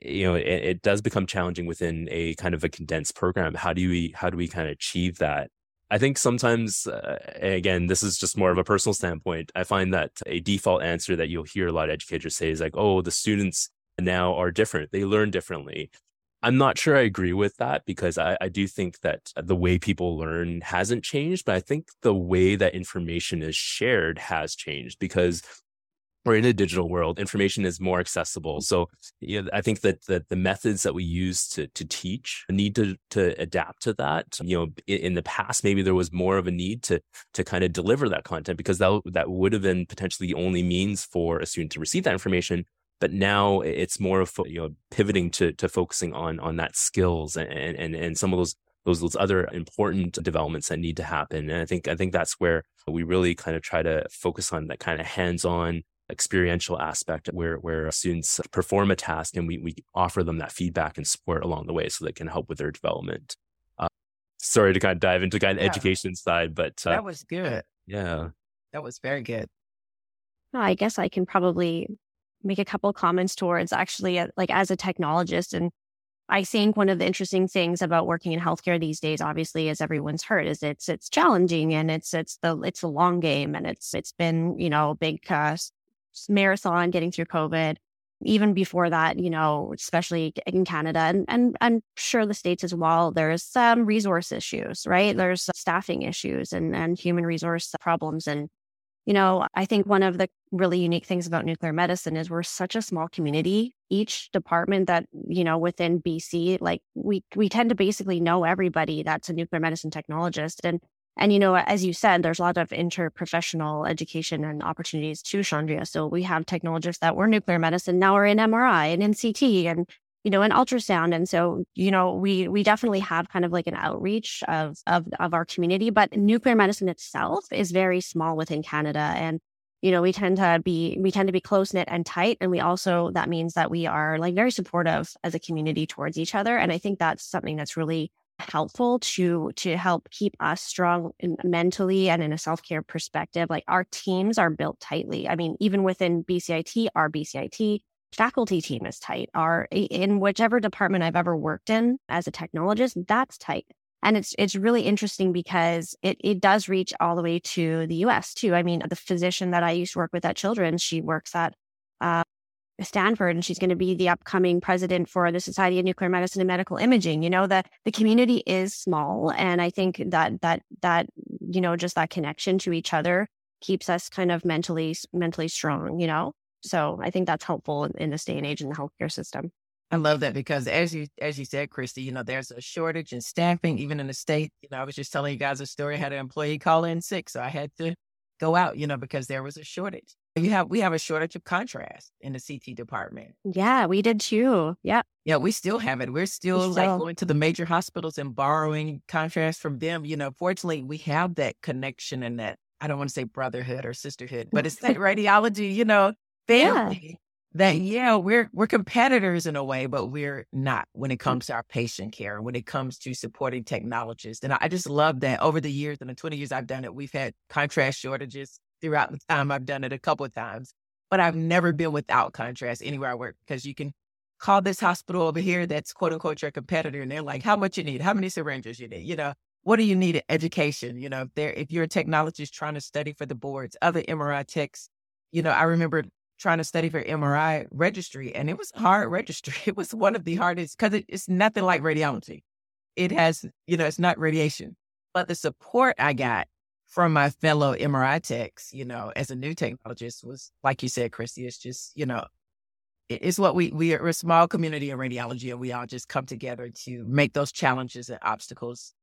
you 0.00 0.24
know 0.24 0.34
it, 0.34 0.46
it, 0.46 0.82
does 0.82 1.02
become 1.02 1.26
challenging 1.26 1.66
within 1.66 2.08
a 2.10 2.34
kind 2.34 2.54
of 2.54 2.64
a 2.64 2.68
condensed 2.68 3.14
program. 3.14 3.54
How 3.54 3.72
do 3.72 3.88
we 3.88 4.12
how 4.14 4.30
do 4.30 4.36
we 4.36 4.48
kind 4.48 4.66
of 4.66 4.72
achieve 4.72 5.18
that? 5.18 5.50
I 5.90 5.98
think 5.98 6.18
sometimes 6.18 6.86
uh, 6.86 7.18
again 7.34 7.86
this 7.86 8.02
is 8.02 8.16
just 8.16 8.36
more 8.36 8.50
of 8.50 8.58
a 8.58 8.64
personal 8.64 8.94
standpoint. 8.94 9.52
I 9.54 9.64
find 9.64 9.92
that 9.92 10.12
a 10.26 10.40
default 10.40 10.82
answer 10.82 11.16
that 11.16 11.28
you'll 11.28 11.44
hear 11.44 11.68
a 11.68 11.72
lot 11.72 11.90
of 11.90 11.94
educators 11.94 12.36
say 12.36 12.50
is 12.50 12.60
like 12.60 12.76
oh 12.76 13.02
the 13.02 13.10
students 13.10 13.70
now 14.00 14.34
are 14.34 14.50
different. 14.50 14.90
They 14.92 15.04
learn 15.04 15.30
differently. 15.30 15.90
I'm 16.42 16.56
not 16.56 16.78
sure 16.78 16.96
i 16.96 17.02
agree 17.02 17.34
with 17.34 17.56
that 17.58 17.84
because 17.84 18.16
I, 18.16 18.36
I 18.40 18.48
do 18.48 18.66
think 18.66 19.00
that 19.00 19.30
the 19.36 19.54
way 19.54 19.78
people 19.78 20.16
learn 20.16 20.62
hasn't 20.62 21.04
changed 21.04 21.44
but 21.44 21.54
i 21.54 21.60
think 21.60 21.88
the 22.00 22.14
way 22.14 22.56
that 22.56 22.74
information 22.74 23.42
is 23.42 23.54
shared 23.54 24.18
has 24.18 24.54
changed 24.54 24.98
because 25.00 25.42
we're 26.24 26.36
in 26.36 26.44
a 26.44 26.52
digital 26.52 26.88
world. 26.88 27.18
Information 27.18 27.64
is 27.64 27.80
more 27.80 27.98
accessible. 27.98 28.58
Mm. 28.58 28.62
So 28.62 28.88
you 29.20 29.42
know, 29.42 29.48
i 29.52 29.60
think 29.60 29.80
that 29.80 30.04
the, 30.06 30.24
the 30.28 30.36
methods 30.36 30.82
that 30.82 30.94
we 30.94 31.04
use 31.04 31.48
to, 31.48 31.66
to 31.68 31.84
teach 31.84 32.44
need 32.50 32.74
to, 32.76 32.96
to 33.10 33.40
adapt 33.40 33.82
to 33.82 33.94
that. 33.94 34.38
You 34.42 34.58
know 34.58 34.66
in, 34.86 34.98
in 34.98 35.14
the 35.14 35.22
past 35.22 35.64
maybe 35.64 35.82
there 35.82 35.94
was 35.94 36.12
more 36.12 36.36
of 36.38 36.46
a 36.46 36.50
need 36.50 36.82
to 36.84 37.00
to 37.34 37.44
kind 37.44 37.64
of 37.64 37.72
deliver 37.72 38.08
that 38.08 38.24
content 38.24 38.56
because 38.56 38.78
that, 38.78 39.00
that 39.06 39.30
would 39.30 39.52
have 39.52 39.62
been 39.62 39.86
potentially 39.86 40.26
the 40.26 40.38
only 40.38 40.62
means 40.62 41.04
for 41.04 41.38
a 41.38 41.46
student 41.46 41.72
to 41.72 41.80
receive 41.80 42.04
that 42.04 42.12
information 42.12 42.64
but 43.00 43.12
now 43.12 43.60
it's 43.60 43.98
more 43.98 44.20
of 44.20 44.32
you 44.46 44.60
know 44.60 44.70
pivoting 44.90 45.30
to 45.30 45.52
to 45.52 45.68
focusing 45.68 46.12
on 46.12 46.38
on 46.40 46.56
that 46.56 46.76
skills 46.76 47.36
and 47.36 47.50
and 47.50 47.94
and 47.94 48.18
some 48.18 48.32
of 48.32 48.38
those 48.38 48.54
those 48.84 49.00
those 49.00 49.16
other 49.16 49.46
important 49.52 50.12
developments 50.22 50.68
that 50.68 50.78
need 50.78 50.96
to 50.96 51.02
happen 51.02 51.50
and 51.50 51.60
i 51.60 51.64
think 51.64 51.88
i 51.88 51.94
think 51.94 52.12
that's 52.12 52.34
where 52.34 52.62
we 52.86 53.02
really 53.02 53.34
kind 53.34 53.56
of 53.56 53.62
try 53.62 53.82
to 53.82 54.04
focus 54.10 54.52
on 54.52 54.66
that 54.68 54.78
kind 54.78 55.00
of 55.00 55.06
hands-on 55.06 55.82
experiential 56.10 56.80
aspect 56.80 57.28
where 57.32 57.56
where 57.56 57.90
students 57.90 58.40
perform 58.50 58.90
a 58.90 58.96
task 58.96 59.36
and 59.36 59.46
we, 59.46 59.58
we 59.58 59.74
offer 59.94 60.22
them 60.22 60.38
that 60.38 60.52
feedback 60.52 60.98
and 60.98 61.06
support 61.06 61.44
along 61.44 61.66
the 61.66 61.72
way 61.72 61.88
so 61.88 62.04
they 62.04 62.12
can 62.12 62.26
help 62.26 62.48
with 62.48 62.58
their 62.58 62.70
development. 62.70 63.36
Uh, 63.78 63.88
sorry 64.38 64.74
to 64.74 64.80
kind 64.80 64.92
of 64.92 65.00
dive 65.00 65.22
into 65.22 65.38
kind 65.38 65.56
of 65.56 65.62
yeah. 65.62 65.70
education 65.70 66.14
side, 66.14 66.54
but 66.54 66.82
uh, 66.84 66.90
that 66.90 67.04
was 67.04 67.22
good. 67.22 67.62
Yeah, 67.86 68.30
that 68.72 68.82
was 68.82 68.98
very 68.98 69.22
good. 69.22 69.48
I 70.52 70.74
guess 70.74 70.98
I 70.98 71.08
can 71.08 71.26
probably 71.26 71.88
make 72.42 72.58
a 72.58 72.64
couple 72.64 72.92
comments 72.92 73.34
towards 73.34 73.72
actually 73.72 74.18
uh, 74.18 74.28
like 74.36 74.50
as 74.50 74.70
a 74.70 74.76
technologist 74.76 75.52
and 75.54 75.70
I 76.30 76.44
think 76.44 76.76
one 76.76 76.88
of 76.88 77.00
the 77.00 77.06
interesting 77.06 77.48
things 77.48 77.82
about 77.82 78.06
working 78.06 78.30
in 78.30 78.38
healthcare 78.38 78.80
these 78.80 79.00
days, 79.00 79.20
obviously, 79.20 79.68
as 79.68 79.80
everyone's 79.80 80.22
heard, 80.22 80.46
is 80.46 80.62
it's 80.62 80.88
it's 80.88 81.10
challenging 81.10 81.74
and 81.74 81.90
it's 81.90 82.14
it's 82.14 82.38
the 82.40 82.56
it's 82.60 82.82
a 82.82 82.88
long 82.88 83.18
game 83.18 83.56
and 83.56 83.66
it's 83.66 83.94
it's 83.94 84.12
been 84.12 84.56
you 84.58 84.70
know 84.70 84.94
big 84.94 85.20
uh, 85.28 85.56
marathon 86.28 86.90
getting 86.90 87.10
through 87.10 87.26
COVID. 87.26 87.76
Even 88.22 88.52
before 88.52 88.90
that, 88.90 89.18
you 89.18 89.30
know, 89.30 89.72
especially 89.74 90.34
in 90.46 90.64
Canada 90.66 90.98
and, 91.00 91.24
and 91.28 91.56
I'm 91.62 91.82
sure 91.96 92.26
the 92.26 92.34
States 92.34 92.62
as 92.62 92.74
well, 92.74 93.12
there's 93.12 93.42
some 93.42 93.86
resource 93.86 94.30
issues, 94.30 94.86
right? 94.86 95.16
There's 95.16 95.48
staffing 95.54 96.02
issues 96.02 96.52
and, 96.52 96.76
and 96.76 96.98
human 96.98 97.24
resource 97.24 97.74
problems. 97.80 98.26
And, 98.26 98.50
you 99.10 99.14
know, 99.14 99.44
I 99.56 99.64
think 99.64 99.86
one 99.86 100.04
of 100.04 100.18
the 100.18 100.28
really 100.52 100.78
unique 100.78 101.04
things 101.04 101.26
about 101.26 101.44
nuclear 101.44 101.72
medicine 101.72 102.16
is 102.16 102.30
we're 102.30 102.44
such 102.44 102.76
a 102.76 102.80
small 102.80 103.08
community. 103.08 103.74
Each 103.88 104.30
department 104.30 104.86
that, 104.86 105.06
you 105.26 105.42
know, 105.42 105.58
within 105.58 106.00
BC, 106.00 106.58
like 106.60 106.80
we 106.94 107.24
we 107.34 107.48
tend 107.48 107.70
to 107.70 107.74
basically 107.74 108.20
know 108.20 108.44
everybody 108.44 109.02
that's 109.02 109.28
a 109.28 109.32
nuclear 109.32 109.58
medicine 109.58 109.90
technologist. 109.90 110.58
And 110.62 110.78
and, 111.16 111.32
you 111.32 111.40
know, 111.40 111.56
as 111.56 111.84
you 111.84 111.92
said, 111.92 112.22
there's 112.22 112.38
a 112.38 112.42
lot 112.42 112.56
of 112.56 112.68
interprofessional 112.68 113.90
education 113.90 114.44
and 114.44 114.62
opportunities 114.62 115.22
to 115.22 115.40
Chandria. 115.40 115.88
So 115.88 116.06
we 116.06 116.22
have 116.22 116.46
technologists 116.46 117.00
that 117.00 117.16
were 117.16 117.26
nuclear 117.26 117.58
medicine 117.58 117.98
now 117.98 118.14
are 118.14 118.24
in 118.24 118.38
MRI 118.38 118.94
and 118.94 119.02
in 119.02 119.14
CT 119.14 119.42
and, 119.66 119.90
you 120.24 120.30
know, 120.30 120.42
an 120.42 120.50
ultrasound. 120.50 121.14
And 121.14 121.28
so, 121.28 121.64
you 121.74 121.90
know, 121.90 122.14
we 122.14 122.48
we 122.48 122.62
definitely 122.62 123.00
have 123.00 123.28
kind 123.28 123.44
of 123.44 123.52
like 123.52 123.66
an 123.66 123.74
outreach 123.74 124.42
of 124.48 124.76
of 124.86 125.06
of 125.18 125.34
our 125.34 125.44
community, 125.44 125.90
but 125.90 126.16
nuclear 126.16 126.54
medicine 126.54 126.88
itself 126.88 127.44
is 127.52 127.70
very 127.70 128.00
small 128.00 128.36
within 128.36 128.62
Canada. 128.62 129.00
And, 129.00 129.40
you 129.82 129.90
know, 129.90 130.02
we 130.02 130.12
tend 130.12 130.36
to 130.36 130.60
be 130.62 130.98
we 131.00 131.10
tend 131.10 131.28
to 131.28 131.32
be 131.32 131.40
close 131.40 131.72
knit 131.72 131.88
and 131.90 132.04
tight. 132.04 132.36
And 132.40 132.50
we 132.50 132.60
also 132.60 133.10
that 133.12 133.28
means 133.28 133.54
that 133.54 133.70
we 133.70 133.86
are 133.86 134.18
like 134.18 134.34
very 134.34 134.50
supportive 134.50 135.10
as 135.24 135.34
a 135.34 135.38
community 135.38 135.86
towards 135.86 136.18
each 136.18 136.34
other. 136.34 136.56
And 136.58 136.70
I 136.72 136.78
think 136.78 136.98
that's 136.98 137.24
something 137.24 137.56
that's 137.56 137.76
really 137.76 138.12
helpful 138.38 138.98
to 139.00 139.52
to 139.56 139.76
help 139.76 140.08
keep 140.10 140.34
us 140.40 140.62
strong 140.62 141.12
mentally 141.44 142.08
and 142.08 142.22
in 142.22 142.32
a 142.32 142.38
self-care 142.38 142.82
perspective 142.82 143.48
like 143.50 143.64
our 143.68 143.84
teams 143.90 144.38
are 144.38 144.48
built 144.48 144.80
tightly 144.80 145.28
i 145.28 145.36
mean 145.36 145.56
even 145.60 145.82
within 145.82 146.24
bcit 146.24 146.88
our 146.94 147.10
bcit 147.10 147.82
faculty 148.12 148.60
team 148.60 148.86
is 148.86 148.98
tight 148.98 149.30
our 149.34 149.68
in 149.70 150.20
whichever 150.20 150.60
department 150.60 151.04
i've 151.04 151.16
ever 151.16 151.36
worked 151.36 151.70
in 151.70 151.98
as 152.08 152.26
a 152.26 152.32
technologist 152.32 153.06
that's 153.06 153.38
tight 153.38 153.66
and 154.02 154.16
it's 154.16 154.34
it's 154.38 154.56
really 154.56 154.82
interesting 154.82 155.32
because 155.32 155.94
it 156.02 156.16
it 156.20 156.40
does 156.40 156.68
reach 156.68 156.92
all 157.00 157.16
the 157.16 157.22
way 157.22 157.38
to 157.38 157.86
the 157.86 157.96
us 157.96 158.34
too 158.34 158.54
i 158.54 158.62
mean 158.62 158.82
the 158.88 158.96
physician 158.96 159.50
that 159.50 159.62
i 159.62 159.70
used 159.70 159.92
to 159.92 159.98
work 159.98 160.10
with 160.12 160.24
at 160.24 160.36
children 160.36 160.76
she 160.78 161.00
works 161.00 161.34
at 161.34 161.54
uh, 162.00 162.22
Stanford 162.82 163.36
and 163.36 163.44
she's 163.44 163.58
going 163.58 163.70
to 163.70 163.76
be 163.76 163.94
the 163.94 164.08
upcoming 164.08 164.60
president 164.60 165.08
for 165.08 165.30
the 165.30 165.40
Society 165.40 165.78
of 165.78 165.84
Nuclear 165.84 166.08
Medicine 166.08 166.40
and 166.40 166.48
Medical 166.48 166.76
Imaging. 166.76 167.22
You 167.22 167.30
know, 167.30 167.46
that 167.46 167.68
the 167.84 167.92
community 167.92 168.42
is 168.46 168.74
small. 168.74 169.32
And 169.32 169.60
I 169.60 169.70
think 169.70 170.02
that 170.06 170.40
that 170.42 170.62
that, 170.82 171.06
you 171.40 171.60
know, 171.60 171.76
just 171.76 171.94
that 171.96 172.10
connection 172.10 172.58
to 172.60 172.72
each 172.72 172.92
other 172.94 173.28
keeps 173.60 173.88
us 173.88 174.08
kind 174.08 174.32
of 174.32 174.44
mentally 174.44 174.96
mentally 175.12 175.48
strong, 175.48 176.00
you 176.00 176.06
know? 176.06 176.32
So 176.62 176.98
I 177.02 177.10
think 177.10 177.26
that's 177.26 177.44
helpful 177.44 177.84
in, 177.84 177.92
in 177.98 178.10
this 178.10 178.24
day 178.24 178.36
and 178.36 178.46
age 178.46 178.60
in 178.60 178.68
the 178.68 178.74
healthcare 178.74 179.10
system. 179.10 179.52
I 179.92 179.96
love 179.96 180.20
that 180.20 180.34
because 180.34 180.68
as 180.68 180.94
you 180.94 181.08
as 181.20 181.38
you 181.38 181.44
said, 181.44 181.70
Christy, 181.70 182.02
you 182.02 182.12
know, 182.12 182.22
there's 182.22 182.52
a 182.52 182.60
shortage 182.60 183.12
in 183.12 183.20
staffing, 183.20 183.78
even 183.78 183.98
in 183.98 184.06
the 184.06 184.14
state. 184.14 184.52
You 184.62 184.68
know, 184.70 184.78
I 184.78 184.84
was 184.84 184.94
just 184.94 185.12
telling 185.12 185.32
you 185.32 185.38
guys 185.38 185.60
a 185.60 185.66
story. 185.66 185.96
I 185.96 185.98
had 185.98 186.12
an 186.12 186.20
employee 186.20 186.58
call 186.58 186.84
in 186.84 187.00
sick, 187.00 187.28
so 187.28 187.40
I 187.40 187.48
had 187.48 187.70
to 187.78 187.94
go 188.38 188.54
out, 188.54 188.76
you 188.78 188.86
know, 188.86 188.96
because 188.96 189.26
there 189.26 189.42
was 189.42 189.56
a 189.56 189.64
shortage 189.64 190.14
You 190.36 190.50
have 190.50 190.70
we 190.70 190.80
have 190.80 190.92
a 190.92 190.98
shortage 190.98 191.34
of 191.34 191.42
contrast 191.44 192.12
in 192.20 192.32
the 192.34 192.40
CT 192.40 192.76
department. 192.76 193.34
Yeah, 193.44 193.86
we 193.86 194.00
did 194.00 194.20
too. 194.20 194.76
Yeah. 194.84 195.02
Yeah, 195.24 195.36
we 195.38 195.50
still 195.50 195.78
have 195.80 196.00
it. 196.00 196.12
We're 196.12 196.24
still, 196.26 196.60
We 196.60 196.66
like 196.76 196.84
still- 196.86 196.98
going 196.98 197.16
to 197.16 197.24
the 197.24 197.34
major 197.34 197.64
hospitals 197.64 198.16
and 198.16 198.34
borrowing 198.34 199.02
contrast 199.08 199.60
from 199.60 199.78
them. 199.80 200.04
You 200.04 200.16
know, 200.16 200.30
fortunately, 200.38 200.82
we 200.84 200.98
have 200.98 201.34
that 201.34 201.56
connection 201.62 202.22
and 202.22 202.38
that 202.38 202.58
I 202.80 202.86
don't 202.86 202.96
want 202.96 203.10
to 203.10 203.14
say 203.14 203.24
brotherhood 203.24 203.84
or 203.84 203.92
sisterhood, 203.92 204.48
but 204.52 204.66
it's 204.66 204.76
that 204.76 204.96
radiology, 205.08 205.74
you 205.74 205.84
know, 205.84 206.14
Yeah. 206.48 206.88
family. 206.88 207.18
That 207.54 207.78
yeah, 207.78 208.14
we're 208.14 208.48
we're 208.52 208.68
competitors 208.68 209.46
in 209.46 209.56
a 209.56 209.64
way, 209.64 209.86
but 209.86 210.06
we're 210.06 210.46
not 210.52 210.86
when 210.92 211.10
it 211.10 211.16
mm. 211.16 211.20
comes 211.20 211.46
to 211.46 211.54
our 211.54 211.64
patient 211.64 212.12
care 212.12 212.36
and 212.36 212.44
when 212.44 212.54
it 212.54 212.64
comes 212.64 212.96
to 212.98 213.12
supporting 213.12 213.64
technologists. 213.64 214.44
And 214.44 214.52
I, 214.52 214.58
I 214.62 214.68
just 214.68 214.88
love 214.88 215.20
that 215.20 215.40
over 215.40 215.60
the 215.60 215.72
years, 215.72 215.98
and 216.00 216.08
the 216.08 216.14
20 216.14 216.36
years 216.36 216.52
I've 216.52 216.68
done 216.68 216.84
it, 216.84 216.94
we've 216.94 217.12
had 217.12 217.34
contrast 217.48 217.98
shortages 217.98 218.60
throughout 218.80 219.10
the 219.10 219.18
time 219.28 219.50
I've 219.50 219.66
done 219.66 219.82
it 219.82 219.92
a 219.92 219.98
couple 219.98 220.24
of 220.24 220.32
times. 220.32 220.72
But 221.10 221.18
I've 221.18 221.34
never 221.34 221.72
been 221.72 221.90
without 221.90 222.32
contrast 222.34 222.82
anywhere 222.84 223.10
I 223.10 223.14
work 223.14 223.34
because 223.44 223.64
you 223.64 223.74
can 223.74 223.92
call 224.38 224.62
this 224.62 224.80
hospital 224.80 225.22
over 225.22 225.40
here 225.40 225.66
that's 225.66 225.92
quote 225.92 226.12
unquote 226.12 226.42
your 226.42 226.52
competitor 226.52 227.02
and 227.02 227.10
they're 227.10 227.22
like, 227.22 227.42
how 227.42 227.56
much 227.56 227.76
you 227.76 227.84
need, 227.84 228.00
how 228.00 228.14
many 228.14 228.28
syringes 228.28 228.78
you 228.78 228.88
need, 228.88 229.02
you 229.02 229.16
know, 229.16 229.34
what 229.62 229.76
do 229.76 229.82
you 229.82 229.96
need? 229.96 230.22
Education, 230.28 230.96
you 230.98 231.08
know, 231.08 231.22
if 231.36 231.56
if 231.58 231.70
you're 231.70 231.84
a 231.84 231.88
technologist 231.88 232.52
trying 232.52 232.74
to 232.74 232.80
study 232.80 233.12
for 233.12 233.26
the 233.26 233.34
boards, 233.34 233.76
other 233.82 234.02
MRI 234.02 234.46
techs, 234.46 234.88
you 235.32 235.42
know, 235.42 235.50
I 235.50 235.64
remember 235.64 236.04
trying 236.40 236.58
to 236.58 236.64
study 236.64 236.88
for 236.88 237.02
MRI 237.02 237.66
registry 237.70 238.34
and 238.34 238.50
it 238.50 238.58
was 238.58 238.72
hard 238.74 239.10
registry. 239.10 239.54
It 239.66 239.76
was 239.76 239.94
one 239.94 240.16
of 240.16 240.24
the 240.24 240.36
hardest 240.36 240.78
because 240.78 240.94
it, 240.94 241.04
it's 241.08 241.28
nothing 241.28 241.64
like 241.64 241.82
radiology. 241.82 242.42
It 242.96 243.12
has, 243.12 243.44
you 243.66 243.76
know, 243.76 243.86
it's 243.86 243.98
not 243.98 244.18
radiation. 244.18 244.76
But 245.14 245.28
the 245.28 245.34
support 245.34 245.96
I 245.98 246.12
got 246.14 246.48
from 246.88 247.12
my 247.12 247.30
fellow 247.30 247.74
MRI 247.74 248.20
techs, 248.20 248.72
you 248.72 248.84
know, 248.84 249.12
as 249.16 249.30
a 249.30 249.36
new 249.36 249.54
technologist 249.54 250.24
was, 250.24 250.50
like 250.64 250.82
you 250.82 250.88
said, 250.88 251.12
Christy, 251.12 251.46
it's 251.46 251.58
just, 251.58 251.92
you 251.96 252.06
know, 252.06 252.24
it- 253.08 253.20
it's 253.22 253.38
what 253.38 253.54
we 253.54 253.70
we 253.72 253.94
are 253.94 254.08
a 254.08 254.12
small 254.12 254.48
community 254.48 254.90
in 254.90 254.98
radiology, 254.98 255.50
and 255.50 255.60
we 255.60 255.72
all 255.72 255.86
just 255.86 256.08
come 256.08 256.26
together 256.26 256.70
to 256.84 257.04
make 257.06 257.32
those 257.32 257.52
challenges 257.52 258.08
and 258.10 258.18
obstacles 258.22 258.94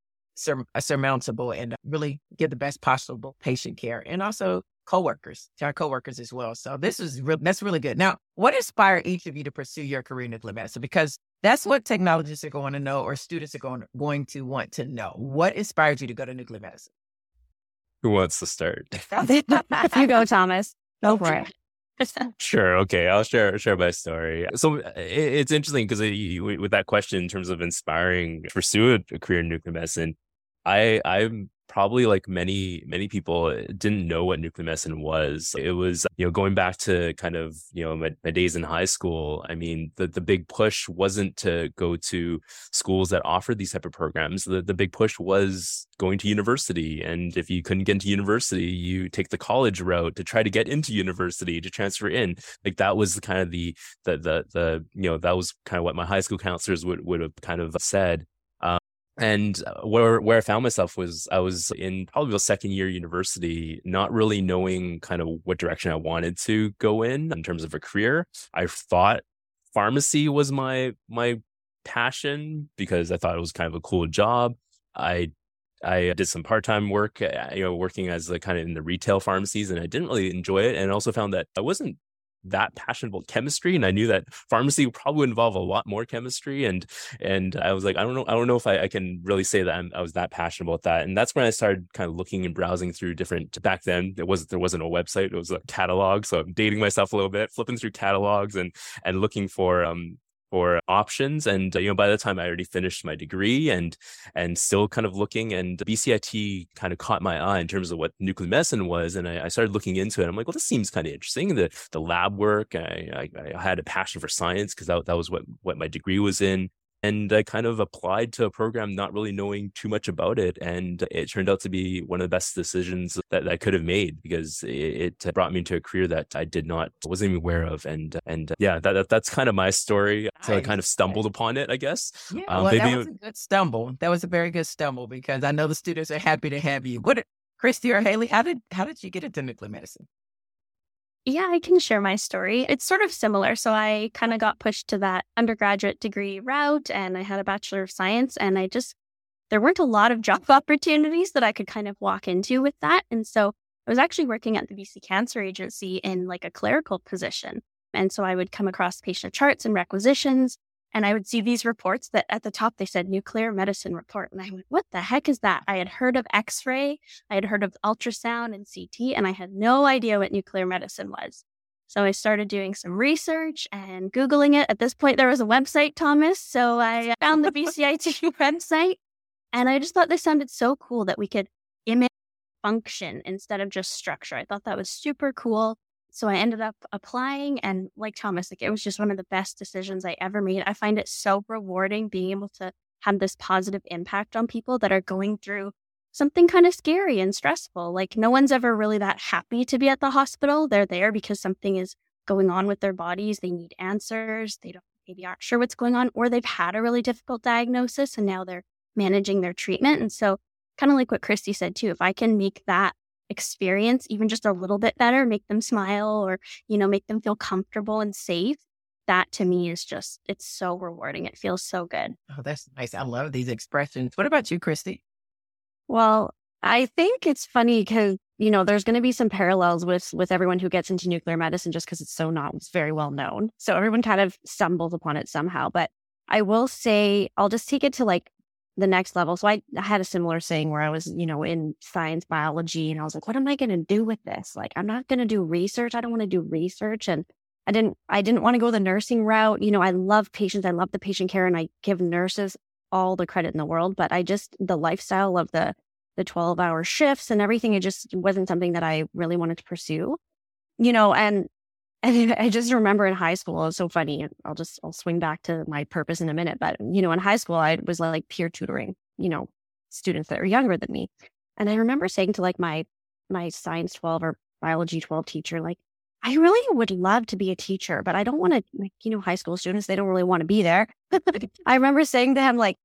uh, 0.48 0.80
surmountable, 0.80 1.52
and 1.52 1.74
really 1.84 2.20
give 2.36 2.50
the 2.50 2.56
best 2.56 2.80
possible 2.80 3.36
patient 3.40 3.76
care, 3.76 4.02
and 4.06 4.22
also 4.22 4.62
coworkers 4.88 5.50
to 5.58 5.66
our 5.66 5.72
coworkers 5.72 6.18
as 6.18 6.32
well. 6.32 6.54
So 6.54 6.78
this 6.78 6.98
is 6.98 7.20
re- 7.20 7.36
that's 7.40 7.62
really 7.62 7.78
good. 7.78 7.98
Now, 7.98 8.16
what 8.36 8.54
inspired 8.54 9.06
each 9.06 9.26
of 9.26 9.36
you 9.36 9.44
to 9.44 9.52
pursue 9.52 9.82
your 9.82 10.02
career 10.02 10.24
in 10.24 10.30
nuclear 10.30 10.54
medicine? 10.54 10.80
Because 10.80 11.18
that's 11.42 11.66
what 11.66 11.84
technologists 11.84 12.42
are 12.44 12.50
going 12.50 12.72
to 12.72 12.80
know, 12.80 13.02
or 13.02 13.14
students 13.14 13.54
are 13.54 13.58
going 13.58 13.84
going 13.96 14.24
to 14.26 14.46
want 14.46 14.72
to 14.72 14.86
know. 14.86 15.12
What 15.16 15.54
inspired 15.56 16.00
you 16.00 16.06
to 16.06 16.14
go 16.14 16.24
to 16.24 16.32
nuclear 16.32 16.60
medicine? 16.60 16.92
Who 18.02 18.10
wants 18.10 18.38
to 18.38 18.46
start? 18.46 18.88
you 19.28 20.06
go, 20.06 20.24
Thomas. 20.24 20.74
Go 21.02 21.18
for 21.18 21.34
it. 21.34 21.52
Sure. 22.38 22.76
Okay. 22.78 23.08
I'll 23.08 23.24
share 23.24 23.58
share 23.58 23.76
my 23.76 23.90
story. 23.90 24.46
So 24.54 24.76
uh, 24.76 24.92
it, 24.94 25.32
it's 25.40 25.50
interesting 25.50 25.84
because 25.84 25.98
with 25.98 26.70
that 26.70 26.86
question 26.86 27.20
in 27.20 27.28
terms 27.28 27.48
of 27.48 27.60
inspiring 27.60 28.44
pursue 28.50 28.94
a, 28.94 29.16
a 29.16 29.18
career 29.18 29.40
in 29.40 29.48
nuclear 29.48 29.72
medicine, 29.72 30.16
I 30.64 31.00
I'm 31.04 31.50
probably 31.68 32.06
like 32.06 32.28
many 32.28 32.82
many 32.86 33.08
people 33.08 33.46
uh, 33.46 33.62
didn't 33.76 34.06
know 34.06 34.24
what 34.24 34.40
nuclear 34.40 34.64
medicine 34.64 35.00
was. 35.00 35.54
It 35.56 35.72
was 35.72 36.06
you 36.16 36.24
know 36.24 36.30
going 36.30 36.54
back 36.54 36.76
to 36.78 37.14
kind 37.14 37.36
of 37.36 37.56
you 37.72 37.84
know 37.84 37.96
my, 37.96 38.14
my 38.24 38.30
days 38.30 38.56
in 38.56 38.62
high 38.62 38.86
school. 38.86 39.44
I 39.48 39.54
mean 39.54 39.92
the 39.96 40.06
the 40.06 40.20
big 40.20 40.48
push 40.48 40.88
wasn't 40.88 41.36
to 41.38 41.70
go 41.76 41.96
to 41.96 42.40
schools 42.72 43.10
that 43.10 43.22
offered 43.24 43.58
these 43.58 43.72
type 43.72 43.84
of 43.84 43.92
programs. 43.92 44.44
The 44.44 44.62
the 44.62 44.74
big 44.74 44.92
push 44.92 45.18
was 45.18 45.86
going 45.98 46.18
to 46.18 46.28
university, 46.28 47.02
and 47.02 47.36
if 47.36 47.50
you 47.50 47.62
couldn't 47.62 47.84
get 47.84 47.92
into 47.92 48.08
university, 48.08 48.64
you 48.64 49.08
take 49.08 49.28
the 49.28 49.38
college 49.38 49.80
route 49.80 50.16
to 50.16 50.24
try 50.24 50.42
to 50.42 50.50
get 50.50 50.68
into 50.68 50.94
university 50.94 51.60
to 51.60 51.70
transfer 51.70 52.08
in. 52.08 52.36
Like 52.64 52.76
that 52.78 52.96
was 52.96 53.18
kind 53.20 53.40
of 53.40 53.50
the 53.50 53.76
the 54.04 54.16
the 54.16 54.44
the 54.52 54.84
you 54.94 55.10
know 55.10 55.18
that 55.18 55.36
was 55.36 55.54
kind 55.64 55.78
of 55.78 55.84
what 55.84 55.96
my 55.96 56.06
high 56.06 56.20
school 56.20 56.38
counselors 56.38 56.84
would 56.84 57.04
would 57.04 57.20
have 57.20 57.34
kind 57.42 57.60
of 57.60 57.76
said. 57.78 58.26
And 59.18 59.60
uh, 59.66 59.80
where 59.86 60.20
where 60.20 60.38
I 60.38 60.40
found 60.40 60.62
myself 60.62 60.96
was 60.96 61.26
I 61.32 61.40
was 61.40 61.72
in 61.72 62.06
probably 62.06 62.32
the 62.32 62.38
second 62.40 62.70
year 62.70 62.88
university, 62.88 63.80
not 63.84 64.12
really 64.12 64.40
knowing 64.40 65.00
kind 65.00 65.20
of 65.20 65.28
what 65.44 65.58
direction 65.58 65.90
I 65.90 65.96
wanted 65.96 66.38
to 66.42 66.70
go 66.78 67.02
in 67.02 67.32
in 67.32 67.42
terms 67.42 67.64
of 67.64 67.74
a 67.74 67.80
career. 67.80 68.26
I 68.54 68.66
thought 68.66 69.22
pharmacy 69.74 70.28
was 70.28 70.52
my 70.52 70.92
my 71.08 71.40
passion 71.84 72.68
because 72.76 73.10
I 73.10 73.16
thought 73.16 73.36
it 73.36 73.40
was 73.40 73.52
kind 73.52 73.66
of 73.66 73.74
a 73.74 73.80
cool 73.80 74.06
job. 74.06 74.54
I 74.94 75.32
I 75.82 76.12
did 76.16 76.26
some 76.28 76.42
part 76.42 76.64
time 76.64 76.90
work, 76.90 77.22
uh, 77.22 77.50
you 77.54 77.62
know, 77.64 77.74
working 77.74 78.08
as 78.08 78.30
like 78.30 78.42
kind 78.42 78.58
of 78.58 78.66
in 78.66 78.74
the 78.74 78.82
retail 78.82 79.20
pharmacies, 79.20 79.70
and 79.70 79.80
I 79.80 79.86
didn't 79.86 80.08
really 80.08 80.30
enjoy 80.30 80.62
it. 80.62 80.76
And 80.76 80.92
also 80.92 81.12
found 81.12 81.34
that 81.34 81.46
I 81.56 81.60
wasn't 81.60 81.96
that 82.50 82.74
passionate 82.74 83.10
about 83.10 83.26
chemistry, 83.26 83.76
and 83.76 83.84
I 83.84 83.90
knew 83.90 84.06
that 84.08 84.24
pharmacy 84.32 84.86
would 84.86 84.94
probably 84.94 85.24
involve 85.24 85.54
a 85.54 85.60
lot 85.60 85.86
more 85.86 86.04
chemistry. 86.04 86.64
And 86.64 86.86
and 87.20 87.56
I 87.56 87.72
was 87.72 87.84
like, 87.84 87.96
I 87.96 88.02
don't 88.02 88.14
know, 88.14 88.24
I 88.26 88.32
don't 88.32 88.46
know 88.46 88.56
if 88.56 88.66
I, 88.66 88.80
I 88.80 88.88
can 88.88 89.20
really 89.22 89.44
say 89.44 89.62
that 89.62 89.74
I'm, 89.74 89.90
I 89.94 90.00
was 90.00 90.12
that 90.14 90.30
passionate 90.30 90.68
about 90.68 90.82
that. 90.82 91.04
And 91.04 91.16
that's 91.16 91.34
when 91.34 91.44
I 91.44 91.50
started 91.50 91.86
kind 91.92 92.08
of 92.08 92.16
looking 92.16 92.44
and 92.44 92.54
browsing 92.54 92.92
through 92.92 93.14
different. 93.14 93.60
Back 93.62 93.82
then, 93.84 94.14
it 94.16 94.26
was 94.26 94.46
there 94.46 94.58
wasn't 94.58 94.82
a 94.82 94.86
website; 94.86 95.26
it 95.26 95.34
was 95.34 95.50
a 95.50 95.60
catalog. 95.66 96.24
So 96.24 96.40
I'm 96.40 96.52
dating 96.52 96.80
myself 96.80 97.12
a 97.12 97.16
little 97.16 97.30
bit, 97.30 97.50
flipping 97.50 97.76
through 97.76 97.92
catalogs 97.92 98.56
and 98.56 98.74
and 99.04 99.20
looking 99.20 99.48
for 99.48 99.84
um 99.84 100.18
for 100.50 100.80
options 100.88 101.46
and 101.46 101.74
uh, 101.76 101.78
you 101.78 101.88
know 101.88 101.94
by 101.94 102.08
the 102.08 102.18
time 102.18 102.38
i 102.38 102.46
already 102.46 102.64
finished 102.64 103.04
my 103.04 103.14
degree 103.14 103.70
and 103.70 103.96
and 104.34 104.56
still 104.56 104.88
kind 104.88 105.06
of 105.06 105.16
looking 105.16 105.52
and 105.52 105.78
bcit 105.78 106.66
kind 106.74 106.92
of 106.92 106.98
caught 106.98 107.22
my 107.22 107.38
eye 107.38 107.58
in 107.58 107.68
terms 107.68 107.90
of 107.90 107.98
what 107.98 108.12
nuclear 108.18 108.48
medicine 108.48 108.86
was 108.86 109.16
and 109.16 109.28
i, 109.28 109.44
I 109.44 109.48
started 109.48 109.72
looking 109.72 109.96
into 109.96 110.22
it 110.22 110.28
i'm 110.28 110.36
like 110.36 110.46
well 110.46 110.52
this 110.52 110.64
seems 110.64 110.90
kind 110.90 111.06
of 111.06 111.12
interesting 111.12 111.54
the 111.54 111.70
the 111.92 112.00
lab 112.00 112.36
work 112.36 112.74
i 112.74 113.28
i, 113.36 113.52
I 113.54 113.62
had 113.62 113.78
a 113.78 113.84
passion 113.84 114.20
for 114.20 114.28
science 114.28 114.74
because 114.74 114.86
that, 114.86 115.06
that 115.06 115.16
was 115.16 115.30
what 115.30 115.42
what 115.62 115.78
my 115.78 115.88
degree 115.88 116.18
was 116.18 116.40
in 116.40 116.70
and 117.08 117.32
I 117.32 117.42
kind 117.42 117.66
of 117.66 117.80
applied 117.80 118.32
to 118.34 118.44
a 118.44 118.50
program 118.50 118.94
not 118.94 119.12
really 119.12 119.32
knowing 119.32 119.72
too 119.74 119.88
much 119.88 120.08
about 120.08 120.38
it. 120.38 120.58
And 120.60 121.02
it 121.10 121.26
turned 121.26 121.48
out 121.48 121.60
to 121.60 121.68
be 121.68 122.02
one 122.02 122.20
of 122.20 122.24
the 122.24 122.36
best 122.36 122.54
decisions 122.54 123.14
that, 123.14 123.44
that 123.44 123.48
I 123.48 123.56
could 123.56 123.74
have 123.74 123.82
made 123.82 124.22
because 124.22 124.62
it, 124.62 125.14
it 125.24 125.34
brought 125.34 125.52
me 125.52 125.60
into 125.60 125.76
a 125.76 125.80
career 125.80 126.06
that 126.08 126.36
I 126.36 126.44
did 126.44 126.66
not, 126.66 126.92
wasn't 127.04 127.30
even 127.30 127.38
aware 127.38 127.64
of. 127.64 127.86
And, 127.86 128.18
and 128.26 128.52
yeah, 128.58 128.78
that, 128.80 128.92
that 128.92 129.08
that's 129.08 129.30
kind 129.30 129.48
of 129.48 129.54
my 129.54 129.70
story. 129.70 130.28
So 130.42 130.56
I 130.56 130.60
kind 130.60 130.78
of 130.78 130.84
stumbled 130.84 131.26
upon 131.26 131.56
it, 131.56 131.70
I 131.70 131.76
guess. 131.76 132.12
Yeah, 132.32 132.42
Um, 132.48 132.64
well, 132.64 132.72
maybe 132.72 132.90
that 132.90 132.96
was 132.98 133.06
a 133.06 133.10
good 133.12 133.36
stumble. 133.36 133.96
That 134.00 134.08
was 134.08 134.24
a 134.24 134.28
very 134.28 134.50
good 134.50 134.66
stumble 134.66 135.06
because 135.06 135.42
I 135.44 135.52
know 135.52 135.66
the 135.66 135.74
students 135.74 136.10
are 136.10 136.18
happy 136.18 136.50
to 136.50 136.60
have 136.60 136.86
you. 136.86 137.00
What, 137.00 137.24
Christy 137.58 137.92
or 137.92 138.00
Haley? 138.00 138.28
How 138.28 138.42
did 138.42 138.58
how 138.70 138.84
did 138.84 139.02
you 139.02 139.10
get 139.10 139.24
into 139.24 139.42
nuclear 139.42 139.70
medicine? 139.70 140.06
Yeah, 141.24 141.48
I 141.50 141.60
can 141.60 141.78
share 141.78 142.00
my 142.00 142.16
story. 142.16 142.64
It's 142.68 142.84
sort 142.84 143.02
of 143.02 143.12
similar. 143.12 143.54
So 143.54 143.72
I 143.72 144.10
kind 144.14 144.32
of 144.32 144.38
got 144.38 144.58
pushed 144.58 144.88
to 144.88 144.98
that 144.98 145.26
undergraduate 145.36 146.00
degree 146.00 146.40
route 146.40 146.90
and 146.90 147.18
I 147.18 147.22
had 147.22 147.38
a 147.38 147.44
Bachelor 147.44 147.82
of 147.82 147.90
Science 147.90 148.36
and 148.38 148.58
I 148.58 148.66
just, 148.66 148.94
there 149.50 149.60
weren't 149.60 149.78
a 149.78 149.84
lot 149.84 150.10
of 150.10 150.20
job 150.22 150.44
opportunities 150.48 151.32
that 151.32 151.42
I 151.42 151.52
could 151.52 151.66
kind 151.66 151.86
of 151.86 151.96
walk 152.00 152.28
into 152.28 152.62
with 152.62 152.74
that. 152.80 153.02
And 153.10 153.26
so 153.26 153.52
I 153.86 153.90
was 153.90 153.98
actually 153.98 154.26
working 154.26 154.56
at 154.56 154.68
the 154.68 154.74
BC 154.74 155.02
Cancer 155.02 155.42
Agency 155.42 155.96
in 155.96 156.26
like 156.26 156.44
a 156.44 156.50
clerical 156.50 156.98
position. 156.98 157.62
And 157.92 158.12
so 158.12 158.22
I 158.22 158.34
would 158.34 158.52
come 158.52 158.68
across 158.68 159.00
patient 159.00 159.34
charts 159.34 159.64
and 159.64 159.74
requisitions 159.74 160.58
and 160.94 161.04
I 161.04 161.12
would 161.12 161.26
see 161.26 161.40
these 161.40 161.64
reports 161.64 162.08
that 162.10 162.26
at 162.28 162.42
the 162.42 162.50
top 162.50 162.76
they 162.76 162.86
said 162.86 163.08
nuclear 163.08 163.52
medicine 163.52 163.94
report. 163.94 164.32
And 164.32 164.40
I 164.40 164.50
went, 164.50 164.66
what 164.68 164.86
the 164.90 165.00
heck 165.00 165.28
is 165.28 165.40
that? 165.40 165.62
I 165.68 165.76
had 165.76 165.88
heard 165.88 166.16
of 166.16 166.26
x 166.32 166.64
ray, 166.66 166.98
I 167.30 167.34
had 167.34 167.44
heard 167.46 167.62
of 167.62 167.76
ultrasound 167.84 168.54
and 168.54 168.66
CT, 168.72 169.16
and 169.16 169.26
I 169.26 169.32
had 169.32 169.52
no 169.52 169.86
idea 169.86 170.18
what 170.18 170.32
nuclear 170.32 170.66
medicine 170.66 171.10
was. 171.10 171.44
So 171.88 172.04
I 172.04 172.10
started 172.10 172.48
doing 172.48 172.74
some 172.74 172.92
research 172.92 173.66
and 173.72 174.12
Googling 174.12 174.54
it. 174.54 174.66
At 174.68 174.78
this 174.78 174.92
point, 174.92 175.16
there 175.16 175.28
was 175.28 175.40
a 175.40 175.46
website, 175.46 175.94
Thomas. 175.94 176.38
So 176.38 176.78
I 176.78 177.14
found 177.18 177.44
the 177.44 177.52
BCIT 177.52 178.34
website 178.34 178.96
and 179.52 179.68
I 179.68 179.78
just 179.78 179.94
thought 179.94 180.08
this 180.08 180.22
sounded 180.22 180.50
so 180.50 180.76
cool 180.76 181.06
that 181.06 181.18
we 181.18 181.26
could 181.26 181.48
image 181.86 182.08
function 182.62 183.22
instead 183.24 183.60
of 183.60 183.70
just 183.70 183.92
structure. 183.92 184.36
I 184.36 184.44
thought 184.44 184.64
that 184.64 184.76
was 184.76 184.90
super 184.90 185.32
cool. 185.32 185.78
So 186.10 186.28
I 186.28 186.36
ended 186.36 186.60
up 186.60 186.76
applying 186.92 187.60
and 187.60 187.88
like 187.96 188.16
Thomas, 188.16 188.50
like 188.50 188.62
it 188.62 188.70
was 188.70 188.82
just 188.82 188.98
one 188.98 189.10
of 189.10 189.16
the 189.16 189.26
best 189.30 189.58
decisions 189.58 190.04
I 190.04 190.16
ever 190.20 190.40
made. 190.40 190.62
I 190.66 190.72
find 190.72 190.98
it 190.98 191.08
so 191.08 191.44
rewarding 191.48 192.08
being 192.08 192.30
able 192.30 192.48
to 192.60 192.72
have 193.00 193.18
this 193.18 193.36
positive 193.38 193.82
impact 193.86 194.34
on 194.34 194.46
people 194.46 194.78
that 194.78 194.92
are 194.92 195.00
going 195.00 195.38
through 195.38 195.72
something 196.12 196.48
kind 196.48 196.66
of 196.66 196.74
scary 196.74 197.20
and 197.20 197.34
stressful. 197.34 197.92
Like 197.92 198.16
no 198.16 198.30
one's 198.30 198.52
ever 198.52 198.74
really 198.74 198.98
that 198.98 199.20
happy 199.20 199.64
to 199.66 199.78
be 199.78 199.88
at 199.88 200.00
the 200.00 200.10
hospital. 200.10 200.66
They're 200.66 200.86
there 200.86 201.12
because 201.12 201.40
something 201.40 201.76
is 201.76 201.94
going 202.26 202.50
on 202.50 202.66
with 202.66 202.80
their 202.80 202.92
bodies. 202.92 203.38
They 203.38 203.50
need 203.50 203.74
answers. 203.78 204.58
They 204.62 204.72
don't 204.72 204.84
maybe 205.06 205.24
aren't 205.24 205.42
sure 205.42 205.58
what's 205.58 205.74
going 205.74 205.96
on, 205.96 206.10
or 206.12 206.28
they've 206.28 206.44
had 206.44 206.76
a 206.76 206.82
really 206.82 207.00
difficult 207.00 207.42
diagnosis 207.42 208.18
and 208.18 208.26
now 208.26 208.44
they're 208.44 208.64
managing 208.94 209.40
their 209.40 209.54
treatment. 209.54 210.00
And 210.00 210.12
so 210.12 210.38
kind 210.76 210.92
of 210.92 210.98
like 210.98 211.10
what 211.10 211.22
Christy 211.22 211.52
said 211.52 211.74
too, 211.74 211.88
if 211.88 212.00
I 212.00 212.12
can 212.12 212.36
make 212.36 212.62
that 212.66 212.94
experience 213.30 214.06
even 214.10 214.28
just 214.28 214.46
a 214.46 214.52
little 214.52 214.78
bit 214.78 214.96
better, 214.96 215.26
make 215.26 215.46
them 215.48 215.60
smile 215.60 216.24
or, 216.26 216.40
you 216.66 216.78
know, 216.78 216.88
make 216.88 217.06
them 217.06 217.20
feel 217.20 217.36
comfortable 217.36 218.00
and 218.00 218.14
safe, 218.14 218.56
that 219.06 219.30
to 219.32 219.44
me 219.44 219.70
is 219.70 219.84
just, 219.84 220.20
it's 220.26 220.46
so 220.46 220.76
rewarding. 220.76 221.26
It 221.26 221.38
feels 221.38 221.62
so 221.62 221.86
good. 221.86 222.14
Oh, 222.30 222.42
that's 222.42 222.68
nice. 222.76 222.94
I 222.94 223.02
love 223.02 223.32
these 223.32 223.48
expressions. 223.48 224.12
What 224.16 224.26
about 224.26 224.50
you, 224.50 224.58
Christy? 224.58 225.02
Well, 225.88 226.34
I 226.62 226.86
think 226.86 227.26
it's 227.26 227.46
funny 227.46 227.80
because 227.80 228.16
you 228.38 228.52
know, 228.52 228.62
there's 228.62 228.84
going 228.84 228.94
to 228.94 229.00
be 229.00 229.12
some 229.12 229.28
parallels 229.28 229.84
with 229.84 230.10
with 230.14 230.30
everyone 230.30 230.60
who 230.60 230.68
gets 230.68 230.90
into 230.90 231.08
nuclear 231.08 231.36
medicine 231.36 231.72
just 231.72 231.86
because 231.86 232.00
it's 232.00 232.14
so 232.14 232.30
not 232.30 232.54
it's 232.54 232.70
very 232.70 232.92
well 232.92 233.10
known. 233.10 233.50
So 233.58 233.76
everyone 233.76 234.00
kind 234.00 234.20
of 234.20 234.38
stumbles 234.46 234.94
upon 234.94 235.16
it 235.16 235.28
somehow. 235.28 235.70
But 235.70 235.90
I 236.28 236.42
will 236.42 236.68
say, 236.68 237.30
I'll 237.36 237.48
just 237.48 237.68
take 237.68 237.82
it 237.82 237.94
to 237.94 238.04
like 238.04 238.30
the 238.78 238.86
next 238.86 239.16
level. 239.16 239.36
So 239.36 239.48
I, 239.48 239.60
I 239.76 239.82
had 239.82 240.00
a 240.00 240.04
similar 240.04 240.38
saying 240.38 240.70
where 240.70 240.80
I 240.80 240.88
was, 240.88 241.06
you 241.06 241.26
know, 241.26 241.42
in 241.42 241.74
science 241.80 242.24
biology 242.24 242.90
and 242.92 243.00
I 243.00 243.04
was 243.04 243.14
like, 243.14 243.26
what 243.26 243.36
am 243.36 243.48
I 243.48 243.56
going 243.56 243.70
to 243.70 243.76
do 243.76 244.04
with 244.04 244.22
this? 244.24 244.54
Like, 244.54 244.72
I'm 244.76 244.86
not 244.86 245.08
going 245.08 245.18
to 245.18 245.24
do 245.24 245.42
research. 245.42 245.94
I 245.94 246.00
don't 246.00 246.12
want 246.12 246.22
to 246.22 246.28
do 246.28 246.40
research. 246.40 247.08
And 247.08 247.26
I 247.66 247.72
didn't, 247.72 247.98
I 248.08 248.22
didn't 248.22 248.42
want 248.42 248.54
to 248.54 248.60
go 248.60 248.70
the 248.70 248.78
nursing 248.78 249.24
route. 249.24 249.62
You 249.62 249.72
know, 249.72 249.82
I 249.82 249.90
love 249.90 250.30
patients. 250.30 250.64
I 250.64 250.70
love 250.70 250.92
the 250.92 251.00
patient 251.00 251.28
care 251.28 251.46
and 251.46 251.56
I 251.56 251.68
give 251.82 252.00
nurses 252.00 252.56
all 252.92 253.16
the 253.16 253.26
credit 253.26 253.52
in 253.52 253.58
the 253.58 253.66
world, 253.66 253.96
but 253.96 254.12
I 254.12 254.22
just, 254.22 254.56
the 254.60 254.78
lifestyle 254.78 255.36
of 255.36 255.50
the, 255.50 255.74
the 256.16 256.24
12 256.24 256.60
hour 256.60 256.84
shifts 256.84 257.30
and 257.32 257.42
everything, 257.42 257.74
it 257.74 257.80
just 257.80 258.14
wasn't 258.14 258.48
something 258.48 258.72
that 258.72 258.84
I 258.84 259.04
really 259.12 259.36
wanted 259.36 259.58
to 259.58 259.64
pursue, 259.64 260.16
you 260.78 260.92
know, 260.92 261.12
and 261.12 261.48
and 262.02 262.32
I 262.34 262.48
just 262.48 262.72
remember 262.72 263.06
in 263.06 263.14
high 263.14 263.34
school, 263.34 263.62
it 263.62 263.66
was 263.66 263.76
so 263.76 263.88
funny. 263.88 264.26
I'll 264.44 264.54
just, 264.54 264.78
I'll 264.84 264.92
swing 264.92 265.18
back 265.18 265.42
to 265.44 265.64
my 265.66 265.84
purpose 265.84 266.20
in 266.20 266.28
a 266.28 266.34
minute. 266.34 266.58
But, 266.60 266.76
you 266.80 267.02
know, 267.02 267.12
in 267.12 267.18
high 267.18 267.36
school, 267.36 267.56
I 267.56 267.78
was 267.84 267.98
like 268.00 268.28
peer 268.28 268.48
tutoring, 268.48 268.94
you 269.16 269.28
know, 269.28 269.48
students 269.88 270.28
that 270.28 270.40
are 270.40 270.44
younger 270.44 270.76
than 270.76 270.92
me. 270.92 271.10
And 271.56 271.68
I 271.68 271.74
remember 271.74 272.08
saying 272.08 272.34
to 272.34 272.42
like 272.42 272.58
my, 272.58 272.84
my 273.28 273.48
science 273.48 273.94
12 273.94 274.22
or 274.22 274.38
biology 274.60 275.00
12 275.00 275.26
teacher, 275.26 275.60
like, 275.60 275.78
I 276.22 276.34
really 276.34 276.76
would 276.76 276.90
love 276.90 277.26
to 277.26 277.36
be 277.36 277.50
a 277.50 277.56
teacher, 277.56 278.02
but 278.02 278.16
I 278.16 278.24
don't 278.24 278.38
want 278.38 278.52
to, 278.52 278.62
like, 278.74 278.92
you 279.02 279.10
know, 279.10 279.20
high 279.20 279.36
school 279.36 279.56
students, 279.56 279.86
they 279.86 279.94
don't 279.96 280.08
really 280.08 280.24
want 280.24 280.40
to 280.40 280.46
be 280.46 280.62
there. 280.62 280.88
I 281.66 281.74
remember 281.74 282.04
saying 282.04 282.34
to 282.34 282.42
him, 282.42 282.56
like, 282.56 282.76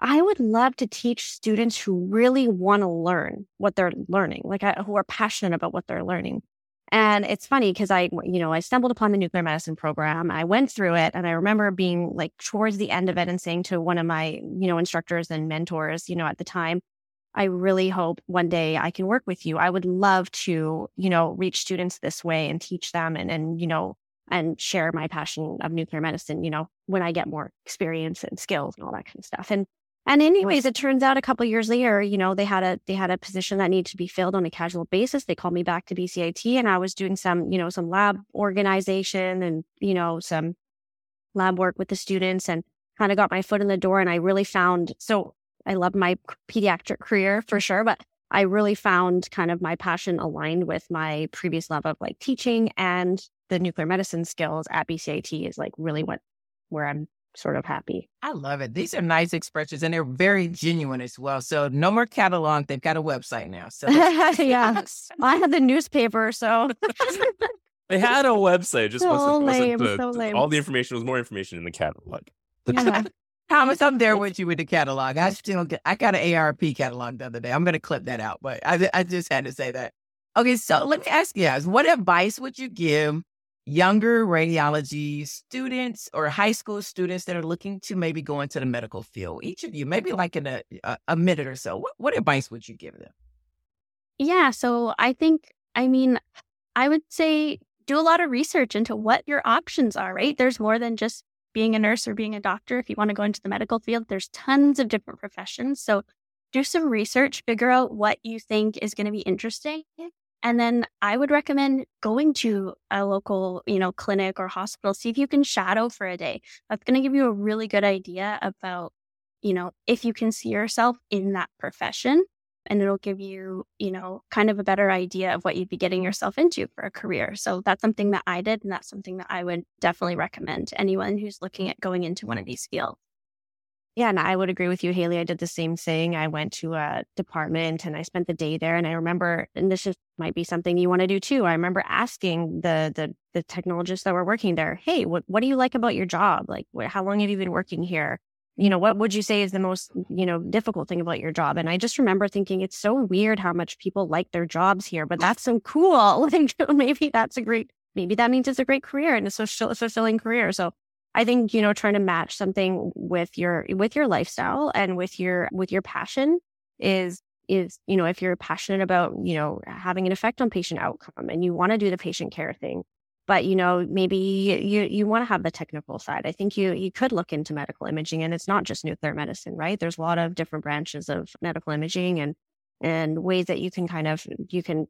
I 0.00 0.20
would 0.20 0.40
love 0.40 0.76
to 0.76 0.86
teach 0.86 1.30
students 1.30 1.78
who 1.78 2.06
really 2.06 2.48
want 2.48 2.82
to 2.82 2.88
learn 2.88 3.46
what 3.58 3.76
they're 3.76 3.92
learning, 4.08 4.42
like 4.44 4.62
uh, 4.64 4.82
who 4.82 4.96
are 4.96 5.04
passionate 5.04 5.54
about 5.54 5.74
what 5.74 5.86
they're 5.86 6.02
learning. 6.02 6.42
And 6.92 7.24
it's 7.24 7.46
funny 7.46 7.72
because 7.72 7.90
I, 7.90 8.10
you 8.24 8.40
know, 8.40 8.52
I 8.52 8.60
stumbled 8.60 8.90
upon 8.90 9.12
the 9.12 9.18
nuclear 9.18 9.44
medicine 9.44 9.76
program. 9.76 10.30
I 10.30 10.42
went 10.44 10.72
through 10.72 10.96
it 10.96 11.12
and 11.14 11.26
I 11.26 11.32
remember 11.32 11.70
being 11.70 12.10
like 12.14 12.32
towards 12.38 12.78
the 12.78 12.90
end 12.90 13.08
of 13.08 13.16
it 13.16 13.28
and 13.28 13.40
saying 13.40 13.64
to 13.64 13.80
one 13.80 13.96
of 13.96 14.06
my, 14.06 14.40
you 14.42 14.66
know, 14.66 14.78
instructors 14.78 15.30
and 15.30 15.48
mentors, 15.48 16.08
you 16.08 16.16
know, 16.16 16.26
at 16.26 16.38
the 16.38 16.44
time, 16.44 16.80
I 17.32 17.44
really 17.44 17.90
hope 17.90 18.20
one 18.26 18.48
day 18.48 18.76
I 18.76 18.90
can 18.90 19.06
work 19.06 19.22
with 19.24 19.46
you. 19.46 19.56
I 19.56 19.70
would 19.70 19.84
love 19.84 20.30
to, 20.32 20.88
you 20.96 21.10
know, 21.10 21.30
reach 21.32 21.60
students 21.60 22.00
this 22.00 22.24
way 22.24 22.48
and 22.48 22.60
teach 22.60 22.90
them 22.90 23.14
and, 23.16 23.30
and, 23.30 23.60
you 23.60 23.68
know, 23.68 23.96
and 24.28 24.60
share 24.60 24.90
my 24.92 25.06
passion 25.06 25.58
of 25.60 25.70
nuclear 25.70 26.00
medicine, 26.00 26.42
you 26.42 26.50
know, 26.50 26.68
when 26.86 27.02
I 27.02 27.12
get 27.12 27.28
more 27.28 27.52
experience 27.64 28.24
and 28.24 28.38
skills 28.38 28.74
and 28.76 28.84
all 28.84 28.92
that 28.92 29.06
kind 29.06 29.18
of 29.18 29.24
stuff. 29.24 29.50
And 29.52 29.66
and 30.06 30.22
anyways, 30.22 30.64
it 30.64 30.74
turns 30.74 31.02
out 31.02 31.16
a 31.16 31.22
couple 31.22 31.44
years 31.46 31.68
later, 31.68 32.00
you 32.00 32.18
know, 32.18 32.34
they 32.34 32.44
had 32.44 32.62
a 32.62 32.80
they 32.86 32.94
had 32.94 33.10
a 33.10 33.18
position 33.18 33.58
that 33.58 33.68
needed 33.68 33.90
to 33.90 33.96
be 33.96 34.06
filled 34.06 34.34
on 34.34 34.46
a 34.46 34.50
casual 34.50 34.86
basis. 34.86 35.24
They 35.24 35.34
called 35.34 35.54
me 35.54 35.62
back 35.62 35.86
to 35.86 35.94
BCIT 35.94 36.54
and 36.54 36.68
I 36.68 36.78
was 36.78 36.94
doing 36.94 37.16
some, 37.16 37.52
you 37.52 37.58
know, 37.58 37.68
some 37.68 37.90
lab 37.90 38.18
organization 38.34 39.42
and, 39.42 39.64
you 39.78 39.94
know, 39.94 40.18
some 40.20 40.56
lab 41.34 41.58
work 41.58 41.76
with 41.78 41.88
the 41.88 41.96
students 41.96 42.48
and 42.48 42.64
kind 42.98 43.12
of 43.12 43.16
got 43.16 43.30
my 43.30 43.42
foot 43.42 43.60
in 43.60 43.68
the 43.68 43.76
door 43.76 44.00
and 44.00 44.10
I 44.10 44.16
really 44.16 44.44
found 44.44 44.92
so 44.98 45.34
I 45.66 45.74
loved 45.74 45.94
my 45.94 46.16
pediatric 46.50 47.00
career 47.00 47.42
for 47.46 47.60
sure, 47.60 47.84
but 47.84 48.00
I 48.30 48.42
really 48.42 48.74
found 48.74 49.30
kind 49.30 49.50
of 49.50 49.60
my 49.60 49.76
passion 49.76 50.18
aligned 50.18 50.64
with 50.66 50.86
my 50.90 51.28
previous 51.32 51.68
love 51.68 51.84
of 51.84 51.96
like 52.00 52.18
teaching 52.20 52.72
and 52.76 53.22
the 53.48 53.58
nuclear 53.58 53.86
medicine 53.86 54.24
skills 54.24 54.66
at 54.70 54.88
BCIT 54.88 55.48
is 55.48 55.58
like 55.58 55.72
really 55.76 56.02
what 56.02 56.20
where 56.70 56.86
I'm 56.86 57.08
sort 57.36 57.56
of 57.56 57.64
happy. 57.64 58.08
I 58.22 58.32
love 58.32 58.60
it. 58.60 58.74
These 58.74 58.94
are 58.94 59.02
nice 59.02 59.32
expressions 59.32 59.82
and 59.82 59.94
they're 59.94 60.04
very 60.04 60.48
genuine 60.48 61.00
as 61.00 61.18
well. 61.18 61.40
So 61.40 61.68
no 61.68 61.90
more 61.90 62.06
catalog. 62.06 62.66
They've 62.66 62.80
got 62.80 62.96
a 62.96 63.02
website 63.02 63.48
now. 63.48 63.68
So 63.68 63.88
yeah, 63.90 64.82
I 65.20 65.36
had 65.36 65.52
the 65.52 65.60
newspaper, 65.60 66.32
so 66.32 66.70
they 67.88 67.98
had 67.98 68.26
a 68.26 68.30
website. 68.30 68.90
Just 68.90 69.04
so 69.04 69.10
wasn't, 69.10 69.44
lame, 69.46 69.78
wasn't 69.78 69.98
the, 69.98 70.02
so 70.02 70.10
lame. 70.10 70.36
all 70.36 70.48
the 70.48 70.56
information 70.56 70.96
was 70.96 71.04
more 71.04 71.18
information 71.18 71.58
in 71.58 71.64
the 71.64 71.70
catalog. 71.70 72.22
Yeah. 72.66 73.04
Thomas, 73.48 73.82
I'm 73.82 73.98
there 73.98 74.16
with 74.16 74.38
you 74.38 74.46
with 74.46 74.58
the 74.58 74.64
catalog. 74.64 75.16
I 75.16 75.30
still 75.30 75.64
get, 75.64 75.80
I 75.84 75.96
got 75.96 76.14
an 76.14 76.34
ARP 76.34 76.60
catalog 76.76 77.18
the 77.18 77.26
other 77.26 77.40
day. 77.40 77.50
I'm 77.50 77.64
going 77.64 77.72
to 77.72 77.80
clip 77.80 78.04
that 78.04 78.20
out, 78.20 78.38
but 78.40 78.60
I, 78.64 78.88
I 78.94 79.02
just 79.02 79.32
had 79.32 79.44
to 79.46 79.52
say 79.52 79.72
that. 79.72 79.92
Okay, 80.36 80.54
so 80.54 80.84
let 80.84 81.00
me 81.00 81.06
ask 81.06 81.36
you 81.36 81.42
guys, 81.42 81.66
what 81.66 81.88
advice 81.88 82.38
would 82.38 82.60
you 82.60 82.68
give 82.68 83.20
younger 83.66 84.26
radiology 84.26 85.26
students 85.26 86.08
or 86.12 86.28
high 86.28 86.52
school 86.52 86.82
students 86.82 87.24
that 87.24 87.36
are 87.36 87.42
looking 87.42 87.80
to 87.80 87.96
maybe 87.96 88.22
go 88.22 88.40
into 88.40 88.60
the 88.60 88.66
medical 88.66 89.02
field? 89.02 89.44
Each 89.44 89.64
of 89.64 89.74
you, 89.74 89.86
maybe 89.86 90.12
like 90.12 90.36
in 90.36 90.46
a, 90.46 90.62
a, 91.06 91.16
minute 91.16 91.46
or 91.46 91.56
so, 91.56 91.76
what, 91.76 91.92
what 91.98 92.16
advice 92.16 92.50
would 92.50 92.68
you 92.68 92.76
give 92.76 92.98
them? 92.98 93.12
Yeah, 94.18 94.50
so 94.50 94.94
I 94.98 95.12
think, 95.12 95.52
I 95.74 95.88
mean, 95.88 96.18
I 96.76 96.88
would 96.88 97.02
say 97.08 97.58
do 97.86 97.98
a 97.98 98.02
lot 98.02 98.20
of 98.20 98.30
research 98.30 98.76
into 98.76 98.94
what 98.94 99.26
your 99.26 99.42
options 99.44 99.96
are, 99.96 100.14
right? 100.14 100.36
There's 100.36 100.60
more 100.60 100.78
than 100.78 100.96
just 100.96 101.24
being 101.52 101.74
a 101.74 101.78
nurse 101.78 102.06
or 102.06 102.14
being 102.14 102.34
a 102.34 102.40
doctor. 102.40 102.78
If 102.78 102.88
you 102.88 102.94
want 102.96 103.08
to 103.08 103.14
go 103.14 103.22
into 103.22 103.40
the 103.40 103.48
medical 103.48 103.80
field, 103.80 104.06
there's 104.08 104.28
tons 104.28 104.78
of 104.78 104.88
different 104.88 105.18
professions. 105.18 105.80
So 105.80 106.02
do 106.52 106.64
some 106.64 106.88
research, 106.88 107.42
figure 107.46 107.70
out 107.70 107.92
what 107.92 108.18
you 108.22 108.38
think 108.38 108.78
is 108.78 108.94
going 108.94 109.06
to 109.06 109.12
be 109.12 109.20
interesting, 109.20 109.82
and 110.42 110.58
then 110.58 110.86
I 111.02 111.16
would 111.16 111.30
recommend 111.30 111.86
going 112.00 112.32
to 112.34 112.74
a 112.90 113.04
local, 113.04 113.62
you 113.66 113.78
know, 113.78 113.92
clinic 113.92 114.40
or 114.40 114.48
hospital, 114.48 114.94
see 114.94 115.10
if 115.10 115.18
you 115.18 115.26
can 115.26 115.42
shadow 115.42 115.88
for 115.88 116.06
a 116.06 116.16
day. 116.16 116.40
That's 116.68 116.84
going 116.84 116.94
to 116.94 117.02
give 117.02 117.14
you 117.14 117.26
a 117.26 117.32
really 117.32 117.68
good 117.68 117.84
idea 117.84 118.38
about, 118.40 118.92
you 119.42 119.52
know, 119.52 119.72
if 119.86 120.04
you 120.04 120.12
can 120.12 120.32
see 120.32 120.48
yourself 120.48 120.96
in 121.10 121.32
that 121.32 121.50
profession. 121.58 122.24
And 122.66 122.82
it'll 122.82 122.98
give 122.98 123.20
you, 123.20 123.64
you 123.78 123.90
know, 123.90 124.22
kind 124.30 124.50
of 124.50 124.58
a 124.58 124.64
better 124.64 124.90
idea 124.90 125.34
of 125.34 125.44
what 125.44 125.56
you'd 125.56 125.70
be 125.70 125.78
getting 125.78 126.00
mm-hmm. 126.00 126.06
yourself 126.06 126.36
into 126.38 126.68
for 126.74 126.84
a 126.84 126.90
career. 126.90 127.34
So 127.34 127.62
that's 127.64 127.80
something 127.80 128.10
that 128.10 128.22
I 128.26 128.42
did. 128.42 128.62
And 128.62 128.70
that's 128.70 128.88
something 128.88 129.16
that 129.16 129.28
I 129.30 129.44
would 129.44 129.64
definitely 129.80 130.16
recommend 130.16 130.68
to 130.68 130.80
anyone 130.80 131.16
who's 131.16 131.40
looking 131.40 131.70
at 131.70 131.80
going 131.80 132.04
into 132.04 132.26
one 132.26 132.36
of 132.36 132.44
these 132.44 132.66
fields. 132.66 132.98
Yeah, 133.96 134.08
and 134.08 134.20
I 134.20 134.36
would 134.36 134.48
agree 134.48 134.68
with 134.68 134.84
you, 134.84 134.92
Haley. 134.92 135.18
I 135.18 135.24
did 135.24 135.38
the 135.38 135.46
same 135.46 135.76
thing. 135.76 136.14
I 136.14 136.28
went 136.28 136.52
to 136.54 136.74
a 136.74 137.02
department 137.16 137.84
and 137.84 137.96
I 137.96 138.02
spent 138.02 138.28
the 138.28 138.34
day 138.34 138.56
there. 138.56 138.76
And 138.76 138.86
I 138.86 138.92
remember, 138.92 139.48
and 139.54 139.70
this 139.70 139.86
might 140.16 140.34
be 140.34 140.44
something 140.44 140.78
you 140.78 140.88
want 140.88 141.00
to 141.00 141.06
do 141.08 141.18
too. 141.20 141.44
I 141.44 141.52
remember 141.52 141.82
asking 141.86 142.60
the 142.60 142.92
the 142.94 143.14
the 143.34 143.42
technologists 143.42 144.04
that 144.04 144.14
were 144.14 144.24
working 144.24 144.54
there, 144.54 144.76
"Hey, 144.76 145.04
what 145.06 145.24
what 145.26 145.40
do 145.40 145.46
you 145.48 145.56
like 145.56 145.74
about 145.74 145.94
your 145.96 146.06
job? 146.06 146.46
Like, 146.48 146.66
how 146.86 147.04
long 147.04 147.20
have 147.20 147.30
you 147.30 147.36
been 147.36 147.50
working 147.50 147.82
here? 147.82 148.20
You 148.56 148.68
know, 148.70 148.78
what 148.78 148.96
would 148.96 149.12
you 149.14 149.22
say 149.22 149.42
is 149.42 149.52
the 149.52 149.58
most 149.58 149.90
you 150.08 150.24
know 150.26 150.38
difficult 150.38 150.88
thing 150.88 151.00
about 151.00 151.18
your 151.20 151.32
job?" 151.32 151.56
And 151.58 151.68
I 151.68 151.76
just 151.76 151.98
remember 151.98 152.28
thinking, 152.28 152.60
it's 152.60 152.78
so 152.78 152.94
weird 152.94 153.40
how 153.40 153.52
much 153.52 153.78
people 153.78 154.06
like 154.06 154.30
their 154.30 154.46
jobs 154.46 154.86
here, 154.86 155.04
but 155.06 155.18
that's 155.20 155.42
so 155.42 155.60
cool. 155.60 156.28
Like, 156.32 156.54
maybe 156.74 157.10
that's 157.12 157.36
a 157.36 157.42
great, 157.42 157.70
maybe 157.96 158.14
that 158.14 158.30
means 158.30 158.46
it's 158.48 158.58
a 158.60 158.64
great 158.64 158.82
career 158.84 159.16
and 159.16 159.26
a 159.26 159.30
fulfilling 159.30 160.18
career. 160.18 160.52
So 160.52 160.72
I 161.14 161.24
think, 161.24 161.52
you 161.54 161.62
know, 161.62 161.72
trying 161.72 161.94
to 161.94 162.00
match 162.00 162.36
something 162.36 162.92
with 162.94 163.36
your 163.36 163.66
with 163.70 163.96
your 163.96 164.06
lifestyle 164.06 164.70
and 164.74 164.96
with 164.96 165.18
your 165.18 165.48
with 165.52 165.72
your 165.72 165.82
passion 165.82 166.38
is 166.78 167.20
is, 167.48 167.78
you 167.86 167.96
know, 167.96 168.04
if 168.06 168.22
you're 168.22 168.36
passionate 168.36 168.80
about, 168.80 169.14
you 169.24 169.34
know, 169.34 169.60
having 169.66 170.06
an 170.06 170.12
effect 170.12 170.40
on 170.40 170.50
patient 170.50 170.80
outcome 170.80 171.28
and 171.28 171.44
you 171.44 171.52
want 171.52 171.72
to 171.72 171.78
do 171.78 171.90
the 171.90 171.98
patient 171.98 172.32
care 172.32 172.52
thing, 172.52 172.84
but 173.26 173.44
you 173.44 173.56
know, 173.56 173.86
maybe 173.88 174.16
you 174.16 174.82
you 174.82 175.06
want 175.06 175.22
to 175.22 175.26
have 175.26 175.42
the 175.42 175.50
technical 175.50 175.98
side. 175.98 176.22
I 176.26 176.32
think 176.32 176.56
you 176.56 176.72
you 176.72 176.92
could 176.92 177.12
look 177.12 177.32
into 177.32 177.54
medical 177.54 177.86
imaging 177.86 178.22
and 178.22 178.32
it's 178.34 178.48
not 178.48 178.64
just 178.64 178.84
nuclear 178.84 179.14
medicine, 179.14 179.56
right? 179.56 179.78
There's 179.78 179.98
a 179.98 180.02
lot 180.02 180.18
of 180.18 180.34
different 180.34 180.62
branches 180.64 181.08
of 181.08 181.28
medical 181.42 181.72
imaging 181.72 182.20
and 182.20 182.34
and 182.80 183.18
ways 183.22 183.46
that 183.46 183.60
you 183.60 183.70
can 183.70 183.88
kind 183.88 184.08
of 184.08 184.24
you 184.48 184.62
can 184.62 184.86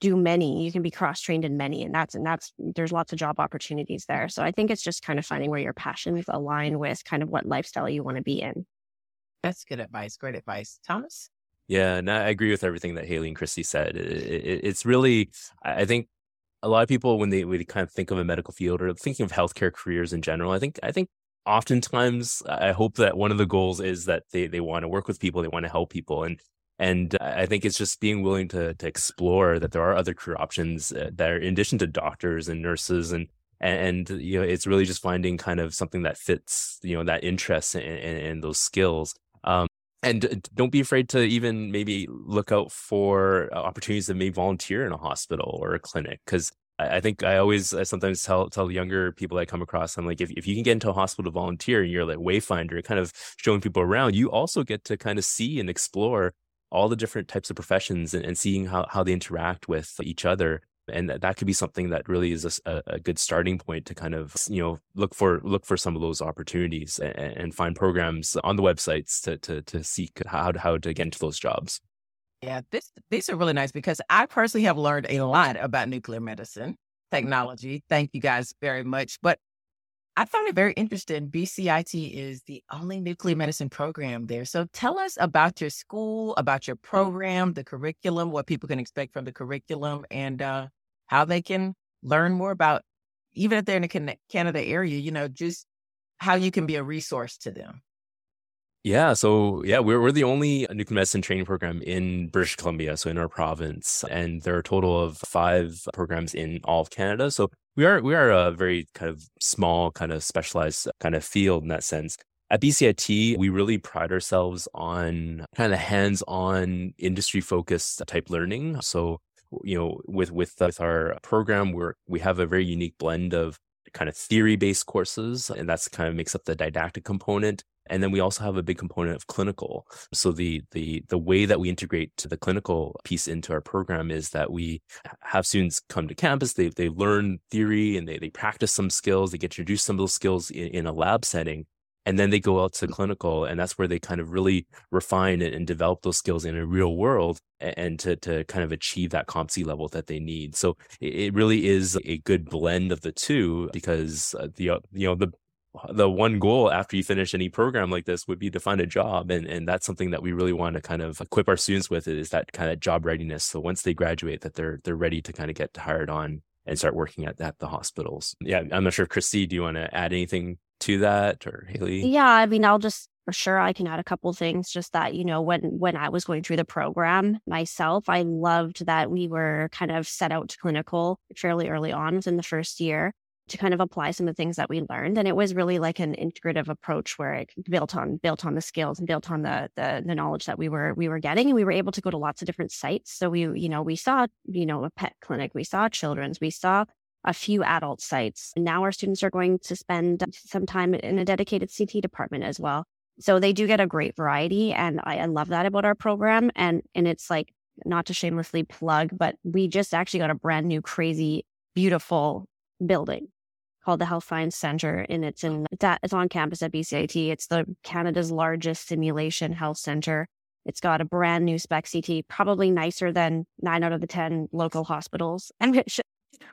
do 0.00 0.16
many 0.16 0.64
you 0.64 0.72
can 0.72 0.82
be 0.82 0.90
cross 0.90 1.20
trained 1.20 1.44
in 1.44 1.56
many 1.56 1.84
and 1.84 1.94
that's 1.94 2.16
and 2.16 2.26
that's 2.26 2.52
there's 2.58 2.90
lots 2.90 3.12
of 3.12 3.18
job 3.18 3.38
opportunities 3.38 4.04
there. 4.06 4.28
So 4.28 4.42
i 4.42 4.50
think 4.50 4.70
it's 4.70 4.82
just 4.82 5.02
kind 5.02 5.18
of 5.18 5.24
finding 5.24 5.48
where 5.50 5.60
your 5.60 5.72
passions 5.72 6.24
align 6.28 6.78
with 6.78 7.04
kind 7.04 7.22
of 7.22 7.28
what 7.30 7.46
lifestyle 7.46 7.88
you 7.88 8.02
want 8.02 8.16
to 8.16 8.22
be 8.22 8.42
in. 8.42 8.66
That's 9.42 9.64
good 9.64 9.80
advice 9.80 10.16
great 10.16 10.34
advice. 10.34 10.80
Thomas? 10.86 11.30
Yeah 11.68 11.94
and 11.94 12.10
i 12.10 12.28
agree 12.28 12.50
with 12.50 12.64
everything 12.64 12.96
that 12.96 13.06
haley 13.06 13.28
and 13.28 13.36
christy 13.36 13.62
said. 13.62 13.96
It, 13.96 14.06
it, 14.06 14.60
it's 14.64 14.84
really 14.84 15.30
i 15.64 15.84
think 15.84 16.08
a 16.64 16.68
lot 16.68 16.82
of 16.82 16.88
people 16.88 17.18
when 17.18 17.30
they, 17.30 17.44
when 17.44 17.58
they 17.58 17.64
kind 17.64 17.82
of 17.82 17.90
think 17.90 18.10
of 18.10 18.18
a 18.18 18.24
medical 18.24 18.52
field 18.52 18.82
or 18.82 18.92
thinking 18.94 19.24
of 19.24 19.32
healthcare 19.32 19.72
careers 19.72 20.12
in 20.12 20.22
general 20.22 20.52
i 20.52 20.58
think 20.58 20.78
i 20.82 20.90
think 20.92 21.08
oftentimes 21.46 22.42
i 22.48 22.72
hope 22.72 22.96
that 22.96 23.16
one 23.16 23.32
of 23.32 23.38
the 23.38 23.46
goals 23.46 23.80
is 23.80 24.04
that 24.06 24.24
they, 24.32 24.46
they 24.46 24.60
want 24.60 24.82
to 24.82 24.88
work 24.88 25.08
with 25.08 25.20
people 25.20 25.42
they 25.42 25.48
want 25.48 25.64
to 25.64 25.70
help 25.70 25.90
people 25.90 26.24
and 26.24 26.40
and 26.82 27.16
I 27.20 27.46
think 27.46 27.64
it's 27.64 27.78
just 27.78 28.00
being 28.00 28.22
willing 28.22 28.48
to 28.48 28.74
to 28.74 28.86
explore 28.88 29.60
that 29.60 29.70
there 29.70 29.82
are 29.82 29.94
other 29.94 30.14
career 30.14 30.36
options 30.40 30.90
uh, 30.90 31.10
that 31.14 31.30
are 31.30 31.38
in 31.38 31.52
addition 31.52 31.78
to 31.78 31.86
doctors 31.86 32.48
and 32.48 32.60
nurses 32.60 33.12
and 33.12 33.28
and, 33.60 34.10
you 34.10 34.40
know 34.40 34.44
it's 34.44 34.66
really 34.66 34.84
just 34.84 35.00
finding 35.00 35.38
kind 35.38 35.60
of 35.60 35.72
something 35.72 36.02
that 36.02 36.18
fits 36.18 36.80
you 36.82 36.96
know 36.96 37.04
that 37.04 37.22
interest 37.22 37.76
and, 37.76 37.84
and, 37.84 38.18
and 38.18 38.42
those 38.42 38.58
skills. 38.58 39.14
Um, 39.44 39.68
and 40.02 40.48
don't 40.54 40.72
be 40.72 40.80
afraid 40.80 41.08
to 41.10 41.20
even 41.22 41.70
maybe 41.70 42.08
look 42.10 42.50
out 42.50 42.72
for 42.72 43.48
opportunities 43.54 44.06
to 44.06 44.14
maybe 44.14 44.30
volunteer 44.30 44.84
in 44.84 44.92
a 44.92 44.96
hospital 44.96 45.60
or 45.62 45.74
a 45.74 45.78
clinic 45.78 46.20
because 46.26 46.50
I 46.80 47.00
think 47.00 47.22
I 47.22 47.36
always 47.36 47.72
I 47.72 47.84
sometimes 47.84 48.24
tell 48.24 48.50
tell 48.50 48.68
younger 48.72 49.12
people 49.12 49.38
I 49.38 49.44
come 49.44 49.62
across 49.62 49.96
I'm 49.96 50.06
like 50.06 50.20
if 50.20 50.32
if 50.32 50.48
you 50.48 50.54
can 50.56 50.64
get 50.64 50.72
into 50.72 50.90
a 50.90 50.92
hospital 50.92 51.30
to 51.30 51.34
volunteer 51.34 51.82
and 51.82 51.92
you're 51.92 52.04
like 52.04 52.18
wayfinder 52.18 52.82
kind 52.82 52.98
of 52.98 53.12
showing 53.36 53.60
people 53.60 53.82
around 53.82 54.16
you 54.16 54.28
also 54.32 54.64
get 54.64 54.82
to 54.86 54.96
kind 54.96 55.18
of 55.20 55.24
see 55.24 55.60
and 55.60 55.70
explore 55.70 56.34
all 56.72 56.88
the 56.88 56.96
different 56.96 57.28
types 57.28 57.50
of 57.50 57.56
professions 57.56 58.14
and, 58.14 58.24
and 58.24 58.36
seeing 58.36 58.66
how, 58.66 58.86
how 58.88 59.04
they 59.04 59.12
interact 59.12 59.68
with 59.68 59.94
each 60.02 60.24
other 60.24 60.62
and 60.92 61.08
that, 61.08 61.20
that 61.20 61.36
could 61.36 61.46
be 61.46 61.52
something 61.52 61.90
that 61.90 62.08
really 62.08 62.32
is 62.32 62.60
a, 62.64 62.82
a, 62.86 62.98
good 62.98 63.18
starting 63.18 63.58
point 63.58 63.86
to 63.86 63.94
kind 63.94 64.14
of 64.14 64.34
you 64.48 64.60
know 64.60 64.78
look 64.94 65.14
for 65.14 65.40
look 65.44 65.64
for 65.64 65.76
some 65.76 65.94
of 65.94 66.02
those 66.02 66.20
opportunities 66.20 66.98
and, 66.98 67.14
and 67.16 67.54
find 67.54 67.76
programs 67.76 68.36
on 68.42 68.56
the 68.56 68.62
websites 68.62 69.20
to 69.22 69.36
to 69.38 69.62
to 69.62 69.84
seek 69.84 70.20
how 70.26 70.50
to, 70.50 70.58
how 70.58 70.76
to 70.76 70.92
get 70.92 71.04
into 71.04 71.18
those 71.20 71.38
jobs. 71.38 71.80
Yeah, 72.42 72.62
this 72.72 72.90
these 73.10 73.28
are 73.28 73.36
really 73.36 73.52
nice 73.52 73.70
because 73.70 74.00
I 74.10 74.26
personally 74.26 74.64
have 74.64 74.76
learned 74.78 75.06
a 75.08 75.20
lot 75.20 75.56
about 75.56 75.88
nuclear 75.88 76.20
medicine 76.20 76.76
technology. 77.12 77.84
Thank 77.88 78.10
you 78.12 78.20
guys 78.20 78.52
very 78.60 78.82
much. 78.82 79.18
But 79.22 79.38
I 80.16 80.26
found 80.26 80.46
it 80.48 80.54
very 80.54 80.74
interesting. 80.74 81.28
BCIT 81.28 82.12
is 82.12 82.42
the 82.42 82.62
only 82.70 83.00
nuclear 83.00 83.34
medicine 83.34 83.70
program 83.70 84.26
there. 84.26 84.44
So 84.44 84.66
tell 84.72 84.98
us 84.98 85.16
about 85.18 85.60
your 85.60 85.70
school, 85.70 86.34
about 86.36 86.66
your 86.66 86.76
program, 86.76 87.54
the 87.54 87.64
curriculum, 87.64 88.30
what 88.30 88.46
people 88.46 88.68
can 88.68 88.78
expect 88.78 89.14
from 89.14 89.24
the 89.24 89.32
curriculum, 89.32 90.04
and 90.10 90.42
uh, 90.42 90.66
how 91.06 91.24
they 91.24 91.40
can 91.40 91.74
learn 92.02 92.32
more 92.32 92.50
about, 92.50 92.82
even 93.32 93.56
if 93.58 93.64
they're 93.64 93.76
in 93.76 94.06
the 94.06 94.16
Canada 94.30 94.60
area, 94.60 94.98
you 94.98 95.12
know, 95.12 95.28
just 95.28 95.66
how 96.18 96.34
you 96.34 96.50
can 96.50 96.66
be 96.66 96.76
a 96.76 96.82
resource 96.82 97.38
to 97.38 97.50
them. 97.50 97.80
Yeah, 98.84 99.12
so 99.12 99.62
yeah, 99.64 99.78
we're 99.78 100.00
we're 100.00 100.10
the 100.10 100.24
only 100.24 100.66
nuclear 100.72 100.96
medicine 100.96 101.22
training 101.22 101.44
program 101.46 101.80
in 101.82 102.28
British 102.28 102.56
Columbia, 102.56 102.96
so 102.96 103.10
in 103.10 103.16
our 103.16 103.28
province, 103.28 104.04
and 104.10 104.42
there 104.42 104.56
are 104.56 104.58
a 104.58 104.62
total 104.64 105.00
of 105.00 105.18
five 105.18 105.86
programs 105.94 106.34
in 106.34 106.60
all 106.64 106.80
of 106.80 106.90
Canada. 106.90 107.30
So 107.30 107.48
we 107.76 107.84
are 107.86 108.02
we 108.02 108.14
are 108.14 108.30
a 108.30 108.50
very 108.50 108.86
kind 108.94 109.10
of 109.10 109.28
small, 109.40 109.90
kind 109.90 110.12
of 110.12 110.22
specialized 110.22 110.88
kind 111.00 111.14
of 111.14 111.24
field 111.24 111.62
in 111.62 111.68
that 111.68 111.84
sense. 111.84 112.16
At 112.50 112.60
BCIT, 112.60 113.38
we 113.38 113.48
really 113.48 113.78
pride 113.78 114.12
ourselves 114.12 114.68
on 114.74 115.46
kind 115.56 115.72
of 115.72 115.78
hands-on, 115.78 116.92
industry-focused 116.98 118.02
type 118.06 118.28
learning. 118.28 118.82
So 118.82 119.20
you 119.64 119.78
know, 119.78 120.00
with 120.06 120.30
with 120.32 120.60
uh, 120.60 120.66
with 120.66 120.80
our 120.80 121.18
program, 121.22 121.72
we're 121.72 121.94
we 122.06 122.20
have 122.20 122.38
a 122.38 122.46
very 122.46 122.64
unique 122.64 122.94
blend 122.98 123.34
of 123.34 123.58
kind 123.94 124.08
of 124.08 124.16
theory 124.16 124.56
based 124.56 124.86
courses 124.86 125.50
and 125.50 125.68
that's 125.68 125.88
kind 125.88 126.08
of 126.08 126.14
makes 126.14 126.34
up 126.34 126.44
the 126.44 126.54
didactic 126.54 127.04
component 127.04 127.64
and 127.86 128.02
then 128.02 128.10
we 128.10 128.20
also 128.20 128.44
have 128.44 128.56
a 128.56 128.62
big 128.62 128.78
component 128.78 129.16
of 129.16 129.26
clinical. 129.26 129.86
So 130.12 130.32
the 130.32 130.62
the 130.70 131.04
the 131.08 131.18
way 131.18 131.44
that 131.44 131.60
we 131.60 131.68
integrate 131.68 132.16
the 132.16 132.36
clinical 132.36 133.00
piece 133.04 133.28
into 133.28 133.52
our 133.52 133.60
program 133.60 134.10
is 134.10 134.30
that 134.30 134.50
we 134.52 134.82
have 135.20 135.46
students 135.46 135.80
come 135.88 136.08
to 136.08 136.14
campus, 136.14 136.54
they 136.54 136.68
they 136.68 136.88
learn 136.88 137.38
theory 137.50 137.96
and 137.96 138.06
they 138.06 138.18
they 138.18 138.30
practice 138.30 138.72
some 138.72 138.90
skills, 138.90 139.32
they 139.32 139.38
get 139.38 139.52
introduced 139.52 139.84
some 139.84 139.96
of 139.96 139.98
those 139.98 140.14
skills 140.14 140.50
in, 140.50 140.68
in 140.68 140.86
a 140.86 140.92
lab 140.92 141.24
setting. 141.24 141.66
And 142.04 142.18
then 142.18 142.30
they 142.30 142.40
go 142.40 142.62
out 142.62 142.72
to 142.74 142.88
clinical, 142.88 143.44
and 143.44 143.58
that's 143.58 143.78
where 143.78 143.86
they 143.86 143.98
kind 143.98 144.20
of 144.20 144.32
really 144.32 144.66
refine 144.90 145.40
it 145.40 145.54
and 145.54 145.66
develop 145.66 146.02
those 146.02 146.16
skills 146.16 146.44
in 146.44 146.56
a 146.56 146.66
real 146.66 146.96
world 146.96 147.38
and 147.60 147.98
to, 148.00 148.16
to 148.16 148.44
kind 148.44 148.64
of 148.64 148.72
achieve 148.72 149.10
that 149.10 149.26
competency 149.26 149.62
level 149.62 149.88
that 149.88 150.08
they 150.08 150.18
need. 150.18 150.56
So 150.56 150.76
it 151.00 151.32
really 151.32 151.66
is 151.66 151.96
a 152.04 152.18
good 152.18 152.50
blend 152.50 152.90
of 152.90 153.02
the 153.02 153.12
two 153.12 153.70
because 153.72 154.34
uh, 154.38 154.48
the, 154.56 154.64
you 154.92 155.06
know, 155.06 155.14
the 155.14 155.32
the 155.90 156.08
one 156.08 156.38
goal 156.38 156.70
after 156.70 156.96
you 156.96 157.02
finish 157.02 157.34
any 157.34 157.48
program 157.48 157.90
like 157.90 158.04
this 158.04 158.28
would 158.28 158.38
be 158.38 158.50
to 158.50 158.60
find 158.60 158.80
a 158.80 158.86
job 158.86 159.30
and 159.30 159.46
and 159.46 159.66
that's 159.66 159.86
something 159.86 160.10
that 160.10 160.22
we 160.22 160.32
really 160.32 160.52
want 160.52 160.74
to 160.74 160.82
kind 160.82 161.00
of 161.00 161.20
equip 161.20 161.48
our 161.48 161.56
students 161.56 161.88
with 161.88 162.06
is 162.06 162.28
that 162.28 162.52
kind 162.52 162.70
of 162.70 162.78
job 162.78 163.06
readiness 163.06 163.44
so 163.44 163.58
once 163.58 163.82
they 163.82 163.94
graduate 163.94 164.42
that 164.42 164.54
they're 164.54 164.80
they're 164.84 164.94
ready 164.94 165.22
to 165.22 165.32
kind 165.32 165.50
of 165.50 165.56
get 165.56 165.74
hired 165.76 166.10
on 166.10 166.42
and 166.66 166.78
start 166.78 166.94
working 166.94 167.24
at, 167.24 167.40
at 167.40 167.58
the 167.58 167.68
hospitals 167.68 168.36
yeah 168.40 168.62
i'm 168.70 168.84
not 168.84 168.92
sure 168.92 169.06
christy 169.06 169.46
do 169.46 169.56
you 169.56 169.62
want 169.62 169.76
to 169.76 169.94
add 169.94 170.12
anything 170.12 170.58
to 170.82 170.98
that 170.98 171.46
or 171.46 171.66
haley 171.70 172.06
yeah 172.06 172.28
i 172.28 172.44
mean 172.46 172.64
i'll 172.64 172.78
just 172.78 173.08
for 173.24 173.32
sure 173.32 173.58
i 173.58 173.72
can 173.72 173.86
add 173.86 174.00
a 174.00 174.04
couple 174.04 174.32
things 174.32 174.68
just 174.68 174.92
that 174.92 175.14
you 175.14 175.24
know 175.24 175.40
when 175.40 175.60
when 175.78 175.96
i 175.96 176.08
was 176.08 176.24
going 176.24 176.42
through 176.42 176.56
the 176.56 176.64
program 176.64 177.38
myself 177.46 178.08
i 178.08 178.22
loved 178.22 178.84
that 178.86 179.10
we 179.10 179.28
were 179.28 179.68
kind 179.70 179.92
of 179.92 180.08
set 180.08 180.32
out 180.32 180.48
to 180.48 180.58
clinical 180.58 181.20
fairly 181.36 181.68
early 181.68 181.92
on 181.92 182.16
within 182.16 182.36
the 182.36 182.42
first 182.42 182.80
year 182.80 183.12
to 183.48 183.58
kind 183.58 183.74
of 183.74 183.80
apply 183.80 184.10
some 184.10 184.26
of 184.28 184.34
the 184.34 184.40
things 184.40 184.56
that 184.56 184.68
we 184.68 184.82
learned. 184.88 185.18
And 185.18 185.26
it 185.26 185.36
was 185.36 185.54
really 185.54 185.78
like 185.78 185.98
an 185.98 186.14
integrative 186.14 186.68
approach 186.68 187.18
where 187.18 187.34
it 187.34 187.50
built 187.68 187.96
on 187.96 188.16
built 188.16 188.44
on 188.44 188.54
the 188.54 188.60
skills 188.60 188.98
and 188.98 189.06
built 189.06 189.30
on 189.30 189.42
the, 189.42 189.68
the 189.76 190.02
the 190.06 190.14
knowledge 190.14 190.46
that 190.46 190.58
we 190.58 190.68
were 190.68 190.94
we 190.94 191.08
were 191.08 191.18
getting. 191.18 191.48
And 191.48 191.54
we 191.54 191.64
were 191.64 191.72
able 191.72 191.92
to 191.92 192.00
go 192.00 192.10
to 192.10 192.16
lots 192.16 192.42
of 192.42 192.46
different 192.46 192.72
sites. 192.72 193.12
So 193.12 193.30
we, 193.30 193.40
you 193.40 193.68
know, 193.68 193.82
we 193.82 193.96
saw, 193.96 194.26
you 194.46 194.66
know, 194.66 194.84
a 194.84 194.90
PET 194.90 195.14
clinic, 195.20 195.52
we 195.54 195.64
saw 195.64 195.88
children's, 195.88 196.40
we 196.40 196.50
saw 196.50 196.84
a 197.24 197.32
few 197.32 197.62
adult 197.62 198.00
sites. 198.00 198.52
Now 198.56 198.82
our 198.82 198.92
students 198.92 199.22
are 199.22 199.30
going 199.30 199.58
to 199.60 199.76
spend 199.76 200.24
some 200.32 200.66
time 200.66 200.94
in 200.94 201.18
a 201.18 201.24
dedicated 201.24 201.70
CT 201.76 202.02
department 202.02 202.44
as 202.44 202.58
well. 202.58 202.84
So 203.20 203.38
they 203.38 203.52
do 203.52 203.66
get 203.66 203.80
a 203.80 203.86
great 203.86 204.16
variety. 204.16 204.72
And 204.72 205.00
I, 205.04 205.18
I 205.18 205.26
love 205.26 205.48
that 205.48 205.66
about 205.66 205.84
our 205.84 205.94
program. 205.94 206.50
And 206.56 206.82
and 206.94 207.06
it's 207.06 207.30
like 207.30 207.52
not 207.84 208.06
to 208.06 208.14
shamelessly 208.14 208.64
plug, 208.64 209.10
but 209.16 209.36
we 209.44 209.68
just 209.68 209.94
actually 209.94 210.20
got 210.20 210.30
a 210.30 210.34
brand 210.34 210.66
new, 210.66 210.82
crazy, 210.82 211.46
beautiful 211.74 212.46
building 212.84 213.28
called 213.84 214.00
the 214.00 214.06
Health 214.06 214.24
Science 214.24 214.56
Center, 214.56 215.04
and 215.08 215.24
it's 215.24 215.42
in 215.42 215.66
it's 215.72 216.12
on 216.12 216.28
campus 216.28 216.62
at 216.62 216.72
BCIT. 216.72 217.30
It's 217.30 217.48
the 217.48 217.64
Canada's 217.82 218.30
largest 218.30 218.86
simulation 218.86 219.52
health 219.52 219.78
center. 219.78 220.28
It's 220.64 220.80
got 220.80 221.00
a 221.00 221.04
brand 221.04 221.44
new 221.44 221.58
SPECT 221.58 221.92
CT, 221.92 222.28
probably 222.28 222.70
nicer 222.70 223.12
than 223.12 223.46
nine 223.60 223.82
out 223.82 223.92
of 223.92 224.00
the 224.00 224.06
ten 224.06 224.48
local 224.52 224.84
hospitals, 224.84 225.50
and 225.58 225.82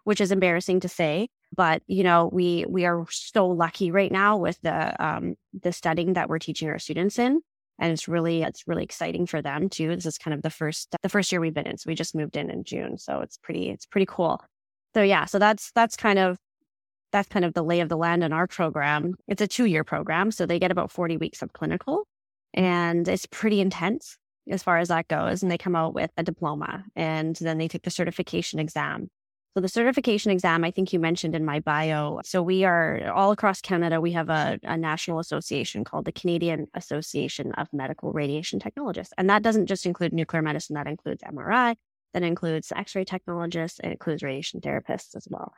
which, 0.03 0.21
is 0.21 0.31
embarrassing 0.31 0.81
to 0.81 0.89
say. 0.89 1.29
But 1.55 1.81
you 1.87 2.03
know, 2.03 2.29
we 2.31 2.65
we 2.67 2.85
are 2.85 3.05
so 3.09 3.47
lucky 3.47 3.91
right 3.91 4.11
now 4.11 4.37
with 4.37 4.59
the 4.61 5.03
um, 5.03 5.35
the 5.59 5.71
studying 5.71 6.13
that 6.13 6.29
we're 6.29 6.39
teaching 6.39 6.69
our 6.69 6.79
students 6.79 7.17
in, 7.17 7.41
and 7.79 7.91
it's 7.91 8.07
really 8.07 8.43
it's 8.43 8.67
really 8.67 8.83
exciting 8.83 9.25
for 9.25 9.41
them 9.41 9.69
too. 9.69 9.95
This 9.95 10.05
is 10.05 10.17
kind 10.17 10.33
of 10.33 10.41
the 10.41 10.49
first 10.49 10.95
the 11.01 11.09
first 11.09 11.31
year 11.31 11.41
we've 11.41 11.53
been 11.53 11.67
in, 11.67 11.77
so 11.77 11.87
we 11.87 11.95
just 11.95 12.15
moved 12.15 12.37
in 12.37 12.49
in 12.49 12.63
June, 12.63 12.97
so 12.97 13.21
it's 13.21 13.37
pretty 13.37 13.69
it's 13.69 13.85
pretty 13.85 14.07
cool. 14.07 14.43
So 14.93 15.01
yeah, 15.01 15.25
so 15.25 15.39
that's 15.39 15.71
that's 15.71 15.95
kind 15.95 16.19
of 16.19 16.37
that's 17.11 17.29
kind 17.29 17.45
of 17.45 17.53
the 17.53 17.63
lay 17.63 17.79
of 17.79 17.89
the 17.89 17.97
land 17.97 18.23
in 18.23 18.33
our 18.33 18.47
program. 18.47 19.15
It's 19.27 19.41
a 19.41 19.47
two 19.47 19.65
year 19.65 19.83
program. 19.83 20.31
So 20.31 20.45
they 20.45 20.59
get 20.59 20.71
about 20.71 20.91
40 20.91 21.17
weeks 21.17 21.41
of 21.41 21.53
clinical 21.53 22.07
and 22.53 23.07
it's 23.07 23.25
pretty 23.25 23.61
intense 23.61 24.17
as 24.49 24.63
far 24.63 24.77
as 24.77 24.87
that 24.89 25.07
goes. 25.07 25.41
And 25.41 25.51
they 25.51 25.57
come 25.57 25.75
out 25.75 25.93
with 25.93 26.11
a 26.17 26.23
diploma 26.23 26.83
and 26.95 27.35
then 27.35 27.57
they 27.57 27.67
take 27.67 27.83
the 27.83 27.91
certification 27.91 28.59
exam. 28.59 29.09
So 29.59 29.63
the 29.63 29.67
certification 29.67 30.31
exam, 30.31 30.63
I 30.63 30.71
think 30.71 30.93
you 30.93 31.01
mentioned 31.01 31.35
in 31.35 31.43
my 31.43 31.59
bio. 31.59 32.21
So 32.23 32.41
we 32.41 32.63
are 32.63 33.11
all 33.13 33.31
across 33.31 33.59
Canada. 33.59 33.99
We 33.99 34.13
have 34.13 34.29
a, 34.29 34.57
a 34.63 34.77
national 34.77 35.19
association 35.19 35.83
called 35.83 36.05
the 36.05 36.13
Canadian 36.13 36.67
Association 36.75 37.51
of 37.55 37.67
Medical 37.73 38.13
Radiation 38.13 38.61
Technologists. 38.61 39.13
And 39.17 39.29
that 39.29 39.43
doesn't 39.43 39.65
just 39.65 39.85
include 39.85 40.13
nuclear 40.13 40.41
medicine. 40.41 40.75
That 40.75 40.87
includes 40.87 41.23
MRI. 41.23 41.75
That 42.13 42.23
includes 42.23 42.71
X-ray 42.73 43.03
technologists. 43.03 43.81
It 43.83 43.91
includes 43.91 44.23
radiation 44.23 44.61
therapists 44.61 45.13
as 45.13 45.27
well. 45.29 45.51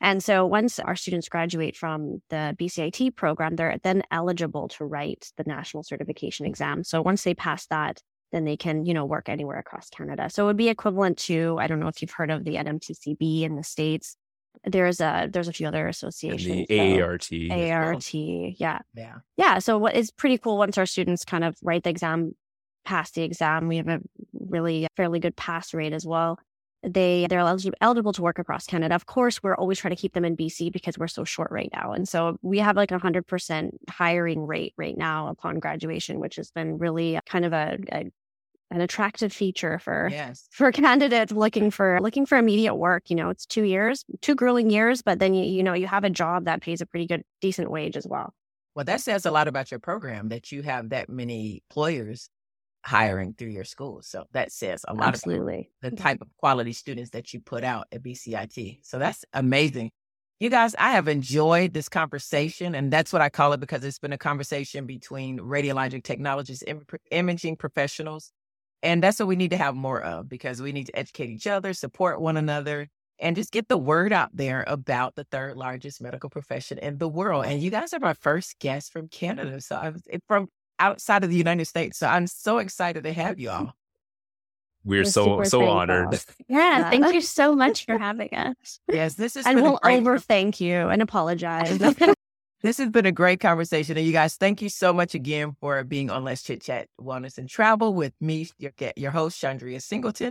And 0.00 0.22
so 0.22 0.46
once 0.46 0.78
our 0.78 0.94
students 0.94 1.28
graduate 1.28 1.76
from 1.76 2.22
the 2.30 2.54
BCIT 2.60 3.16
program, 3.16 3.56
they're 3.56 3.78
then 3.82 4.04
eligible 4.12 4.68
to 4.68 4.84
write 4.84 5.32
the 5.36 5.42
national 5.42 5.82
certification 5.82 6.46
exam. 6.46 6.84
So 6.84 7.02
once 7.02 7.24
they 7.24 7.34
pass 7.34 7.66
that, 7.66 8.02
then 8.32 8.44
they 8.44 8.56
can, 8.56 8.84
you 8.84 8.94
know, 8.94 9.04
work 9.04 9.28
anywhere 9.28 9.58
across 9.58 9.88
Canada. 9.90 10.28
So 10.30 10.44
it 10.44 10.46
would 10.46 10.56
be 10.56 10.68
equivalent 10.68 11.18
to, 11.18 11.56
I 11.58 11.66
don't 11.66 11.80
know 11.80 11.88
if 11.88 12.02
you've 12.02 12.10
heard 12.10 12.30
of 12.30 12.44
the 12.44 12.56
NMTCB 12.56 13.42
in 13.42 13.56
the 13.56 13.62
States. 13.62 14.16
There's 14.64 15.00
a 15.00 15.28
there's 15.30 15.46
a 15.46 15.52
few 15.52 15.68
other 15.68 15.86
associations. 15.86 16.46
And 16.46 16.66
the 16.66 17.00
ARRT. 17.00 17.50
ARRT, 17.50 18.56
yeah. 18.58 18.80
Yeah. 18.94 19.14
Yeah. 19.36 19.60
So 19.60 19.78
what 19.78 19.94
is 19.94 20.10
pretty 20.10 20.38
cool 20.38 20.58
once 20.58 20.76
our 20.78 20.86
students 20.86 21.24
kind 21.24 21.44
of 21.44 21.56
write 21.62 21.84
the 21.84 21.90
exam, 21.90 22.34
pass 22.84 23.12
the 23.12 23.22
exam, 23.22 23.68
we 23.68 23.76
have 23.76 23.88
a 23.88 24.00
really 24.32 24.88
fairly 24.96 25.20
good 25.20 25.36
pass 25.36 25.72
rate 25.72 25.92
as 25.92 26.04
well 26.04 26.38
they 26.82 27.26
they're 27.28 27.40
eligible 27.80 28.12
to 28.12 28.22
work 28.22 28.38
across 28.38 28.66
Canada. 28.66 28.94
Of 28.94 29.06
course, 29.06 29.42
we're 29.42 29.56
always 29.56 29.78
trying 29.78 29.94
to 29.94 30.00
keep 30.00 30.14
them 30.14 30.24
in 30.24 30.36
BC 30.36 30.72
because 30.72 30.96
we're 30.98 31.08
so 31.08 31.24
short 31.24 31.50
right 31.50 31.70
now, 31.72 31.92
and 31.92 32.08
so 32.08 32.38
we 32.42 32.58
have 32.58 32.76
like 32.76 32.92
a 32.92 32.98
hundred 32.98 33.26
percent 33.26 33.78
hiring 33.88 34.46
rate 34.46 34.74
right 34.76 34.96
now 34.96 35.28
upon 35.28 35.58
graduation, 35.58 36.20
which 36.20 36.36
has 36.36 36.50
been 36.50 36.78
really 36.78 37.18
kind 37.26 37.44
of 37.44 37.52
a, 37.52 37.78
a 37.92 38.04
an 38.70 38.80
attractive 38.80 39.32
feature 39.32 39.78
for 39.78 40.08
yes. 40.10 40.46
for 40.50 40.70
candidates 40.70 41.32
looking 41.32 41.70
for 41.70 41.98
looking 42.00 42.26
for 42.26 42.38
immediate 42.38 42.74
work. 42.74 43.10
You 43.10 43.16
know, 43.16 43.30
it's 43.30 43.46
two 43.46 43.64
years, 43.64 44.04
two 44.20 44.34
grueling 44.34 44.70
years, 44.70 45.02
but 45.02 45.18
then 45.18 45.34
you 45.34 45.44
you 45.44 45.62
know 45.62 45.74
you 45.74 45.86
have 45.86 46.04
a 46.04 46.10
job 46.10 46.44
that 46.44 46.62
pays 46.62 46.80
a 46.80 46.86
pretty 46.86 47.06
good 47.06 47.22
decent 47.40 47.70
wage 47.70 47.96
as 47.96 48.06
well. 48.06 48.34
Well, 48.74 48.84
that 48.84 49.00
says 49.00 49.26
a 49.26 49.30
lot 49.30 49.48
about 49.48 49.70
your 49.72 49.80
program 49.80 50.28
that 50.28 50.52
you 50.52 50.62
have 50.62 50.90
that 50.90 51.08
many 51.08 51.62
employers 51.68 52.30
hiring 52.88 53.34
through 53.34 53.50
your 53.50 53.64
school. 53.64 54.00
So 54.02 54.24
that 54.32 54.50
says 54.50 54.84
a 54.88 54.94
lot 54.94 55.08
Absolutely. 55.08 55.54
about 55.54 55.90
the 55.90 55.96
mm-hmm. 55.96 56.02
type 56.02 56.22
of 56.22 56.28
quality 56.38 56.72
students 56.72 57.10
that 57.10 57.34
you 57.34 57.40
put 57.40 57.62
out 57.62 57.86
at 57.92 58.02
BCIT. 58.02 58.78
So 58.82 58.98
that's 58.98 59.24
amazing. 59.34 59.90
You 60.40 60.48
guys, 60.50 60.74
I 60.78 60.92
have 60.92 61.06
enjoyed 61.06 61.74
this 61.74 61.88
conversation, 61.88 62.74
and 62.74 62.92
that's 62.92 63.12
what 63.12 63.20
I 63.20 63.28
call 63.28 63.52
it 63.52 63.60
because 63.60 63.84
it's 63.84 63.98
been 63.98 64.12
a 64.12 64.18
conversation 64.18 64.86
between 64.86 65.38
radiologic 65.38 66.02
technologists, 66.02 66.64
Im- 66.66 66.86
imaging 67.10 67.56
professionals. 67.56 68.32
And 68.82 69.02
that's 69.02 69.18
what 69.18 69.28
we 69.28 69.36
need 69.36 69.50
to 69.50 69.56
have 69.56 69.74
more 69.74 70.00
of 70.00 70.28
because 70.28 70.62
we 70.62 70.72
need 70.72 70.86
to 70.86 70.96
educate 70.96 71.30
each 71.30 71.46
other, 71.46 71.74
support 71.74 72.20
one 72.20 72.36
another, 72.36 72.88
and 73.18 73.36
just 73.36 73.50
get 73.50 73.68
the 73.68 73.76
word 73.76 74.12
out 74.12 74.30
there 74.32 74.64
about 74.66 75.14
the 75.16 75.24
third 75.24 75.56
largest 75.56 76.00
medical 76.00 76.30
profession 76.30 76.78
in 76.78 76.98
the 76.98 77.08
world. 77.08 77.44
And 77.44 77.60
you 77.60 77.70
guys 77.70 77.92
are 77.92 78.00
my 78.00 78.14
first 78.14 78.58
guest 78.60 78.92
from 78.92 79.08
Canada. 79.08 79.60
So 79.60 79.76
I 79.76 79.90
was 79.90 80.02
eh, 80.08 80.18
from 80.26 80.48
outside 80.78 81.24
of 81.24 81.30
the 81.30 81.36
United 81.36 81.66
States. 81.66 81.98
So 81.98 82.06
I'm 82.06 82.26
so 82.26 82.58
excited 82.58 83.04
to 83.04 83.12
have 83.12 83.38
you 83.38 83.50
all. 83.50 83.74
we're 84.84 85.00
We're 85.00 85.04
so 85.04 85.42
so 85.44 85.58
thankful. 85.60 85.68
honored. 85.68 86.14
Yeah, 86.48 86.78
Yeah. 86.78 86.90
thank 86.90 87.14
you 87.14 87.20
so 87.20 87.54
much 87.62 87.84
for 87.84 87.98
having 87.98 88.32
us. 88.34 88.80
Yes, 88.88 89.14
this 89.14 89.36
is 89.36 89.46
And 89.46 89.60
we'll 89.62 89.78
over 89.84 90.18
thank 90.18 90.60
you 90.60 90.88
and 90.88 91.02
apologize. 91.02 91.78
This 92.60 92.78
has 92.78 92.90
been 92.90 93.06
a 93.06 93.12
great 93.12 93.38
conversation. 93.38 93.96
And 93.96 94.04
you 94.04 94.12
guys, 94.12 94.34
thank 94.34 94.60
you 94.60 94.68
so 94.68 94.92
much 94.92 95.14
again 95.14 95.54
for 95.60 95.84
being 95.84 96.10
on 96.10 96.24
Let's 96.24 96.42
Chit 96.42 96.60
Chat 96.60 96.88
Wellness 97.00 97.38
and 97.38 97.48
Travel 97.48 97.94
with 97.94 98.12
me, 98.20 98.48
your, 98.58 98.72
ge- 98.72 98.92
your 98.96 99.12
host, 99.12 99.40
Chandria 99.40 99.80
Singleton. 99.80 100.26